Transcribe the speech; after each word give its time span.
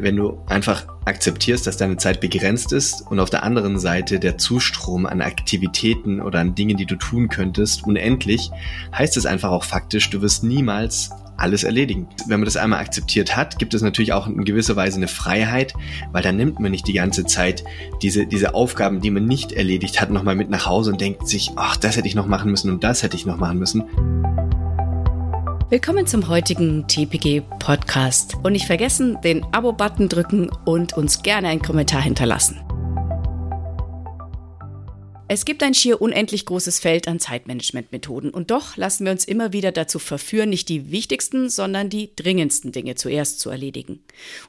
Wenn 0.00 0.16
du 0.16 0.38
einfach 0.46 0.86
akzeptierst, 1.04 1.66
dass 1.66 1.76
deine 1.76 1.96
Zeit 1.96 2.20
begrenzt 2.20 2.72
ist 2.72 3.02
und 3.08 3.20
auf 3.20 3.30
der 3.30 3.42
anderen 3.42 3.78
Seite 3.78 4.18
der 4.18 4.38
Zustrom 4.38 5.06
an 5.06 5.20
Aktivitäten 5.20 6.20
oder 6.20 6.40
an 6.40 6.54
Dingen, 6.54 6.76
die 6.76 6.86
du 6.86 6.96
tun 6.96 7.28
könntest, 7.28 7.84
unendlich, 7.86 8.50
heißt 8.96 9.16
es 9.16 9.26
einfach 9.26 9.50
auch 9.50 9.64
faktisch, 9.64 10.10
du 10.10 10.20
wirst 10.22 10.44
niemals 10.44 11.10
alles 11.38 11.62
erledigen. 11.62 12.08
Wenn 12.26 12.40
man 12.40 12.44
das 12.44 12.56
einmal 12.56 12.80
akzeptiert 12.80 13.36
hat, 13.36 13.58
gibt 13.58 13.72
es 13.72 13.80
natürlich 13.80 14.12
auch 14.12 14.26
in 14.26 14.44
gewisser 14.44 14.76
Weise 14.76 14.96
eine 14.96 15.08
Freiheit, 15.08 15.72
weil 16.12 16.22
dann 16.22 16.36
nimmt 16.36 16.58
man 16.58 16.72
nicht 16.72 16.86
die 16.88 16.92
ganze 16.92 17.24
Zeit 17.24 17.64
diese, 18.02 18.26
diese 18.26 18.54
Aufgaben, 18.54 19.00
die 19.00 19.10
man 19.10 19.24
nicht 19.24 19.52
erledigt 19.52 20.00
hat, 20.00 20.10
nochmal 20.10 20.34
mit 20.34 20.50
nach 20.50 20.66
Hause 20.66 20.90
und 20.90 21.00
denkt 21.00 21.28
sich, 21.28 21.52
ach, 21.56 21.76
das 21.76 21.96
hätte 21.96 22.08
ich 22.08 22.16
noch 22.16 22.26
machen 22.26 22.50
müssen 22.50 22.70
und 22.70 22.82
das 22.82 23.02
hätte 23.02 23.16
ich 23.16 23.24
noch 23.24 23.38
machen 23.38 23.58
müssen. 23.58 24.47
Willkommen 25.70 26.06
zum 26.06 26.28
heutigen 26.28 26.88
TPG 26.88 27.42
Podcast. 27.58 28.36
Und 28.42 28.52
nicht 28.52 28.64
vergessen, 28.64 29.20
den 29.20 29.44
Abo-Button 29.52 30.08
drücken 30.08 30.48
und 30.64 30.96
uns 30.96 31.22
gerne 31.22 31.48
einen 31.48 31.60
Kommentar 31.60 32.00
hinterlassen. 32.00 32.58
Es 35.28 35.44
gibt 35.44 35.62
ein 35.62 35.74
schier 35.74 36.00
unendlich 36.00 36.46
großes 36.46 36.80
Feld 36.80 37.06
an 37.06 37.20
Zeitmanagementmethoden 37.20 38.30
und 38.30 38.50
doch 38.50 38.78
lassen 38.78 39.04
wir 39.04 39.12
uns 39.12 39.26
immer 39.26 39.52
wieder 39.52 39.70
dazu 39.70 39.98
verführen, 39.98 40.48
nicht 40.48 40.70
die 40.70 40.90
wichtigsten, 40.90 41.50
sondern 41.50 41.90
die 41.90 42.16
dringendsten 42.16 42.72
Dinge 42.72 42.94
zuerst 42.94 43.38
zu 43.38 43.50
erledigen. 43.50 44.02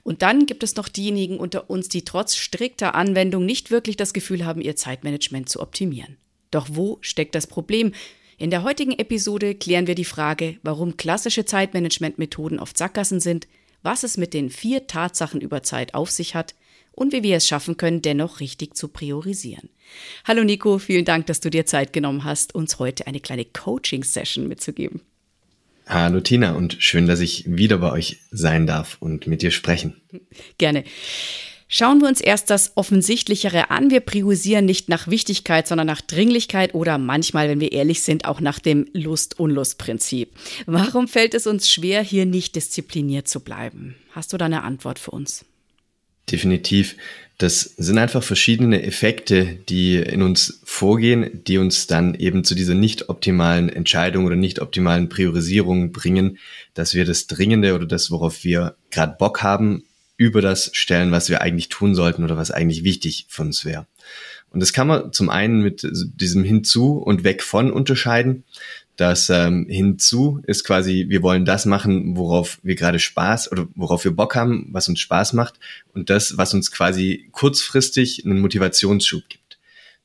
Und 0.04 0.22
dann 0.22 0.46
gibt 0.46 0.64
es 0.64 0.78
noch 0.78 0.88
diejenigen 0.88 1.38
unter 1.38 1.70
uns, 1.70 1.90
die 1.90 2.06
trotz 2.06 2.38
strikter 2.38 2.96
Anwendung 2.96 3.46
nicht 3.46 3.72
wirklich 3.72 3.98
das 3.98 4.14
Gefühl 4.14 4.46
haben, 4.46 4.62
ihr 4.62 4.78
Zeitmanagement 4.78 5.50
zu 5.50 5.60
optimieren. 5.60 6.16
Doch 6.50 6.70
wo 6.72 6.98
steckt 7.02 7.36
das 7.36 7.46
Problem? 7.46 7.92
In 8.40 8.52
der 8.52 8.64
heutigen 8.64 8.94
Episode 8.94 9.54
klären 9.54 9.86
wir 9.86 9.96
die 9.96 10.06
Frage, 10.06 10.60
warum 10.64 10.96
klassische 10.96 11.44
Zeitmanagementmethoden 11.44 12.58
oft 12.58 12.78
Sackgassen 12.78 13.20
sind, 13.20 13.50
was 13.84 14.04
es 14.04 14.16
mit 14.16 14.34
den 14.34 14.50
vier 14.50 14.88
Tatsachen 14.88 15.42
über 15.42 15.62
Zeit 15.62 15.94
auf 15.94 16.10
sich 16.10 16.36
hat 16.36 16.56
und 16.94 17.12
wie 17.12 17.22
wir 17.22 17.36
es 17.36 17.46
schaffen 17.50 17.76
können, 17.76 18.02
dennoch 18.02 18.40
richtig 18.40 18.78
zu 18.78 18.88
priorisieren. 18.88 19.68
Hallo 20.24 20.46
Nico, 20.46 20.80
vielen 20.80 21.04
Dank, 21.04 21.26
dass 21.26 21.42
du 21.42 21.50
dir 21.50 21.66
Zeit 21.66 21.92
genommen 21.92 22.24
hast, 22.24 22.56
uns 22.56 22.80
heute 22.80 23.08
eine 23.08 23.20
kleine 23.20 23.44
Coaching-Session 23.44 24.48
mitzugeben. 24.48 25.02
Hallo 25.86 26.22
Tina 26.22 26.54
und 26.54 26.78
schön, 26.80 27.08
dass 27.08 27.20
ich 27.20 27.44
wieder 27.46 27.80
bei 27.80 27.92
euch 27.92 28.22
sein 28.32 28.66
darf 28.66 28.96
und 29.02 29.28
mit 29.28 29.42
dir 29.42 29.52
sprechen. 29.52 30.00
Gerne. 30.58 30.86
Schauen 31.72 32.02
wir 32.02 32.08
uns 32.08 32.20
erst 32.20 32.50
das 32.50 32.72
Offensichtlichere 32.76 33.70
an. 33.70 33.92
Wir 33.92 34.00
priorisieren 34.00 34.66
nicht 34.66 34.90
nach 34.90 35.08
Wichtigkeit, 35.08 35.68
sondern 35.68 35.86
nach 35.86 36.02
Dringlichkeit 36.02 36.74
oder 36.74 36.98
manchmal, 36.98 37.48
wenn 37.48 37.60
wir 37.60 37.72
ehrlich 37.72 38.02
sind, 38.02 38.26
auch 38.26 38.42
nach 38.42 38.58
dem 38.58 38.88
Lust-Unlust-Prinzip. 38.94 40.32
Warum 40.66 41.08
fällt 41.08 41.36
es 41.36 41.46
uns 41.46 41.70
schwer, 41.70 42.02
hier 42.02 42.26
nicht 42.26 42.56
diszipliniert 42.56 43.28
zu 43.28 43.42
bleiben? 43.42 43.94
Hast 44.14 44.34
du 44.34 44.38
da 44.38 44.46
eine 44.46 44.64
Antwort 44.64 44.98
für 44.98 45.12
uns? 45.12 45.46
Definitiv. 46.32 46.96
Das 47.38 47.62
sind 47.62 48.00
einfach 48.00 48.24
verschiedene 48.24 48.82
Effekte, 48.82 49.46
die 49.70 49.98
in 49.98 50.24
uns 50.24 50.62
vorgehen, 50.64 51.44
die 51.46 51.60
uns 51.60 51.86
dann 51.86 52.16
eben 52.16 52.44
zu 52.44 52.56
dieser 52.56 52.74
nicht 52.74 53.10
optimalen 53.10 53.70
Entscheidung 53.70 54.26
oder 54.26 54.36
nicht 54.36 54.60
optimalen 54.60 55.08
Priorisierung 55.08 55.92
bringen, 55.92 56.40
dass 56.74 56.96
wir 56.96 57.06
das 57.06 57.28
Dringende 57.28 57.76
oder 57.76 57.86
das, 57.86 58.10
worauf 58.10 58.44
wir 58.44 58.76
gerade 58.90 59.16
Bock 59.20 59.44
haben, 59.44 59.84
über 60.20 60.42
das 60.42 60.70
stellen, 60.74 61.14
was 61.14 61.30
wir 61.30 61.42
eigentlich 61.42 61.70
tun 61.70 61.96
sollten 61.96 62.26
oder 62.26 62.36
was 62.36 62.52
eigentlich 62.52 62.84
wichtig 62.84 63.26
für 63.30 63.44
uns 63.44 63.64
wäre. 63.64 63.88
Und 64.52 64.60
das 64.60 64.74
kann 64.74 64.88
man 64.88 65.14
zum 65.14 65.30
einen 65.30 65.62
mit 65.62 65.88
diesem 65.92 66.44
hinzu 66.44 66.98
und 66.98 67.24
weg 67.24 67.42
von 67.42 67.72
unterscheiden. 67.72 68.44
Das 68.98 69.30
ähm, 69.30 69.68
hinzu 69.70 70.42
ist 70.46 70.66
quasi, 70.66 71.06
wir 71.08 71.24
wollen 71.24 71.46
das 71.46 71.66
machen, 71.66 72.18
worauf 72.18 72.60
wir 72.64 72.76
gerade 72.76 73.00
Spaß 73.00 73.50
oder 73.54 73.70
worauf 73.76 74.04
wir 74.04 74.12
Bock 74.12 74.36
haben, 74.36 74.68
was 74.72 74.90
uns 74.90 75.00
Spaß 75.00 75.32
macht 75.34 75.58
und 75.94 76.10
das, 76.10 76.38
was 76.38 76.54
uns 76.54 76.70
quasi 76.70 77.30
kurzfristig 77.32 78.26
einen 78.26 78.42
Motivationsschub 78.42 79.24
gibt. 79.30 79.58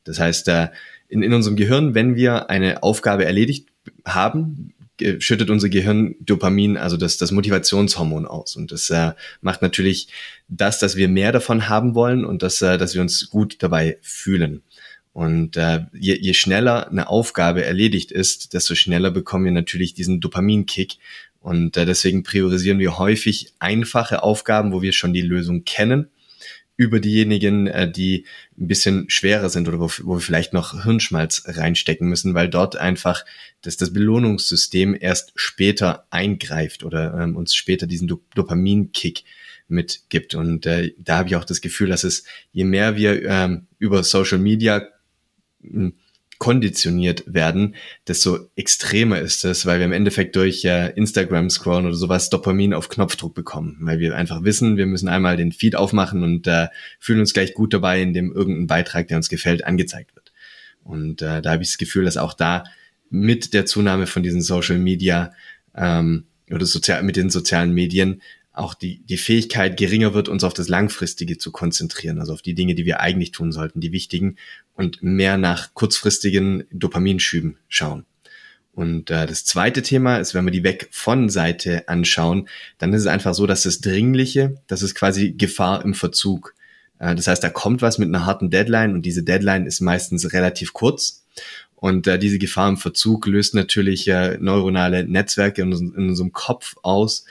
Das 0.05 0.21
heißt, 0.21 0.47
äh, 0.47 0.69
in, 1.09 1.25
in 1.25 1.33
unserem 1.33 1.57
Gehirn, 1.57 1.97
wenn 1.97 2.15
wir 2.15 2.51
eine 2.51 2.85
Aufgabe 2.85 3.25
erledigt 3.25 3.67
haben, 4.05 4.74
schüttet 5.19 5.51
unser 5.51 5.69
Gehirn 5.69 6.15
Dopamin, 6.21 6.77
also 6.77 6.97
das, 6.97 7.17
das 7.17 7.33
Motivationshormon 7.33 8.27
aus. 8.27 8.57
Und 8.57 8.73
das 8.73 8.91
äh, 8.91 9.13
macht 9.41 9.63
natürlich 9.63 10.09
das, 10.49 10.79
dass 10.79 10.97
wir 10.97 11.09
mehr 11.09 11.33
davon 11.33 11.69
haben 11.69 11.95
wollen 11.95 12.25
und 12.25 12.43
das, 12.43 12.63
äh, 12.63 12.79
dass 12.79 12.95
wir 12.95 13.03
uns 13.03 13.31
gut 13.31 13.57
dabei 13.63 13.99
fühlen. 14.03 14.63
Und 15.13 15.57
äh, 15.57 15.87
je, 15.93 16.17
je 16.21 16.35
schneller 16.35 16.89
eine 16.91 17.09
Aufgabe 17.09 17.65
erledigt 17.65 18.11
ist, 18.11 18.53
desto 18.53 18.75
schneller 18.75 19.11
bekommen 19.11 19.45
wir 19.45 19.53
natürlich 19.53 19.95
diesen 19.95 20.21
Dopaminkick. 20.21 20.97
Und 21.41 21.77
äh, 21.77 21.87
deswegen 21.87 22.23
priorisieren 22.23 22.79
wir 22.79 22.99
häufig 22.99 23.53
einfache 23.59 24.23
Aufgaben, 24.23 24.73
wo 24.73 24.83
wir 24.83 24.93
schon 24.93 25.13
die 25.13 25.23
Lösung 25.23 25.65
kennen 25.65 26.09
über 26.77 27.01
diejenigen, 27.01 27.67
äh, 27.67 27.91
die 27.91 28.27
ein 28.59 28.67
bisschen 28.67 29.09
schwerer 29.09 29.49
sind 29.49 29.69
oder 29.69 29.79
wo, 29.79 29.91
wo 30.03 30.17
wir 30.17 30.21
vielleicht 30.21 30.53
noch 30.53 30.85
Hirnschmalz 30.85 31.45
reinstecken 31.47 32.09
müssen, 32.09 32.35
weil 32.35 32.49
dort 32.49 32.77
einfach 32.77 33.25
das, 33.63 33.77
das 33.77 33.93
Belohnungssystem 33.93 34.97
erst 34.99 35.33
später 35.37 36.07
eingreift 36.11 36.85
oder 36.85 37.15
ähm, 37.21 37.37
uns 37.37 37.55
später 37.55 37.87
diesen 37.87 38.09
Do 38.09 38.21
Dopaminkick 38.35 39.25
mitgibt. 39.69 40.35
Und 40.35 40.67
äh, 40.67 40.95
da 40.99 41.19
habe 41.19 41.29
ich 41.29 41.37
auch 41.37 41.45
das 41.45 41.61
Gefühl, 41.61 41.89
dass 41.89 42.05
es, 42.05 42.25
je 42.53 42.65
mehr 42.65 42.97
wir 42.97 43.25
ähm, 43.25 43.67
über 43.79 44.03
Social 44.03 44.39
Media 44.39 44.89
konditioniert 46.39 47.25
werden, 47.27 47.75
desto 48.07 48.39
extremer 48.57 49.21
ist 49.21 49.45
es, 49.45 49.67
weil 49.67 49.79
wir 49.79 49.87
im 49.87 49.93
Endeffekt 49.93 50.37
durch 50.37 50.65
äh, 50.65 50.91
Instagram 50.97 51.51
scrollen 51.51 51.87
oder 51.87 51.95
sowas 51.95 52.31
Dopamin 52.31 52.75
auf 52.75 52.89
Knopfdruck 52.89 53.35
bekommen, 53.35 53.79
weil 53.81 53.99
wir 53.99 54.15
einfach 54.17 54.45
wissen, 54.45 54.77
wir 54.77 54.87
müssen 54.87 55.09
einmal 55.09 55.37
den 55.37 55.53
Feed 55.53 55.77
aufmachen 55.77 56.23
und 56.23 56.47
äh, 56.47 56.69
fühlen 56.99 57.21
uns 57.21 57.35
gleich 57.35 57.55
gut 57.55 57.73
dabei, 57.73 58.03
indem 58.03 58.33
irgendein 58.33 58.67
Beitrag, 58.67 59.09
der 59.09 59.17
uns 59.17 59.29
gefällt, 59.29 59.65
angezeigt 59.65 60.15
wird. 60.15 60.33
Und 60.83 61.23
äh, 61.23 61.41
da 61.41 61.53
habe 61.53 61.63
ich 61.63 61.71
das 61.71 61.79
Gefühl, 61.79 62.05
dass 62.05 62.17
auch 62.17 62.35
da 62.35 62.65
mit 63.11 63.55
der 63.55 63.67
Zunahme 63.67 64.07
von 64.07 64.23
diesen 64.23 64.43
Social 64.43 64.79
Media 64.79 65.33
ähm, 65.75 66.25
oder 66.51 66.67
sozial 66.67 67.03
mit 67.03 67.17
den 67.17 67.31
sozialen 67.31 67.73
Medien 67.73 68.21
auch 68.55 68.75
die, 68.75 69.01
die 69.05 69.17
Fähigkeit 69.17 69.77
geringer 69.77 70.15
wird, 70.15 70.29
uns 70.29 70.45
auf 70.45 70.55
das 70.55 70.69
Langfristige 70.69 71.39
zu 71.39 71.51
konzentrieren, 71.51 72.21
also 72.21 72.33
auf 72.33 72.43
die 72.43 72.55
Dinge, 72.55 72.75
die 72.75 72.87
wir 72.87 73.01
eigentlich 73.01 73.33
tun 73.33 73.53
sollten, 73.53 73.81
die 73.81 73.93
wichtigen, 73.93 74.37
und 74.75 75.03
mehr 75.03 75.37
nach 75.37 75.75
kurzfristigen 75.75 76.65
Dopaminschüben 76.71 77.59
schauen. 77.69 78.07
Und 78.73 79.11
äh, 79.11 79.27
das 79.27 79.45
zweite 79.45 79.83
Thema 79.83 80.19
ist, 80.19 80.35
wenn 80.35 80.45
wir 80.45 80.51
die 80.51 80.65
Weg 80.65 80.89
von 80.91 81.29
Seite 81.29 81.89
anschauen, 81.89 82.49
dann 82.79 82.93
ist 82.93 83.03
es 83.03 83.07
einfach 83.07 83.35
so, 83.35 83.47
dass 83.47 83.63
das 83.63 83.81
Dringliche, 83.81 84.57
das 84.67 84.83
ist 84.83 84.95
quasi 84.95 85.33
Gefahr 85.33 85.85
im 85.85 85.95
Verzug. 85.95 86.55
Äh, 86.99 87.15
das 87.15 87.27
heißt, 87.27 87.43
da 87.43 87.51
kommt 87.51 87.83
was 87.83 87.99
mit 87.99 88.09
einer 88.09 88.27
harten 88.27 88.51
Deadline 88.51 88.95
und 88.95 89.03
diese 89.03 89.23
Deadline 89.23 89.67
ist 89.67 89.81
meistens 89.81 90.33
relativ 90.33 90.73
kurz. 90.73 91.25
Und 91.77 92.07
äh, 92.07 92.19
diese 92.19 92.39
Gefahr 92.39 92.69
im 92.69 92.77
Verzug 92.77 93.27
löst 93.27 93.55
natürlich 93.55 94.09
äh, 94.09 94.39
neuronale 94.41 95.05
Netzwerke 95.05 95.63
in, 95.63 95.73
in 95.73 96.09
unserem 96.09 96.33
Kopf 96.33 96.77
aus, 96.83 97.27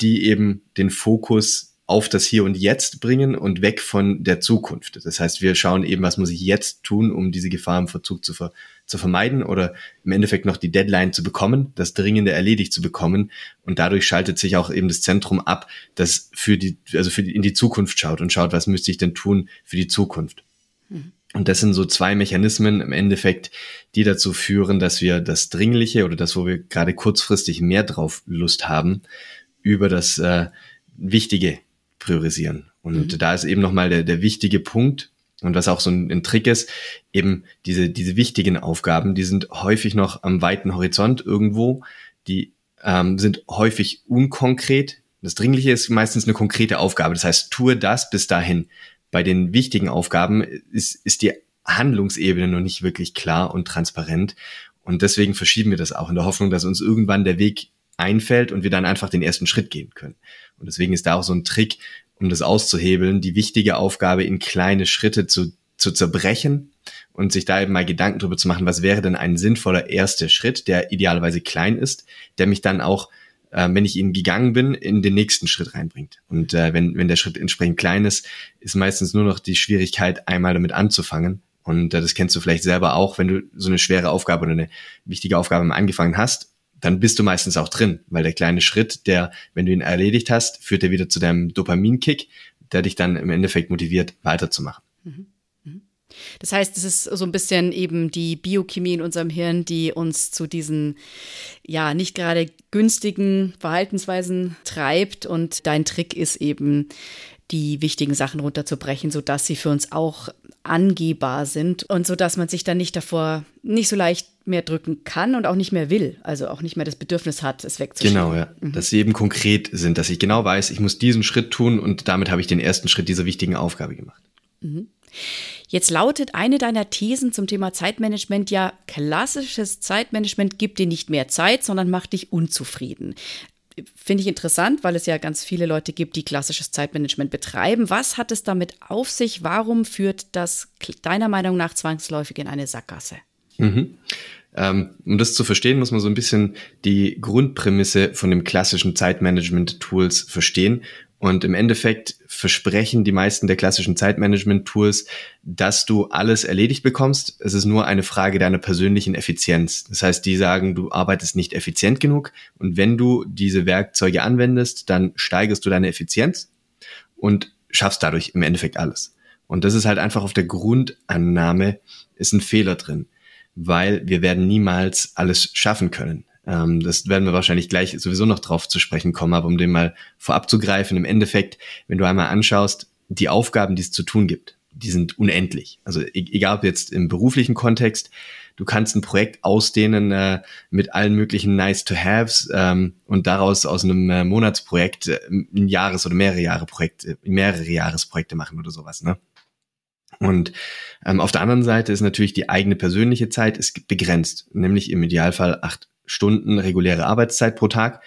die 0.00 0.24
eben 0.26 0.62
den 0.76 0.90
Fokus 0.90 1.68
auf 1.88 2.10
das 2.10 2.26
Hier 2.26 2.44
und 2.44 2.54
Jetzt 2.54 3.00
bringen 3.00 3.34
und 3.34 3.62
weg 3.62 3.80
von 3.80 4.22
der 4.22 4.40
Zukunft. 4.40 5.00
Das 5.06 5.20
heißt, 5.20 5.40
wir 5.40 5.54
schauen 5.54 5.84
eben, 5.84 6.02
was 6.02 6.18
muss 6.18 6.28
ich 6.28 6.42
jetzt 6.42 6.82
tun, 6.82 7.10
um 7.10 7.32
diese 7.32 7.48
Gefahr 7.48 7.78
im 7.78 7.88
Verzug 7.88 8.22
zu, 8.26 8.34
ver 8.34 8.52
zu 8.84 8.98
vermeiden 8.98 9.42
oder 9.42 9.74
im 10.04 10.12
Endeffekt 10.12 10.44
noch 10.44 10.58
die 10.58 10.70
Deadline 10.70 11.14
zu 11.14 11.22
bekommen, 11.22 11.72
das 11.76 11.94
Dringende 11.94 12.32
erledigt 12.32 12.74
zu 12.74 12.82
bekommen. 12.82 13.30
Und 13.62 13.78
dadurch 13.78 14.06
schaltet 14.06 14.38
sich 14.38 14.56
auch 14.56 14.70
eben 14.70 14.88
das 14.88 15.00
Zentrum 15.00 15.40
ab, 15.40 15.66
das 15.94 16.30
für 16.34 16.58
die, 16.58 16.76
also 16.92 17.08
für 17.08 17.22
die, 17.22 17.34
in 17.34 17.42
die 17.42 17.54
Zukunft 17.54 17.98
schaut 17.98 18.20
und 18.20 18.34
schaut, 18.34 18.52
was 18.52 18.66
müsste 18.66 18.90
ich 18.90 18.98
denn 18.98 19.14
tun 19.14 19.48
für 19.64 19.76
die 19.76 19.88
Zukunft. 19.88 20.44
Mhm. 20.90 21.12
Und 21.34 21.48
das 21.48 21.60
sind 21.60 21.74
so 21.74 21.84
zwei 21.84 22.14
Mechanismen 22.14 22.80
im 22.80 22.92
Endeffekt, 22.92 23.50
die 23.94 24.04
dazu 24.04 24.32
führen, 24.32 24.78
dass 24.78 25.00
wir 25.00 25.20
das 25.20 25.50
Dringliche 25.50 26.04
oder 26.04 26.16
das, 26.16 26.36
wo 26.36 26.46
wir 26.46 26.58
gerade 26.58 26.94
kurzfristig 26.94 27.60
mehr 27.60 27.82
drauf 27.82 28.22
Lust 28.26 28.68
haben, 28.68 29.02
über 29.62 29.88
das 29.88 30.18
äh, 30.18 30.46
Wichtige 30.96 31.58
priorisieren. 31.98 32.70
Und 32.82 33.12
mhm. 33.12 33.18
da 33.18 33.34
ist 33.34 33.44
eben 33.44 33.60
nochmal 33.60 33.90
der, 33.90 34.02
der 34.02 34.22
wichtige 34.22 34.60
Punkt, 34.60 35.10
und 35.40 35.54
was 35.54 35.68
auch 35.68 35.80
so 35.80 35.90
ein, 35.90 36.10
ein, 36.10 36.22
Trick 36.22 36.46
ist, 36.46 36.68
eben 37.12 37.44
diese, 37.64 37.90
diese 37.90 38.16
wichtigen 38.16 38.56
Aufgaben, 38.56 39.14
die 39.14 39.24
sind 39.24 39.48
häufig 39.50 39.94
noch 39.94 40.24
am 40.24 40.42
weiten 40.42 40.74
Horizont 40.74 41.24
irgendwo, 41.24 41.84
die 42.26 42.52
ähm, 42.82 43.18
sind 43.18 43.44
häufig 43.48 44.02
unkonkret. 44.08 45.00
Das 45.22 45.34
Dringliche 45.34 45.70
ist 45.70 45.90
meistens 45.90 46.24
eine 46.24 46.32
konkrete 46.32 46.78
Aufgabe. 46.78 47.14
Das 47.14 47.24
heißt, 47.24 47.52
tue 47.52 47.76
das 47.76 48.10
bis 48.10 48.26
dahin. 48.26 48.66
Bei 49.10 49.22
den 49.22 49.52
wichtigen 49.52 49.88
Aufgaben 49.88 50.42
ist, 50.42 50.94
ist 51.04 51.22
die 51.22 51.32
Handlungsebene 51.64 52.48
noch 52.48 52.60
nicht 52.60 52.82
wirklich 52.82 53.14
klar 53.14 53.54
und 53.54 53.66
transparent. 53.66 54.34
Und 54.82 55.02
deswegen 55.02 55.34
verschieben 55.34 55.70
wir 55.70 55.78
das 55.78 55.92
auch 55.92 56.08
in 56.08 56.14
der 56.14 56.24
Hoffnung, 56.24 56.50
dass 56.50 56.64
uns 56.64 56.80
irgendwann 56.80 57.24
der 57.24 57.38
Weg 57.38 57.68
einfällt 57.98 58.52
und 58.52 58.62
wir 58.62 58.70
dann 58.70 58.86
einfach 58.86 59.10
den 59.10 59.22
ersten 59.22 59.46
Schritt 59.46 59.70
gehen 59.70 59.90
können. 59.94 60.16
Und 60.58 60.66
deswegen 60.66 60.92
ist 60.92 61.06
da 61.06 61.14
auch 61.14 61.22
so 61.22 61.34
ein 61.34 61.44
Trick, 61.44 61.78
um 62.14 62.28
das 62.28 62.42
auszuhebeln, 62.42 63.20
die 63.20 63.34
wichtige 63.34 63.76
Aufgabe 63.76 64.24
in 64.24 64.38
kleine 64.38 64.86
Schritte 64.86 65.26
zu, 65.26 65.52
zu 65.76 65.92
zerbrechen 65.92 66.72
und 67.12 67.32
sich 67.32 67.44
da 67.44 67.60
eben 67.60 67.72
mal 67.72 67.84
Gedanken 67.84 68.20
darüber 68.20 68.36
zu 68.36 68.48
machen, 68.48 68.66
was 68.66 68.82
wäre 68.82 69.02
denn 69.02 69.16
ein 69.16 69.36
sinnvoller 69.36 69.90
erster 69.90 70.28
Schritt, 70.28 70.68
der 70.68 70.92
idealerweise 70.92 71.40
klein 71.40 71.76
ist, 71.76 72.06
der 72.38 72.46
mich 72.46 72.60
dann 72.60 72.80
auch 72.80 73.10
äh, 73.50 73.68
wenn 73.72 73.84
ich 73.84 73.96
ihn 73.96 74.12
gegangen 74.12 74.52
bin, 74.52 74.74
in 74.74 75.02
den 75.02 75.14
nächsten 75.14 75.46
Schritt 75.46 75.74
reinbringt. 75.74 76.18
Und 76.28 76.54
äh, 76.54 76.72
wenn, 76.74 76.96
wenn 76.96 77.08
der 77.08 77.16
Schritt 77.16 77.38
entsprechend 77.38 77.78
klein 77.78 78.04
ist, 78.04 78.26
ist 78.60 78.74
meistens 78.74 79.14
nur 79.14 79.24
noch 79.24 79.38
die 79.38 79.56
Schwierigkeit, 79.56 80.28
einmal 80.28 80.54
damit 80.54 80.72
anzufangen. 80.72 81.42
Und 81.62 81.94
äh, 81.94 82.00
das 82.00 82.14
kennst 82.14 82.36
du 82.36 82.40
vielleicht 82.40 82.62
selber 82.62 82.94
auch, 82.94 83.18
wenn 83.18 83.28
du 83.28 83.42
so 83.54 83.68
eine 83.68 83.78
schwere 83.78 84.10
Aufgabe 84.10 84.42
oder 84.44 84.52
eine 84.52 84.68
wichtige 85.04 85.38
Aufgabe 85.38 85.64
mal 85.64 85.76
angefangen 85.76 86.16
hast, 86.16 86.52
dann 86.80 87.00
bist 87.00 87.18
du 87.18 87.22
meistens 87.22 87.56
auch 87.56 87.68
drin, 87.68 88.00
weil 88.08 88.22
der 88.22 88.32
kleine 88.32 88.60
Schritt, 88.60 89.06
der, 89.06 89.32
wenn 89.54 89.66
du 89.66 89.72
ihn 89.72 89.80
erledigt 89.80 90.30
hast, 90.30 90.62
führt 90.62 90.82
er 90.82 90.90
wieder 90.90 91.08
zu 91.08 91.18
deinem 91.18 91.52
Dopaminkick, 91.52 92.28
der 92.72 92.82
dich 92.82 92.94
dann 92.94 93.16
im 93.16 93.30
Endeffekt 93.30 93.70
motiviert, 93.70 94.14
weiterzumachen. 94.22 94.84
Mhm. 95.04 95.26
Das 96.38 96.52
heißt, 96.52 96.76
es 96.76 96.84
ist 96.84 97.04
so 97.04 97.24
ein 97.24 97.32
bisschen 97.32 97.70
eben 97.70 98.10
die 98.10 98.36
Biochemie 98.36 98.94
in 98.94 99.02
unserem 99.02 99.28
Hirn, 99.28 99.64
die 99.64 99.92
uns 99.92 100.30
zu 100.30 100.46
diesen, 100.46 100.96
ja, 101.66 101.92
nicht 101.92 102.14
gerade 102.14 102.46
günstigen 102.70 103.52
Verhaltensweisen 103.58 104.56
treibt. 104.64 105.26
Und 105.26 105.66
dein 105.66 105.84
Trick 105.84 106.16
ist 106.16 106.36
eben, 106.36 106.88
die 107.50 107.80
wichtigen 107.80 108.14
Sachen 108.14 108.40
runterzubrechen, 108.40 109.10
sodass 109.10 109.46
sie 109.46 109.56
für 109.56 109.70
uns 109.70 109.92
auch 109.92 110.28
angehbar 110.68 111.46
sind 111.46 111.84
und 111.84 112.06
so 112.06 112.16
dass 112.16 112.36
man 112.36 112.48
sich 112.48 112.64
dann 112.64 112.76
nicht 112.76 112.96
davor 112.96 113.44
nicht 113.62 113.88
so 113.88 113.96
leicht 113.96 114.28
mehr 114.46 114.62
drücken 114.62 115.04
kann 115.04 115.34
und 115.34 115.46
auch 115.46 115.54
nicht 115.54 115.72
mehr 115.72 115.90
will, 115.90 116.16
also 116.22 116.48
auch 116.48 116.62
nicht 116.62 116.76
mehr 116.76 116.84
das 116.84 116.96
Bedürfnis 116.96 117.42
hat, 117.42 117.64
es 117.64 117.78
wegzuschieben. 117.78 118.14
Genau, 118.14 118.34
ja. 118.34 118.48
Mhm. 118.60 118.72
Dass 118.72 118.88
sie 118.88 118.98
eben 118.98 119.12
konkret 119.12 119.68
sind, 119.72 119.98
dass 119.98 120.10
ich 120.10 120.18
genau 120.18 120.44
weiß, 120.44 120.70
ich 120.70 120.80
muss 120.80 120.98
diesen 120.98 121.22
Schritt 121.22 121.50
tun 121.50 121.78
und 121.78 122.08
damit 122.08 122.30
habe 122.30 122.40
ich 122.40 122.46
den 122.46 122.60
ersten 122.60 122.88
Schritt 122.88 123.08
dieser 123.08 123.26
wichtigen 123.26 123.56
Aufgabe 123.56 123.94
gemacht. 123.94 124.22
Mhm. 124.60 124.88
Jetzt 125.68 125.90
lautet 125.90 126.34
eine 126.34 126.58
deiner 126.58 126.90
Thesen 126.90 127.32
zum 127.32 127.46
Thema 127.46 127.72
Zeitmanagement 127.72 128.50
ja, 128.50 128.72
klassisches 128.86 129.80
Zeitmanagement 129.80 130.58
gibt 130.58 130.78
dir 130.78 130.86
nicht 130.86 131.10
mehr 131.10 131.28
Zeit, 131.28 131.62
sondern 131.62 131.90
macht 131.90 132.14
dich 132.14 132.32
unzufrieden. 132.32 133.14
Finde 133.94 134.22
ich 134.22 134.28
interessant, 134.28 134.84
weil 134.84 134.96
es 134.96 135.06
ja 135.06 135.18
ganz 135.18 135.44
viele 135.44 135.66
Leute 135.66 135.92
gibt, 135.92 136.16
die 136.16 136.24
klassisches 136.24 136.70
Zeitmanagement 136.70 137.30
betreiben. 137.30 137.90
Was 137.90 138.16
hat 138.16 138.32
es 138.32 138.42
damit 138.42 138.74
auf 138.80 139.10
sich? 139.10 139.42
Warum 139.42 139.84
führt 139.84 140.26
das 140.32 140.68
deiner 141.02 141.28
Meinung 141.28 141.56
nach 141.56 141.74
zwangsläufig 141.74 142.38
in 142.38 142.48
eine 142.48 142.66
Sackgasse? 142.66 143.16
Mhm. 143.58 143.94
Ähm, 144.56 144.90
um 145.04 145.18
das 145.18 145.34
zu 145.34 145.44
verstehen, 145.44 145.78
muss 145.78 145.90
man 145.90 146.00
so 146.00 146.08
ein 146.08 146.14
bisschen 146.14 146.56
die 146.84 147.18
Grundprämisse 147.20 148.14
von 148.14 148.30
dem 148.30 148.44
klassischen 148.44 148.96
Zeitmanagement-Tools 148.96 150.22
verstehen. 150.22 150.82
Und 151.18 151.42
im 151.42 151.54
Endeffekt 151.54 152.16
versprechen 152.28 153.02
die 153.02 153.12
meisten 153.12 153.48
der 153.48 153.56
klassischen 153.56 153.96
Zeitmanagement-Tools, 153.96 155.06
dass 155.42 155.84
du 155.84 156.06
alles 156.06 156.44
erledigt 156.44 156.84
bekommst. 156.84 157.36
Es 157.40 157.54
ist 157.54 157.64
nur 157.64 157.86
eine 157.86 158.04
Frage 158.04 158.38
deiner 158.38 158.58
persönlichen 158.58 159.16
Effizienz. 159.16 159.84
Das 159.84 160.02
heißt, 160.02 160.24
die 160.24 160.36
sagen, 160.36 160.76
du 160.76 160.92
arbeitest 160.92 161.34
nicht 161.34 161.54
effizient 161.54 161.98
genug. 161.98 162.32
Und 162.58 162.76
wenn 162.76 162.96
du 162.96 163.24
diese 163.26 163.66
Werkzeuge 163.66 164.22
anwendest, 164.22 164.90
dann 164.90 165.12
steigerst 165.16 165.66
du 165.66 165.70
deine 165.70 165.88
Effizienz 165.88 166.52
und 167.16 167.52
schaffst 167.70 168.02
dadurch 168.02 168.32
im 168.34 168.42
Endeffekt 168.42 168.76
alles. 168.76 169.16
Und 169.48 169.64
das 169.64 169.74
ist 169.74 169.86
halt 169.86 169.98
einfach 169.98 170.22
auf 170.22 170.34
der 170.34 170.44
Grundannahme 170.44 171.80
ist 172.14 172.32
ein 172.32 172.40
Fehler 172.40 172.76
drin, 172.76 173.06
weil 173.56 174.06
wir 174.06 174.22
werden 174.22 174.46
niemals 174.46 175.12
alles 175.16 175.50
schaffen 175.54 175.90
können. 175.90 176.24
Ähm, 176.48 176.80
das 176.80 177.06
werden 177.06 177.26
wir 177.26 177.34
wahrscheinlich 177.34 177.68
gleich 177.68 177.94
sowieso 178.00 178.24
noch 178.24 178.38
drauf 178.38 178.66
zu 178.66 178.80
sprechen 178.80 179.12
kommen, 179.12 179.34
aber 179.34 179.46
um 179.46 179.58
den 179.58 179.70
mal 179.70 179.94
vorab 180.16 180.48
zu 180.48 180.58
greifen, 180.58 180.96
im 180.96 181.04
Endeffekt, 181.04 181.58
wenn 181.86 181.98
du 181.98 182.06
einmal 182.06 182.28
anschaust, 182.28 182.90
die 183.08 183.28
Aufgaben, 183.28 183.76
die 183.76 183.82
es 183.82 183.92
zu 183.92 184.02
tun 184.02 184.26
gibt, 184.26 184.56
die 184.72 184.90
sind 184.90 185.18
unendlich. 185.18 185.78
Also 185.84 186.00
e-, 186.00 186.10
egal 186.14 186.56
ob 186.56 186.64
jetzt 186.64 186.90
im 186.90 187.08
beruflichen 187.08 187.54
Kontext, 187.54 188.10
du 188.56 188.64
kannst 188.64 188.96
ein 188.96 189.02
Projekt 189.02 189.44
ausdehnen 189.44 190.10
äh, 190.10 190.40
mit 190.70 190.94
allen 190.94 191.14
möglichen 191.14 191.54
Nice-to-Haves 191.54 192.48
ähm, 192.54 192.94
und 193.04 193.26
daraus 193.26 193.66
aus 193.66 193.84
einem 193.84 194.08
äh, 194.08 194.24
Monatsprojekt 194.24 195.08
äh, 195.08 195.20
ein 195.30 195.68
Jahres- 195.68 196.06
oder 196.06 196.14
mehrere 196.14 196.40
Jahre 196.40 196.64
Projekte, 196.64 197.18
mehrere 197.22 197.68
Jahresprojekte 197.68 198.36
machen 198.36 198.58
oder 198.58 198.70
sowas. 198.70 199.02
Ne? 199.02 199.18
Und 200.18 200.52
ähm, 201.04 201.20
auf 201.20 201.30
der 201.30 201.42
anderen 201.42 201.62
Seite 201.62 201.92
ist 201.92 202.00
natürlich 202.00 202.32
die 202.32 202.48
eigene 202.48 202.74
persönliche 202.74 203.28
Zeit 203.28 203.58
ist 203.58 203.86
begrenzt, 203.86 204.48
nämlich 204.54 204.90
im 204.90 205.02
Idealfall 205.02 205.58
acht 205.60 205.88
Stunden 206.08 206.58
reguläre 206.58 207.06
Arbeitszeit 207.06 207.56
pro 207.56 207.68
Tag. 207.68 208.02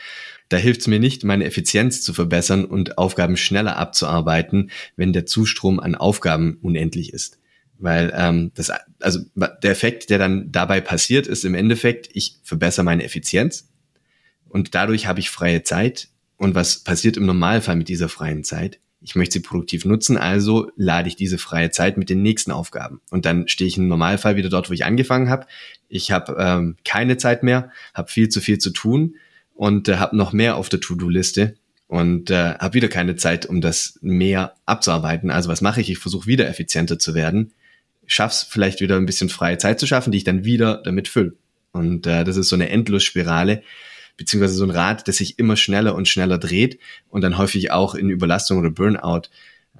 Da 0.50 0.58
hilft 0.58 0.82
es 0.82 0.88
mir 0.88 1.00
nicht, 1.00 1.24
meine 1.24 1.46
Effizienz 1.46 2.02
zu 2.02 2.14
verbessern 2.14 2.66
und 2.66 2.98
Aufgaben 2.98 3.38
schneller 3.38 3.78
abzuarbeiten, 3.78 4.70
wenn 4.98 5.14
der 5.14 5.26
Zustrom 5.26 5.80
an 5.80 5.96
Aufgaben 5.96 6.58
unendlich 6.62 7.14
ist. 7.14 7.40
Weil 7.80 8.14
ähm, 8.16 8.52
das, 8.54 8.72
also 9.00 9.22
der 9.36 9.72
Effekt, 9.72 10.10
der 10.10 10.18
dann 10.18 10.52
dabei 10.52 10.82
passiert, 10.82 11.26
ist 11.26 11.46
im 11.46 11.56
Endeffekt, 11.56 12.10
ich 12.14 12.40
verbessere 12.44 12.84
meine 12.84 13.04
Effizienz 13.04 13.70
und 14.50 14.76
dadurch 14.76 15.08
habe 15.08 15.22
ich 15.22 15.30
freie 15.30 15.64
Zeit. 15.64 16.10
Und 16.36 16.54
was 16.54 16.84
passiert 16.84 17.18
im 17.18 17.26
Normalfall 17.26 17.76
mit 17.76 17.88
dieser 17.88 18.10
freien 18.10 18.44
Zeit? 18.44 18.80
ich 19.02 19.16
möchte 19.16 19.34
sie 19.34 19.40
produktiv 19.40 19.84
nutzen, 19.86 20.16
also 20.18 20.72
lade 20.76 21.08
ich 21.08 21.16
diese 21.16 21.38
freie 21.38 21.72
Zeit 21.72 21.98
mit 21.98 22.10
den 22.10 22.22
nächsten 22.22 22.52
Aufgaben. 22.52 23.02
Und 23.10 23.26
dann 23.26 23.48
stehe 23.48 23.68
ich 23.68 23.78
im 23.78 23.88
Normalfall 23.88 24.36
wieder 24.36 24.50
dort, 24.50 24.70
wo 24.70 24.74
ich 24.74 24.86
angefangen 24.86 25.30
habe. 25.30 25.48
Ich 25.92 26.12
habe 26.12 26.38
ähm, 26.40 26.78
keine 26.86 27.18
Zeit 27.18 27.44
mehr, 27.44 27.70
habe 27.94 28.10
viel 28.10 28.30
zu 28.30 28.40
viel 28.40 28.58
zu 28.58 28.72
tun 28.72 29.16
und 29.54 29.90
äh, 29.90 29.98
habe 29.98 30.16
noch 30.16 30.32
mehr 30.32 30.56
auf 30.56 30.70
der 30.70 30.80
To-Do-Liste 30.80 31.56
und 31.88 32.32
äh, 32.32 32.56
habe 32.56 32.76
wieder 32.76 32.88
keine 32.88 33.18
Zeit, 33.18 33.46
um 33.46 33.60
das 33.60 34.00
mehr 34.02 34.56
abzuarbeiten. 34.66 35.30
Also 35.30 35.50
was 35.50 35.60
mache 35.60 35.82
ich? 35.82 35.90
Ich 35.90 35.98
versuche 35.98 36.28
wieder 36.28 36.48
effizienter 36.48 36.98
zu 36.98 37.14
werden, 37.14 37.52
schaff's 38.06 38.48
vielleicht 38.50 38.80
wieder 38.80 38.96
ein 38.96 39.06
bisschen 39.06 39.28
freie 39.28 39.58
Zeit 39.58 39.82
zu 39.82 39.86
schaffen, 39.86 40.12
die 40.12 40.20
ich 40.20 40.24
dann 40.24 40.46
wieder 40.46 40.82
damit 40.84 41.10
fülle. 41.10 41.34
Und 41.74 42.08
äh, 42.08 42.24
das 42.24 42.38
ist 42.38 42.48
so 42.48 42.56
eine 42.56 42.70
Endlosspirale, 42.70 43.62
beziehungsweise 44.16 44.54
so 44.54 44.64
ein 44.64 44.72
Rad, 44.72 45.10
das 45.10 45.18
sich 45.18 45.40
immer 45.40 45.58
schneller 45.58 45.94
und 45.94 46.08
schneller 46.08 46.38
dreht 46.38 46.80
und 47.10 47.22
dann 47.22 47.38
häufig 47.38 47.72
auch 47.72 47.96
in 47.96 48.10
Überlastung 48.10 48.60
oder 48.60 48.72
Burnout 48.72 49.24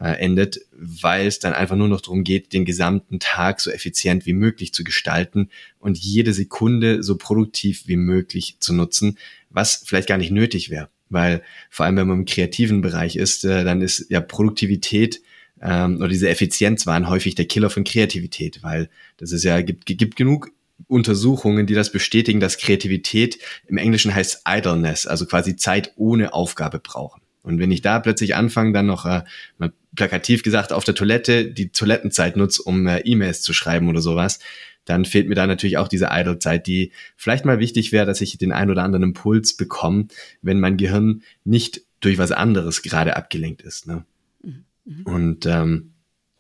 äh, 0.02 0.14
endet, 0.14 0.62
weil 0.72 1.28
es 1.28 1.40
dann 1.40 1.54
einfach 1.54 1.76
nur 1.76 1.88
noch 1.88 2.02
darum 2.02 2.24
geht, 2.24 2.54
den 2.54 2.66
gesamten 2.66 3.20
Tag 3.20 3.62
so 3.62 3.70
effizient 3.70 4.26
wie 4.26 4.34
möglich 4.34 4.74
zu 4.74 4.84
gestalten 4.84 5.50
und 5.80 5.98
jede 5.98 6.34
Sekunde 6.34 7.04
so 7.04 7.18
produktiv 7.18 7.84
wie 7.88 7.98
möglich 7.98 8.58
zu 8.60 8.74
nutzen, 8.74 9.18
was 9.50 9.84
vielleicht 9.86 10.08
gar 10.08 10.18
nicht 10.18 10.32
nötig 10.32 10.70
wäre. 10.70 10.90
Weil 11.10 11.44
vor 11.70 11.86
allem, 11.86 11.98
wenn 11.98 12.08
man 12.08 12.20
im 12.20 12.26
kreativen 12.26 12.82
Bereich 12.82 13.16
ist, 13.16 13.46
äh, 13.46 13.64
dann 13.64 13.82
ist 13.82 14.08
ja 14.10 14.22
Produktivität 14.22 15.22
ähm, 15.62 15.98
oder 15.98 16.08
diese 16.08 16.30
Effizienz 16.30 16.88
waren 16.88 17.08
häufig 17.08 17.36
der 17.36 17.46
Killer 17.46 17.70
von 17.70 17.84
Kreativität, 17.84 18.64
weil 18.64 18.90
das 19.18 19.32
ist 19.32 19.44
ja, 19.44 19.62
gibt, 19.62 19.86
gibt 19.86 20.16
genug 20.16 20.52
Untersuchungen, 20.88 21.68
die 21.68 21.76
das 21.76 21.92
bestätigen, 21.92 22.40
dass 22.40 22.58
Kreativität 22.58 23.38
im 23.68 23.78
Englischen 23.78 24.16
heißt 24.16 24.44
Idleness, 24.48 25.06
also 25.06 25.28
quasi 25.28 25.56
Zeit 25.58 25.94
ohne 25.96 26.34
Aufgabe 26.34 26.80
brauchen. 26.80 27.22
Und 27.44 27.60
wenn 27.60 27.72
ich 27.72 27.82
da 27.82 28.00
plötzlich 28.00 28.36
anfange, 28.36 28.74
dann 28.74 28.86
noch 28.86 29.06
äh, 29.06 29.24
mal 29.58 29.72
plakativ 29.96 30.44
gesagt 30.44 30.74
auf 30.74 30.84
der 30.84 30.96
Toilette 30.96 31.52
die 31.52 31.70
Toilettenzeit 31.70 32.38
nutze, 32.38 32.62
um 32.64 32.88
äh, 32.88 33.00
E-Mails 33.00 33.42
zu 33.42 33.54
schreiben 33.54 33.90
oder 33.90 34.02
sowas, 34.02 34.40
dann 34.86 35.06
fehlt 35.06 35.28
mir 35.28 35.36
da 35.36 35.48
natürlich 35.48 35.78
auch 35.78 35.88
diese 35.88 36.10
Idle-Zeit, 36.12 36.68
die 36.68 36.92
vielleicht 37.16 37.46
mal 37.46 37.60
wichtig 37.60 37.92
wäre, 37.92 38.06
dass 38.06 38.22
ich 38.22 38.38
den 38.38 38.52
ein 38.52 38.70
oder 38.70 38.84
anderen 38.84 39.04
Impuls 39.04 39.56
bekomme, 39.56 40.08
wenn 40.42 40.60
mein 40.60 40.78
Gehirn 40.78 41.24
nicht 41.44 41.82
durch 42.00 42.18
was 42.18 42.32
anderes 42.32 42.82
gerade 42.82 43.16
abgelenkt 43.16 43.62
ist. 43.62 43.88
Ne? 43.88 44.06
Mhm. 44.42 44.66
mhm. 44.86 45.04
Und 45.04 45.46
ähm, 45.46 45.92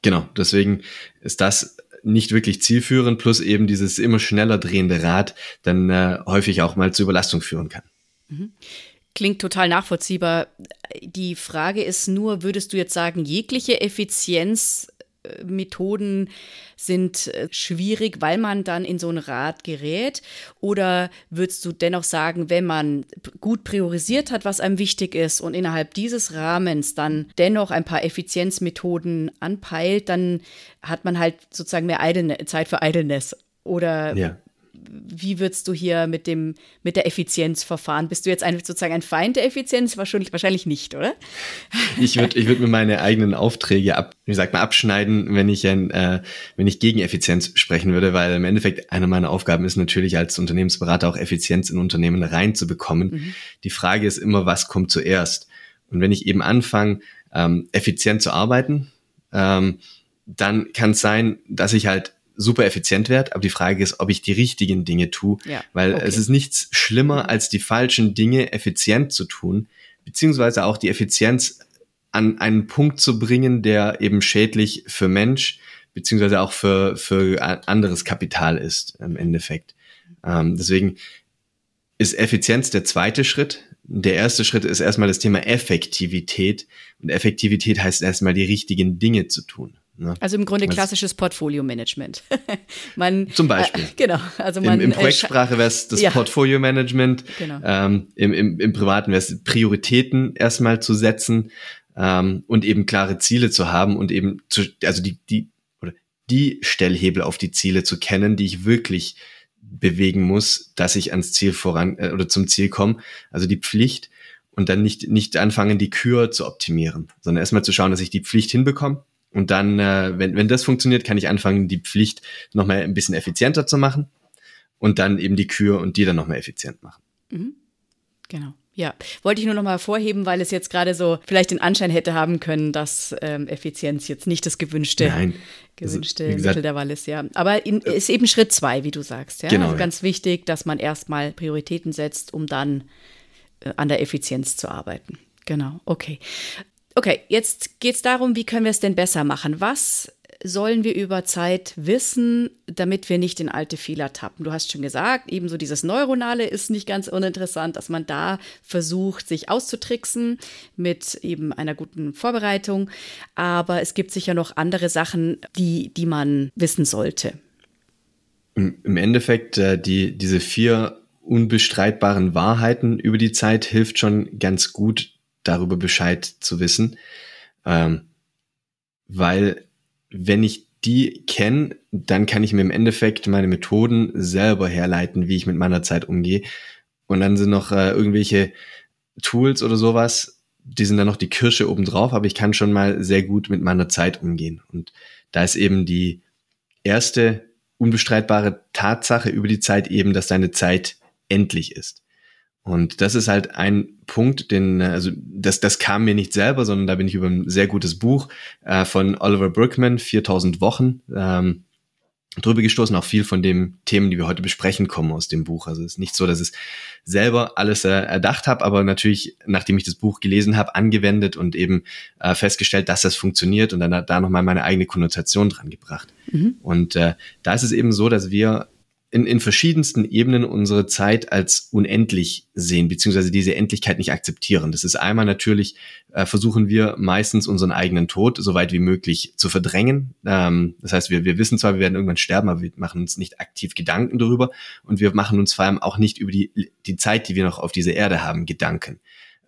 genau, 0.01 0.27
deswegen 0.35 0.81
ist 1.21 1.41
das 1.41 1.77
nicht 2.03 2.31
wirklich 2.31 2.61
zielführend, 2.63 3.19
plus 3.19 3.41
eben 3.41 3.67
dieses 3.67 3.99
immer 3.99 4.17
schneller 4.17 4.57
drehende 4.57 5.03
Rad 5.03 5.35
dann 5.61 5.89
äh, 5.89 6.19
häufig 6.25 6.63
auch 6.63 6.75
mal 6.75 6.93
zu 6.93 7.03
Überlastung 7.03 7.41
führen 7.41 7.69
kann. 7.69 7.83
Mhm. 8.27 8.53
Klingt 9.13 9.41
total 9.41 9.67
nachvollziehbar. 9.67 10.47
Die 11.01 11.35
Frage 11.35 11.83
ist 11.83 12.07
nur, 12.07 12.43
würdest 12.43 12.73
du 12.73 12.77
jetzt 12.77 12.93
sagen, 12.93 13.25
jegliche 13.25 13.81
Effizienz 13.81 14.87
Methoden 15.43 16.29
sind 16.75 17.27
äh, 17.27 17.47
schwierig, 17.51 18.17
weil 18.21 18.37
man 18.37 18.63
dann 18.63 18.85
in 18.85 18.99
so 18.99 19.09
ein 19.09 19.17
Rad 19.17 19.63
gerät? 19.63 20.21
Oder 20.59 21.09
würdest 21.29 21.63
du 21.65 21.71
dennoch 21.71 22.03
sagen, 22.03 22.49
wenn 22.49 22.65
man 22.65 23.05
gut 23.39 23.63
priorisiert 23.63 24.31
hat, 24.31 24.45
was 24.45 24.59
einem 24.59 24.79
wichtig 24.79 25.15
ist 25.15 25.41
und 25.41 25.53
innerhalb 25.53 25.93
dieses 25.93 26.33
Rahmens 26.33 26.95
dann 26.95 27.27
dennoch 27.37 27.71
ein 27.71 27.83
paar 27.83 28.03
Effizienzmethoden 28.03 29.31
anpeilt, 29.39 30.09
dann 30.09 30.41
hat 30.81 31.05
man 31.05 31.19
halt 31.19 31.35
sozusagen 31.51 31.85
mehr 31.85 31.99
Idle 32.01 32.45
Zeit 32.45 32.67
für 32.67 32.79
Idleness? 32.81 33.35
Oder 33.63 34.15
ja 34.15 34.37
wie 34.91 35.39
würdest 35.39 35.67
du 35.67 35.73
hier 35.73 36.07
mit 36.07 36.27
dem 36.27 36.55
mit 36.83 36.95
der 36.95 37.07
Effizienz 37.07 37.63
verfahren? 37.63 38.09
Bist 38.09 38.25
du 38.25 38.29
jetzt 38.29 38.43
ein, 38.43 38.57
sozusagen 38.57 38.93
ein 38.93 39.01
Feind 39.01 39.37
der 39.37 39.45
Effizienz? 39.45 39.97
Wahrscheinlich, 39.97 40.31
wahrscheinlich 40.31 40.65
nicht, 40.65 40.95
oder? 40.95 41.13
Ich 41.99 42.17
würde 42.17 42.37
ich 42.37 42.47
würd 42.47 42.59
mir 42.59 42.67
meine 42.67 43.01
eigenen 43.01 43.33
Aufträge 43.33 43.95
ab, 43.95 44.15
wie 44.25 44.33
sagt 44.33 44.53
man, 44.53 44.61
abschneiden, 44.61 45.33
wenn 45.33 45.49
ich 45.49 45.65
ein, 45.67 45.91
äh, 45.91 46.21
wenn 46.57 46.67
ich 46.67 46.79
gegen 46.79 46.99
Effizienz 46.99 47.51
sprechen 47.55 47.93
würde, 47.93 48.13
weil 48.13 48.33
im 48.33 48.43
Endeffekt 48.43 48.91
eine 48.91 49.07
meiner 49.07 49.29
Aufgaben 49.29 49.65
ist 49.65 49.77
natürlich 49.77 50.17
als 50.17 50.37
Unternehmensberater 50.37 51.07
auch 51.07 51.17
Effizienz 51.17 51.69
in 51.69 51.77
Unternehmen 51.77 52.23
reinzubekommen. 52.23 53.11
Mhm. 53.11 53.35
Die 53.63 53.69
Frage 53.69 54.07
ist 54.07 54.17
immer, 54.17 54.45
was 54.45 54.67
kommt 54.67 54.91
zuerst? 54.91 55.47
Und 55.89 56.01
wenn 56.01 56.11
ich 56.11 56.27
eben 56.27 56.41
anfange, 56.41 56.99
ähm, 57.33 57.69
effizient 57.71 58.21
zu 58.21 58.31
arbeiten, 58.31 58.91
ähm, 59.31 59.79
dann 60.25 60.73
kann 60.73 60.91
es 60.91 61.01
sein, 61.01 61.39
dass 61.47 61.73
ich 61.73 61.87
halt 61.87 62.13
super 62.41 62.65
effizient 62.65 63.09
werde, 63.09 63.33
aber 63.33 63.41
die 63.41 63.49
Frage 63.49 63.83
ist, 63.83 63.99
ob 63.99 64.09
ich 64.09 64.21
die 64.21 64.33
richtigen 64.33 64.85
Dinge 64.85 65.11
tue, 65.11 65.37
ja, 65.45 65.63
weil 65.73 65.93
okay. 65.93 66.03
es 66.05 66.17
ist 66.17 66.29
nichts 66.29 66.67
schlimmer, 66.71 67.29
als 67.29 67.49
die 67.49 67.59
falschen 67.59 68.13
Dinge 68.13 68.51
effizient 68.53 69.13
zu 69.13 69.25
tun, 69.25 69.67
beziehungsweise 70.05 70.65
auch 70.65 70.77
die 70.77 70.89
Effizienz 70.89 71.59
an 72.11 72.39
einen 72.39 72.67
Punkt 72.67 72.99
zu 72.99 73.19
bringen, 73.19 73.61
der 73.61 74.01
eben 74.01 74.21
schädlich 74.21 74.83
für 74.87 75.07
Mensch, 75.07 75.59
beziehungsweise 75.93 76.39
auch 76.41 76.51
für, 76.51 76.97
für 76.97 77.41
anderes 77.67 78.05
Kapital 78.05 78.57
ist 78.57 78.97
im 78.99 79.15
Endeffekt. 79.15 79.75
Ähm, 80.23 80.57
deswegen 80.57 80.97
ist 81.97 82.17
Effizienz 82.17 82.69
der 82.69 82.83
zweite 82.83 83.23
Schritt. 83.23 83.63
Der 83.83 84.15
erste 84.15 84.43
Schritt 84.43 84.65
ist 84.65 84.79
erstmal 84.79 85.07
das 85.07 85.19
Thema 85.19 85.45
Effektivität. 85.45 86.67
Und 87.01 87.09
Effektivität 87.09 87.81
heißt 87.81 88.01
erstmal 88.01 88.33
die 88.33 88.45
richtigen 88.45 88.99
Dinge 88.99 89.27
zu 89.27 89.41
tun. 89.43 89.77
Ne? 89.97 90.15
Also 90.19 90.37
im 90.37 90.45
Grunde 90.45 90.67
klassisches 90.67 91.13
Portfolio-Management. 91.13 92.23
Zum 93.33 93.47
Beispiel. 93.47 93.83
Äh, 93.83 93.87
genau. 93.95 94.19
Also 94.37 94.61
man, 94.61 94.79
Im, 94.79 94.91
im 94.91 94.91
Projektsprache 94.91 95.57
wäre 95.57 95.67
es 95.67 95.87
das 95.89 96.01
ja. 96.01 96.09
Portfolio-Management. 96.11 97.23
Genau. 97.37 97.59
Ähm, 97.63 98.07
im, 98.15 98.33
im, 98.33 98.59
Im 98.59 98.73
Privaten 98.73 99.11
wäre 99.11 99.19
es 99.19 99.43
Prioritäten 99.43 100.33
erstmal 100.35 100.81
zu 100.81 100.93
setzen 100.93 101.51
ähm, 101.95 102.43
und 102.47 102.65
eben 102.65 102.85
klare 102.85 103.17
Ziele 103.19 103.51
zu 103.51 103.71
haben 103.71 103.97
und 103.97 104.11
eben 104.11 104.41
zu, 104.49 104.63
also 104.83 105.03
die, 105.03 105.19
die, 105.29 105.49
oder 105.81 105.93
die 106.29 106.59
Stellhebel 106.61 107.21
auf 107.21 107.37
die 107.37 107.51
Ziele 107.51 107.83
zu 107.83 107.99
kennen, 107.99 108.35
die 108.35 108.45
ich 108.45 108.65
wirklich 108.65 109.17
bewegen 109.61 110.21
muss, 110.21 110.73
dass 110.75 110.95
ich 110.95 111.11
ans 111.11 111.33
Ziel 111.33 111.53
voran 111.53 111.97
äh, 111.97 112.11
oder 112.11 112.27
zum 112.27 112.47
Ziel 112.47 112.69
komme. 112.69 112.97
Also 113.29 113.47
die 113.47 113.57
Pflicht 113.57 114.09
und 114.51 114.69
dann 114.69 114.81
nicht, 114.83 115.09
nicht 115.09 115.37
anfangen, 115.37 115.77
die 115.77 115.89
Kür 115.89 116.31
zu 116.31 116.45
optimieren, 116.45 117.07
sondern 117.21 117.41
erstmal 117.41 117.63
zu 117.63 117.71
schauen, 117.71 117.91
dass 117.91 118.01
ich 118.01 118.09
die 118.09 118.21
Pflicht 118.21 118.51
hinbekomme. 118.51 119.03
Und 119.33 119.51
dann, 119.51 119.79
äh, 119.79 120.17
wenn, 120.17 120.35
wenn 120.35 120.47
das 120.47 120.63
funktioniert, 120.63 121.03
kann 121.03 121.17
ich 121.17 121.29
anfangen, 121.29 121.67
die 121.67 121.79
Pflicht 121.79 122.21
nochmal 122.53 122.81
ein 122.81 122.93
bisschen 122.93 123.15
effizienter 123.15 123.65
zu 123.65 123.77
machen 123.77 124.09
und 124.77 124.99
dann 124.99 125.19
eben 125.19 125.35
die 125.35 125.47
Kür 125.47 125.79
und 125.79 125.97
die 125.97 126.05
dann 126.05 126.15
nochmal 126.17 126.37
effizient 126.37 126.83
machen. 126.83 127.01
Mhm. 127.29 127.55
Genau. 128.27 128.53
Ja, 128.73 128.93
wollte 129.21 129.41
ich 129.41 129.45
nur 129.45 129.53
noch 129.53 129.63
mal 129.63 129.71
hervorheben, 129.71 130.25
weil 130.25 130.39
es 130.39 130.49
jetzt 130.49 130.69
gerade 130.69 130.95
so 130.95 131.19
vielleicht 131.27 131.51
den 131.51 131.59
Anschein 131.59 131.91
hätte 131.91 132.13
haben 132.13 132.39
können, 132.39 132.71
dass 132.71 133.13
ähm, 133.21 133.47
Effizienz 133.47 134.07
jetzt 134.07 134.27
nicht 134.27 134.45
das 134.45 134.57
gewünschte, 134.57 135.07
Nein. 135.07 135.33
gewünschte 135.75 136.23
also, 136.23 136.37
gesagt, 136.37 136.55
Mittel 136.55 136.61
der 136.63 136.75
Wahl 136.75 136.89
ist, 136.89 137.05
ja. 137.05 137.25
Aber 137.33 137.65
in, 137.65 137.81
ist 137.81 138.09
eben 138.09 138.27
Schritt 138.27 138.53
zwei, 138.53 138.85
wie 138.85 138.91
du 138.91 139.01
sagst, 139.01 139.43
ja. 139.43 139.49
Genau, 139.49 139.65
also 139.65 139.77
ganz 139.77 139.99
ja. 139.99 140.03
wichtig, 140.03 140.45
dass 140.45 140.65
man 140.65 140.79
erstmal 140.79 141.33
Prioritäten 141.33 141.91
setzt, 141.91 142.33
um 142.33 142.47
dann 142.47 142.85
äh, 143.59 143.73
an 143.75 143.89
der 143.89 144.01
Effizienz 144.01 144.55
zu 144.55 144.69
arbeiten. 144.69 145.19
Genau, 145.45 145.81
okay. 145.83 146.19
Okay, 146.95 147.21
jetzt 147.29 147.79
geht 147.79 147.95
es 147.95 148.01
darum, 148.01 148.35
wie 148.35 148.45
können 148.45 148.65
wir 148.65 148.71
es 148.71 148.79
denn 148.79 148.95
besser 148.95 149.23
machen? 149.23 149.61
Was 149.61 150.11
sollen 150.43 150.83
wir 150.83 150.95
über 150.95 151.23
Zeit 151.23 151.73
wissen, 151.75 152.49
damit 152.65 153.09
wir 153.09 153.17
nicht 153.17 153.39
in 153.39 153.49
alte 153.49 153.77
Fehler 153.77 154.11
tappen? 154.11 154.43
Du 154.43 154.51
hast 154.51 154.71
schon 154.71 154.81
gesagt, 154.81 155.31
ebenso 155.31 155.57
dieses 155.57 155.83
Neuronale 155.83 156.45
ist 156.45 156.69
nicht 156.69 156.87
ganz 156.87 157.07
uninteressant, 157.07 157.75
dass 157.75 157.89
man 157.89 158.05
da 158.05 158.39
versucht, 158.63 159.27
sich 159.27 159.49
auszutricksen 159.49 160.39
mit 160.75 161.15
eben 161.21 161.53
einer 161.53 161.75
guten 161.75 162.13
Vorbereitung. 162.13 162.89
Aber 163.35 163.81
es 163.81 163.93
gibt 163.93 164.11
sicher 164.11 164.33
noch 164.33 164.57
andere 164.57 164.89
Sachen, 164.89 165.37
die, 165.57 165.93
die 165.93 166.05
man 166.05 166.51
wissen 166.55 166.85
sollte. 166.85 167.33
Im 168.55 168.97
Endeffekt, 168.97 169.57
äh, 169.57 169.79
die, 169.79 170.17
diese 170.17 170.39
vier 170.39 170.97
unbestreitbaren 171.21 172.35
Wahrheiten 172.35 172.99
über 172.99 173.17
die 173.17 173.31
Zeit 173.31 173.63
hilft 173.63 173.99
schon 173.99 174.39
ganz 174.39 174.73
gut, 174.73 175.13
darüber 175.43 175.77
Bescheid 175.77 176.25
zu 176.25 176.59
wissen. 176.59 176.97
Ähm, 177.65 178.09
weil 179.07 179.65
wenn 180.09 180.43
ich 180.43 180.67
die 180.83 181.25
kenne, 181.27 181.75
dann 181.91 182.25
kann 182.25 182.43
ich 182.43 182.53
mir 182.53 182.61
im 182.61 182.71
Endeffekt 182.71 183.27
meine 183.27 183.47
Methoden 183.47 184.11
selber 184.15 184.67
herleiten, 184.67 185.27
wie 185.27 185.35
ich 185.35 185.45
mit 185.45 185.55
meiner 185.55 185.83
Zeit 185.83 186.05
umgehe. 186.05 186.41
Und 187.07 187.19
dann 187.19 187.37
sind 187.37 187.49
noch 187.49 187.71
äh, 187.71 187.91
irgendwelche 187.91 188.53
Tools 189.21 189.61
oder 189.61 189.75
sowas, 189.75 190.41
die 190.63 190.85
sind 190.85 190.97
dann 190.97 191.07
noch 191.07 191.17
die 191.17 191.29
Kirsche 191.29 191.69
obendrauf, 191.69 192.13
aber 192.13 192.25
ich 192.25 192.35
kann 192.35 192.53
schon 192.53 192.71
mal 192.71 193.03
sehr 193.03 193.23
gut 193.23 193.49
mit 193.49 193.61
meiner 193.61 193.89
Zeit 193.89 194.21
umgehen. 194.21 194.61
Und 194.71 194.93
da 195.31 195.43
ist 195.43 195.55
eben 195.55 195.85
die 195.85 196.21
erste 196.83 197.49
unbestreitbare 197.77 198.63
Tatsache 198.73 199.29
über 199.29 199.47
die 199.47 199.59
Zeit 199.59 199.87
eben, 199.87 200.13
dass 200.13 200.27
deine 200.27 200.51
Zeit 200.51 200.97
endlich 201.29 201.75
ist. 201.75 202.03
Und 202.63 203.01
das 203.01 203.15
ist 203.15 203.27
halt 203.27 203.55
ein 203.55 203.97
Punkt, 204.05 204.51
den, 204.51 204.81
also 204.81 205.11
das, 205.15 205.59
das 205.59 205.79
kam 205.79 206.05
mir 206.05 206.13
nicht 206.13 206.31
selber, 206.33 206.65
sondern 206.65 206.87
da 206.87 206.95
bin 206.95 207.07
ich 207.07 207.15
über 207.15 207.27
ein 207.27 207.49
sehr 207.49 207.67
gutes 207.67 207.97
Buch 207.97 208.27
äh, 208.63 208.85
von 208.85 209.17
Oliver 209.17 209.49
Berkman, 209.49 209.97
4000 209.97 210.61
Wochen, 210.61 211.01
ähm, 211.15 211.63
drüber 212.39 212.61
gestoßen. 212.61 212.95
Auch 212.95 213.03
viel 213.03 213.23
von 213.23 213.41
den 213.41 213.79
Themen, 213.85 214.11
die 214.11 214.17
wir 214.17 214.27
heute 214.27 214.43
besprechen, 214.43 214.87
kommen 214.87 215.11
aus 215.11 215.27
dem 215.27 215.43
Buch. 215.43 215.67
Also 215.67 215.83
es 215.83 215.93
ist 215.93 215.97
nicht 215.97 216.15
so, 216.15 216.27
dass 216.27 216.39
ich 216.39 216.51
selber 217.03 217.57
alles 217.57 217.83
äh, 217.83 217.89
erdacht 217.89 218.45
habe, 218.47 218.63
aber 218.63 218.83
natürlich, 218.83 219.37
nachdem 219.47 219.77
ich 219.77 219.83
das 219.83 219.95
Buch 219.95 220.19
gelesen 220.19 220.55
habe, 220.55 220.75
angewendet 220.75 221.35
und 221.35 221.55
eben 221.55 221.83
äh, 222.19 222.35
festgestellt, 222.35 222.89
dass 222.89 223.01
das 223.01 223.15
funktioniert 223.15 223.73
und 223.73 223.79
dann 223.79 224.05
da 224.05 224.21
nochmal 224.21 224.43
meine 224.43 224.63
eigene 224.63 224.85
Konnotation 224.85 225.49
dran 225.49 225.71
gebracht. 225.71 226.13
Mhm. 226.31 226.57
Und 226.61 226.95
äh, 226.95 227.15
da 227.41 227.53
ist 227.53 227.63
es 227.63 227.71
eben 227.71 227.91
so, 227.91 228.07
dass 228.07 228.29
wir 228.29 228.67
in, 229.11 229.27
in 229.27 229.41
verschiedensten 229.41 230.05
Ebenen 230.05 230.45
unsere 230.45 230.85
Zeit 230.85 231.33
als 231.33 231.67
unendlich 231.71 232.47
sehen, 232.53 232.87
beziehungsweise 232.87 233.29
diese 233.29 233.53
Endlichkeit 233.55 233.97
nicht 233.97 234.13
akzeptieren. 234.13 234.71
Das 234.71 234.85
ist 234.85 234.95
einmal 234.95 235.25
natürlich, 235.25 235.75
äh, 236.13 236.25
versuchen 236.25 236.69
wir 236.69 236.95
meistens 236.97 237.45
unseren 237.45 237.73
eigenen 237.73 238.07
Tod 238.07 238.37
so 238.41 238.53
weit 238.53 238.71
wie 238.71 238.79
möglich 238.79 239.33
zu 239.35 239.49
verdrängen. 239.49 240.15
Ähm, 240.25 240.75
das 240.79 240.93
heißt, 240.93 241.09
wir, 241.09 241.25
wir 241.25 241.37
wissen 241.37 241.57
zwar, 241.57 241.73
wir 241.73 241.81
werden 241.81 241.95
irgendwann 241.95 242.15
sterben, 242.15 242.47
aber 242.47 242.61
wir 242.61 242.71
machen 242.77 243.01
uns 243.01 243.17
nicht 243.17 243.41
aktiv 243.41 243.75
Gedanken 243.75 244.17
darüber 244.17 244.49
und 244.83 245.01
wir 245.01 245.13
machen 245.13 245.39
uns 245.39 245.53
vor 245.53 245.65
allem 245.65 245.79
auch 245.79 245.97
nicht 245.97 246.17
über 246.17 246.31
die, 246.31 246.71
die 246.85 246.95
Zeit, 246.95 247.27
die 247.27 247.35
wir 247.35 247.43
noch 247.43 247.59
auf 247.59 247.73
dieser 247.73 247.93
Erde 247.93 248.23
haben, 248.23 248.45
Gedanken. 248.45 249.01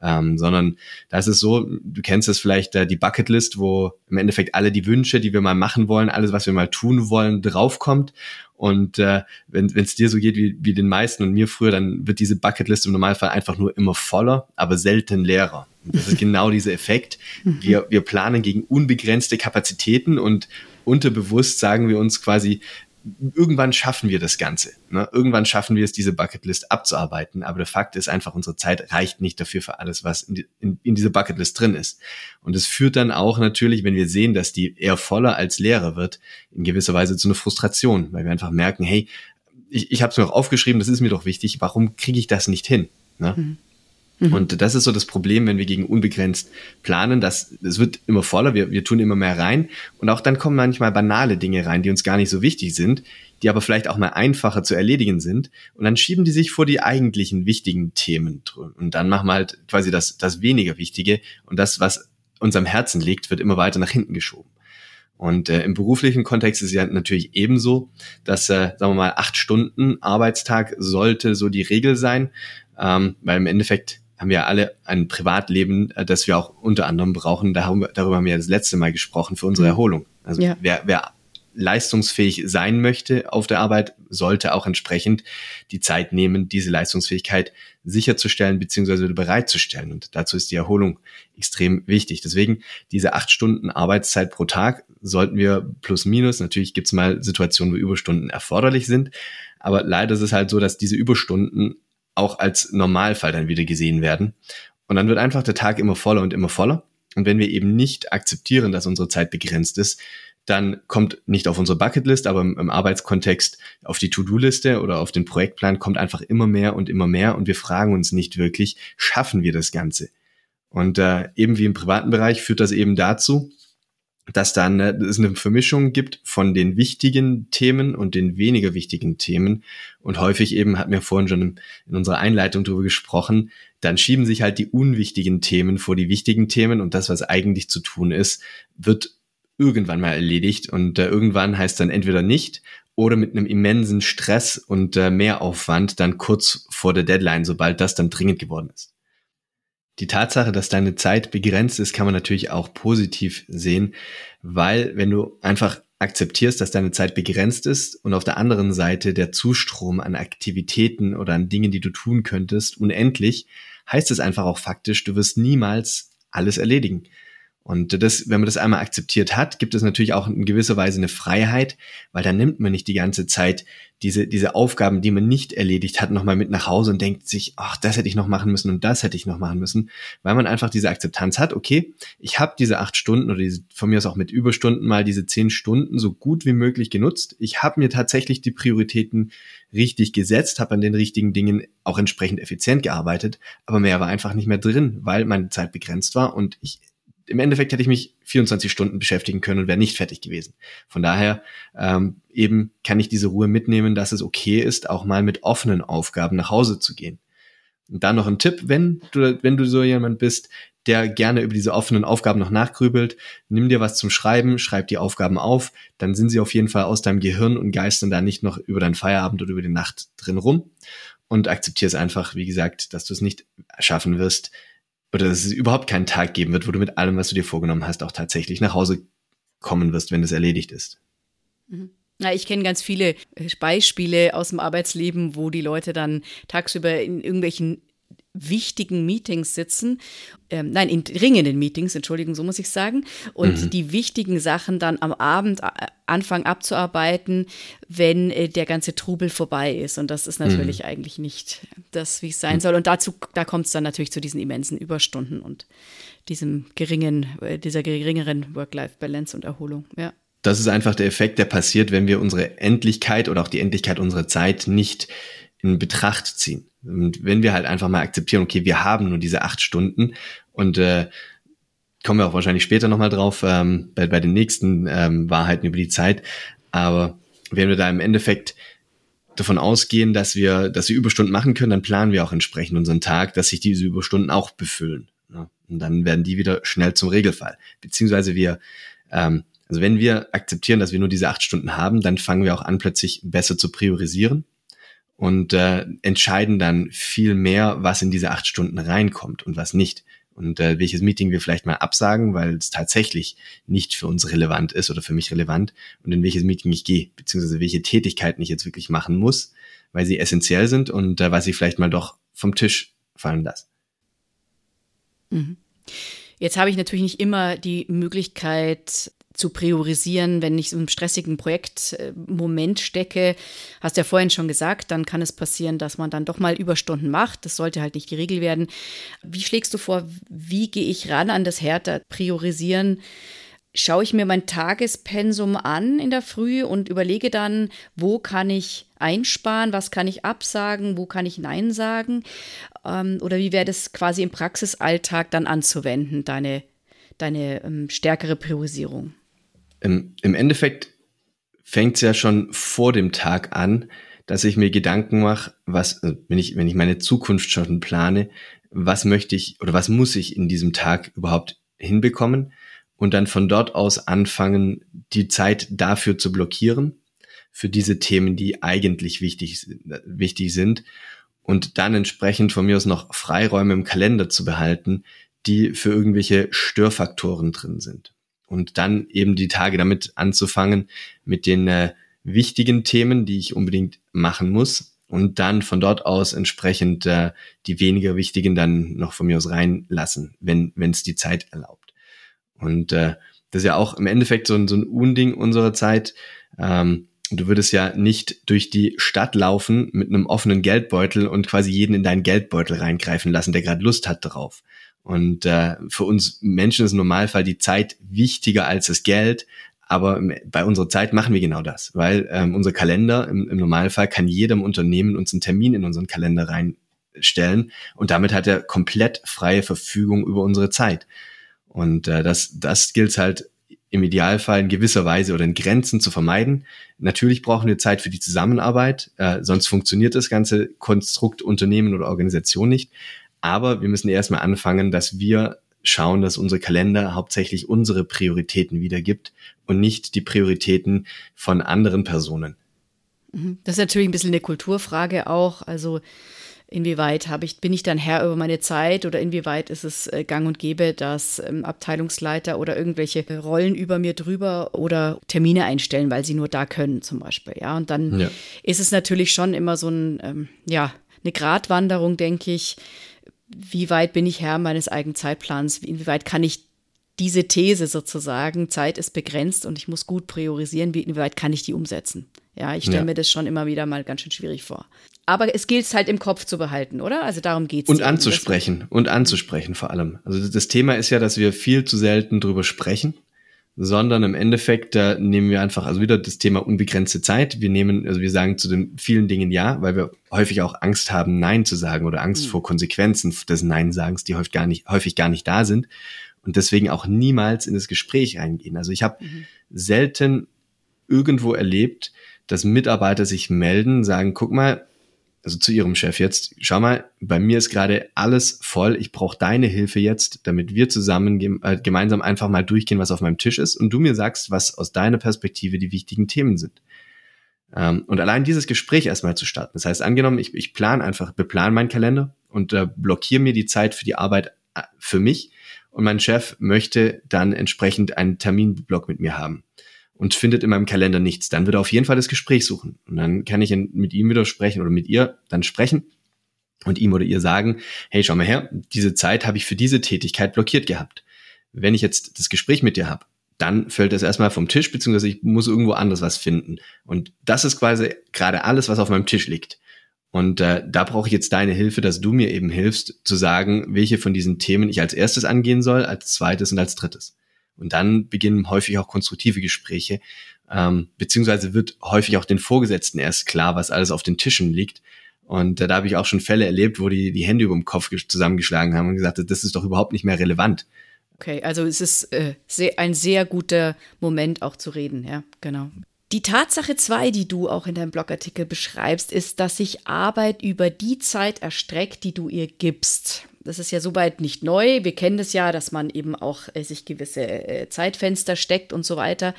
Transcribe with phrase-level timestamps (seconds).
[0.04, 0.78] Ähm, sondern
[1.08, 4.86] da ist so, du kennst es vielleicht, äh, die Bucketlist, wo im Endeffekt alle die
[4.86, 8.14] Wünsche, die wir mal machen wollen, alles, was wir mal tun wollen, draufkommt.
[8.56, 12.08] Und äh, wenn es dir so geht wie, wie den meisten und mir früher, dann
[12.08, 15.68] wird diese Bucketlist im Normalfall einfach nur immer voller, aber selten leerer.
[15.86, 17.18] Und das ist genau dieser Effekt.
[17.44, 17.58] Mhm.
[17.62, 20.48] Wir, wir planen gegen unbegrenzte Kapazitäten und
[20.86, 22.62] unterbewusst sagen wir uns quasi,
[23.34, 24.72] irgendwann schaffen wir das Ganze.
[24.90, 25.10] Ne?
[25.12, 27.44] Irgendwann schaffen wir es, diese Bucketlist abzuarbeiten.
[27.44, 30.46] Aber der Fakt ist einfach, unsere Zeit reicht nicht dafür für alles, was in, die,
[30.60, 32.00] in, in dieser Bucketlist drin ist.
[32.42, 35.96] Und es führt dann auch natürlich, wenn wir sehen, dass die eher voller als leerer
[35.96, 36.20] wird,
[36.52, 39.10] in gewisser Weise zu einer Frustration, weil wir einfach merken, hey,
[39.70, 42.28] ich, ich habe es mir auch aufgeschrieben, das ist mir doch wichtig, warum kriege ich
[42.28, 42.90] das nicht hin?
[43.18, 43.34] Ne?
[43.36, 43.58] Mhm.
[44.24, 44.34] Mhm.
[44.34, 46.50] Und das ist so das Problem, wenn wir gegen unbegrenzt
[46.82, 50.38] planen, dass es wird immer voller, wir, wir tun immer mehr rein und auch dann
[50.38, 53.04] kommen manchmal banale Dinge rein, die uns gar nicht so wichtig sind,
[53.42, 56.66] die aber vielleicht auch mal einfacher zu erledigen sind und dann schieben die sich vor
[56.66, 58.42] die eigentlichen wichtigen Themen
[58.78, 62.66] und dann machen wir halt quasi das, das weniger Wichtige und das, was uns am
[62.66, 64.50] Herzen liegt, wird immer weiter nach hinten geschoben.
[65.16, 67.90] Und äh, im beruflichen Kontext ist es ja natürlich ebenso,
[68.26, 72.32] dass, äh, sagen wir mal, acht Stunden Arbeitstag sollte so die Regel sein,
[72.78, 77.14] ähm, weil im Endeffekt haben wir alle ein Privatleben, äh, das wir auch unter anderem
[77.14, 77.54] brauchen.
[77.54, 79.72] Darüber haben wir das letzte Mal gesprochen für unsere mhm.
[79.72, 80.06] Erholung.
[80.24, 80.58] Also ja.
[80.62, 81.14] wer, wer
[81.56, 85.24] leistungsfähig sein möchte auf der Arbeit, sollte auch entsprechend
[85.72, 87.52] die Zeit nehmen, diese Leistungsfähigkeit
[87.84, 89.14] sicherzustellen bzw.
[89.14, 89.92] bereitzustellen.
[89.92, 91.00] Und dazu ist die Erholung
[91.38, 92.22] extrem wichtig.
[92.22, 97.22] Deswegen diese acht Stunden Arbeitszeit pro Tag sollten wir plus minus, natürlich gibt es mal
[97.22, 99.12] Situationen, wo Überstunden erforderlich sind,
[99.60, 101.76] aber leider ist es halt so, dass diese Überstunden
[102.16, 104.34] auch als Normalfall dann wieder gesehen werden.
[104.88, 106.84] Und dann wird einfach der Tag immer voller und immer voller.
[107.16, 110.00] Und wenn wir eben nicht akzeptieren, dass unsere Zeit begrenzt ist,
[110.46, 115.26] dann kommt nicht auf unsere Bucketlist, aber im, Arbeitskontext auf die To-Do-Liste oder auf den
[115.26, 119.42] Projektplan kommt einfach immer mehr und immer mehr und wir fragen uns nicht wirklich, schaffen
[119.42, 120.10] wir das Ganze?
[120.70, 123.52] Und äh, eben wie im privaten Bereich führt das eben dazu,
[124.32, 129.18] dass dann äh, es eine Vermischung gibt von den wichtigen Themen und den weniger wichtigen
[129.18, 129.64] Themen.
[130.00, 133.52] Und häufig eben, hatten wir vorhin schon in unserer Einleitung darüber gesprochen,
[133.82, 137.70] dann schieben sich halt die unwichtigen Themen vor die wichtigen Themen und das, was eigentlich
[137.70, 138.42] zu tun ist,
[138.78, 139.18] wird
[139.58, 142.62] irgendwann mal erledigt und äh, irgendwann heißt dann entweder nicht
[142.96, 147.96] oder mit einem immensen Stress und äh, Mehraufwand dann kurz vor der Deadline, sobald das
[147.96, 148.94] dann dringend geworden ist.
[150.00, 153.94] Die Tatsache, dass deine Zeit begrenzt ist, kann man natürlich auch positiv sehen,
[154.42, 159.14] weil wenn du einfach akzeptierst, dass deine Zeit begrenzt ist und auf der anderen Seite
[159.14, 163.48] der Zustrom an Aktivitäten oder an Dingen, die du tun könntest, unendlich,
[163.92, 167.04] heißt es einfach auch faktisch, du wirst niemals alles erledigen.
[167.64, 171.00] Und das, wenn man das einmal akzeptiert hat, gibt es natürlich auch in gewisser Weise
[171.00, 171.78] eine Freiheit,
[172.12, 173.64] weil dann nimmt man nicht die ganze Zeit
[174.02, 177.54] diese, diese Aufgaben, die man nicht erledigt hat, nochmal mit nach Hause und denkt sich,
[177.56, 179.90] ach, das hätte ich noch machen müssen und das hätte ich noch machen müssen,
[180.24, 183.90] weil man einfach diese Akzeptanz hat, okay, ich habe diese acht Stunden oder diese, von
[183.90, 187.38] mir aus auch mit Überstunden mal diese zehn Stunden so gut wie möglich genutzt.
[187.40, 189.32] Ich habe mir tatsächlich die Prioritäten
[189.74, 194.34] richtig gesetzt, habe an den richtigen Dingen auch entsprechend effizient gearbeitet, aber mehr war einfach
[194.34, 196.82] nicht mehr drin, weil meine Zeit begrenzt war und ich
[197.26, 200.54] im Endeffekt hätte ich mich 24 Stunden beschäftigen können und wäre nicht fertig gewesen.
[200.88, 201.44] Von daher
[201.78, 205.82] ähm, eben kann ich diese Ruhe mitnehmen, dass es okay ist, auch mal mit offenen
[205.82, 207.20] Aufgaben nach Hause zu gehen.
[207.90, 210.50] Und dann noch ein Tipp, wenn du, wenn du so jemand bist,
[210.86, 213.16] der gerne über diese offenen Aufgaben noch nachgrübelt,
[213.48, 216.84] nimm dir was zum Schreiben, schreib die Aufgaben auf, dann sind sie auf jeden Fall
[216.84, 220.08] aus deinem Gehirn und geistern da nicht noch über deinen Feierabend oder über die Nacht
[220.18, 220.72] drin rum
[221.30, 223.46] und akzeptiere es einfach, wie gesagt, dass du es nicht
[223.80, 224.52] schaffen wirst,
[225.14, 227.44] oder dass es überhaupt keinen Tag geben wird, wo du mit allem, was du dir
[227.44, 229.06] vorgenommen hast, auch tatsächlich nach Hause
[229.60, 231.00] kommen wirst, wenn es erledigt ist.
[231.68, 231.92] Mhm.
[232.20, 237.02] Ja, ich kenne ganz viele äh, Beispiele aus dem Arbeitsleben, wo die Leute dann tagsüber
[237.02, 237.82] in irgendwelchen
[238.34, 240.00] wichtigen Meetings sitzen,
[240.50, 243.70] ähm, nein, in dringenden Meetings, Entschuldigung, so muss ich sagen, und mhm.
[243.70, 245.68] die wichtigen Sachen dann am Abend äh,
[246.08, 247.46] anfangen abzuarbeiten,
[247.88, 249.98] wenn äh, der ganze Trubel vorbei ist.
[249.98, 250.86] Und das ist natürlich mhm.
[250.86, 252.62] eigentlich nicht das, wie es sein mhm.
[252.62, 252.76] soll.
[252.76, 255.68] Und dazu, da kommt es dann natürlich zu diesen immensen Überstunden und
[256.28, 260.14] diesem geringen, äh, dieser geringeren Work-Life-Balance und Erholung, ja.
[260.42, 263.98] Das ist einfach der Effekt, der passiert, wenn wir unsere Endlichkeit oder auch die Endlichkeit
[263.98, 265.08] unserer Zeit nicht
[265.64, 266.66] in Betracht ziehen.
[266.84, 270.14] Und wenn wir halt einfach mal akzeptieren, okay, wir haben nur diese acht Stunden
[270.52, 271.08] und äh,
[272.04, 275.78] kommen wir auch wahrscheinlich später nochmal drauf, ähm, bei, bei den nächsten ähm, Wahrheiten über
[275.78, 276.22] die Zeit.
[276.72, 277.18] Aber
[277.50, 278.56] wenn wir da im Endeffekt
[279.38, 283.00] davon ausgehen, dass wir, dass wir Überstunden machen können, dann planen wir auch entsprechend unseren
[283.00, 285.08] Tag, dass sich diese Überstunden auch befüllen.
[285.30, 285.50] Ne?
[285.70, 287.58] Und dann werden die wieder schnell zum Regelfall.
[287.80, 288.60] Beziehungsweise wir,
[289.10, 292.54] ähm, also wenn wir akzeptieren, dass wir nur diese acht Stunden haben, dann fangen wir
[292.54, 294.44] auch an, plötzlich besser zu priorisieren
[295.16, 300.04] und äh, entscheiden dann viel mehr, was in diese acht Stunden reinkommt und was nicht.
[300.36, 304.72] Und äh, welches Meeting wir vielleicht mal absagen, weil es tatsächlich nicht für uns relevant
[304.72, 305.74] ist oder für mich relevant
[306.04, 309.54] und in welches Meeting ich gehe, beziehungsweise welche Tätigkeiten ich jetzt wirklich machen muss,
[309.92, 313.66] weil sie essentiell sind und äh, was ich vielleicht mal doch vom Tisch fallen lasse.
[315.30, 315.58] Mhm.
[316.40, 322.80] Jetzt habe ich natürlich nicht immer die Möglichkeit, zu priorisieren, wenn ich einem stressigen Projektmoment
[322.80, 323.36] stecke.
[323.82, 327.10] Hast ja vorhin schon gesagt, dann kann es passieren, dass man dann doch mal Überstunden
[327.10, 327.46] macht.
[327.46, 328.68] Das sollte halt nicht die Regel werden.
[329.24, 333.02] Wie schlägst du vor, wie gehe ich ran an das härter priorisieren?
[333.76, 338.86] Schaue ich mir mein Tagespensum an in der Früh und überlege dann, wo kann ich
[339.00, 342.24] einsparen, was kann ich absagen, wo kann ich Nein sagen?
[342.86, 346.62] Ähm, oder wie wäre das quasi im Praxisalltag dann anzuwenden, deine,
[347.18, 349.16] deine ähm, stärkere Priorisierung?
[349.84, 350.94] Im, im Endeffekt
[351.62, 353.92] fängt es ja schon vor dem Tag an,
[354.26, 358.30] dass ich mir Gedanken mache, was, äh, wenn ich, wenn ich meine Zukunft schon plane,
[358.72, 362.54] was möchte ich oder was muss ich in diesem Tag überhaupt hinbekommen
[362.96, 367.02] und dann von dort aus anfangen, die Zeit dafür zu blockieren,
[367.52, 369.68] für diese Themen, die eigentlich wichtig,
[370.06, 370.86] wichtig sind
[371.42, 375.04] und dann entsprechend von mir aus noch Freiräume im Kalender zu behalten,
[375.46, 378.14] die für irgendwelche Störfaktoren drin sind
[378.54, 380.88] und dann eben die Tage damit anzufangen
[381.26, 386.34] mit den äh, wichtigen Themen, die ich unbedingt machen muss und dann von dort aus
[386.34, 387.32] entsprechend äh,
[387.66, 391.96] die weniger wichtigen dann noch von mir aus reinlassen, wenn wenn es die Zeit erlaubt.
[392.60, 393.16] Und äh,
[393.50, 396.14] das ist ja auch im Endeffekt so ein, so ein Unding unserer Zeit.
[396.60, 401.72] Ähm, du würdest ja nicht durch die Stadt laufen mit einem offenen Geldbeutel und quasi
[401.72, 404.62] jeden in deinen Geldbeutel reingreifen lassen, der gerade Lust hat darauf.
[405.04, 409.46] Und äh, für uns Menschen ist im Normalfall die Zeit wichtiger als das Geld,
[409.88, 414.08] Aber bei unserer Zeit machen wir genau das, weil ähm, unser Kalender im, im Normalfall
[414.08, 419.22] kann jedem Unternehmen uns einen Termin in unseren Kalender reinstellen und damit hat er komplett
[419.26, 421.06] freie Verfügung über unsere Zeit.
[421.68, 423.50] Und äh, das, das gilt halt
[423.90, 426.66] im Idealfall in gewisser Weise oder in Grenzen zu vermeiden.
[426.98, 432.08] Natürlich brauchen wir Zeit für die Zusammenarbeit, äh, sonst funktioniert das ganze Konstrukt Unternehmen oder
[432.08, 432.92] Organisation nicht.
[433.44, 439.34] Aber wir müssen erstmal anfangen, dass wir schauen, dass unser Kalender hauptsächlich unsere Prioritäten wiedergibt
[439.68, 442.56] und nicht die Prioritäten von anderen Personen.
[443.34, 443.58] Mhm.
[443.66, 445.62] Das ist natürlich ein bisschen eine Kulturfrage auch.
[445.62, 446.00] Also
[446.68, 450.24] inwieweit habe ich, bin ich dann Herr über meine Zeit oder inwieweit ist es äh,
[450.24, 456.10] gang und gäbe, dass ähm, Abteilungsleiter oder irgendwelche Rollen über mir drüber oder Termine einstellen,
[456.10, 457.56] weil sie nur da können zum Beispiel.
[457.60, 458.32] Ja, und dann ja.
[458.64, 460.94] ist es natürlich schon immer so ein, ähm, ja,
[461.26, 462.78] eine Gratwanderung, denke ich
[463.56, 466.66] wie weit bin ich Herr meines eigenen Zeitplans, inwieweit kann ich
[467.20, 471.64] diese These sozusagen, Zeit ist begrenzt und ich muss gut priorisieren, wie inwieweit kann ich
[471.64, 472.28] die umsetzen?
[472.56, 473.06] Ja, ich stelle ja.
[473.06, 474.86] mir das schon immer wieder mal ganz schön schwierig vor.
[475.26, 477.24] Aber es gilt es halt im Kopf zu behalten, oder?
[477.24, 477.90] Also darum geht es.
[477.90, 478.86] Und anzusprechen.
[478.90, 480.20] Und anzusprechen vor allem.
[480.26, 483.16] Also das Thema ist ja, dass wir viel zu selten drüber sprechen
[483.76, 487.60] sondern im Endeffekt da nehmen wir einfach, also wieder das Thema unbegrenzte Zeit.
[487.60, 491.12] Wir nehmen, also wir sagen zu den vielen Dingen ja, weil wir häufig auch Angst
[491.12, 492.50] haben, Nein zu sagen oder Angst mhm.
[492.50, 495.88] vor Konsequenzen des Nein-Sagens, die häufig gar nicht, häufig gar nicht da sind
[496.46, 498.78] und deswegen auch niemals in das Gespräch reingehen.
[498.78, 499.46] Also ich habe mhm.
[499.72, 500.48] selten
[501.08, 502.14] irgendwo erlebt,
[502.48, 504.86] dass Mitarbeiter sich melden, sagen, guck mal,
[505.44, 509.38] also zu ihrem Chef jetzt, schau mal, bei mir ist gerade alles voll, ich brauche
[509.38, 513.60] deine Hilfe jetzt, damit wir zusammen äh, gemeinsam einfach mal durchgehen, was auf meinem Tisch
[513.60, 516.82] ist und du mir sagst, was aus deiner Perspektive die wichtigen Themen sind.
[517.76, 519.74] Ähm, und allein dieses Gespräch erstmal zu starten.
[519.74, 523.66] Das heißt, angenommen, ich, ich plane einfach, beplan meinen Kalender und äh, blockiere mir die
[523.66, 525.52] Zeit für die Arbeit äh, für mich
[525.90, 529.64] und mein Chef möchte dann entsprechend einen Terminblock mit mir haben
[530.16, 533.00] und findet in meinem Kalender nichts, dann wird er auf jeden Fall das Gespräch suchen.
[533.08, 536.04] Und dann kann ich mit ihm wieder sprechen oder mit ihr dann sprechen
[536.86, 540.02] und ihm oder ihr sagen, hey, schau mal her, diese Zeit habe ich für diese
[540.02, 541.24] Tätigkeit blockiert gehabt.
[541.72, 543.26] Wenn ich jetzt das Gespräch mit dir habe,
[543.58, 546.78] dann fällt das erstmal vom Tisch, beziehungsweise ich muss irgendwo anders was finden.
[547.06, 549.80] Und das ist quasi gerade alles, was auf meinem Tisch liegt.
[550.32, 553.86] Und äh, da brauche ich jetzt deine Hilfe, dass du mir eben hilfst, zu sagen,
[553.90, 557.36] welche von diesen Themen ich als erstes angehen soll, als zweites und als drittes.
[557.78, 560.20] Und dann beginnen häufig auch konstruktive Gespräche,
[560.72, 565.02] ähm, beziehungsweise wird häufig auch den Vorgesetzten erst klar, was alles auf den Tischen liegt.
[565.46, 567.86] Und äh, da habe ich auch schon Fälle erlebt, wo die die Hände über dem
[567.86, 570.86] Kopf zusammengeschlagen haben und gesagt, das ist doch überhaupt nicht mehr relevant.
[571.36, 575.90] Okay, also es ist äh, sehr, ein sehr guter Moment auch zu reden, ja, genau.
[576.32, 580.90] Die Tatsache zwei, die du auch in deinem Blogartikel beschreibst, ist, dass sich Arbeit über
[580.90, 583.48] die Zeit erstreckt, die du ihr gibst.
[583.64, 585.04] Das ist ja soweit nicht neu.
[585.04, 589.06] Wir kennen das ja, dass man eben auch äh, sich gewisse äh, Zeitfenster steckt und
[589.06, 589.54] so weiter.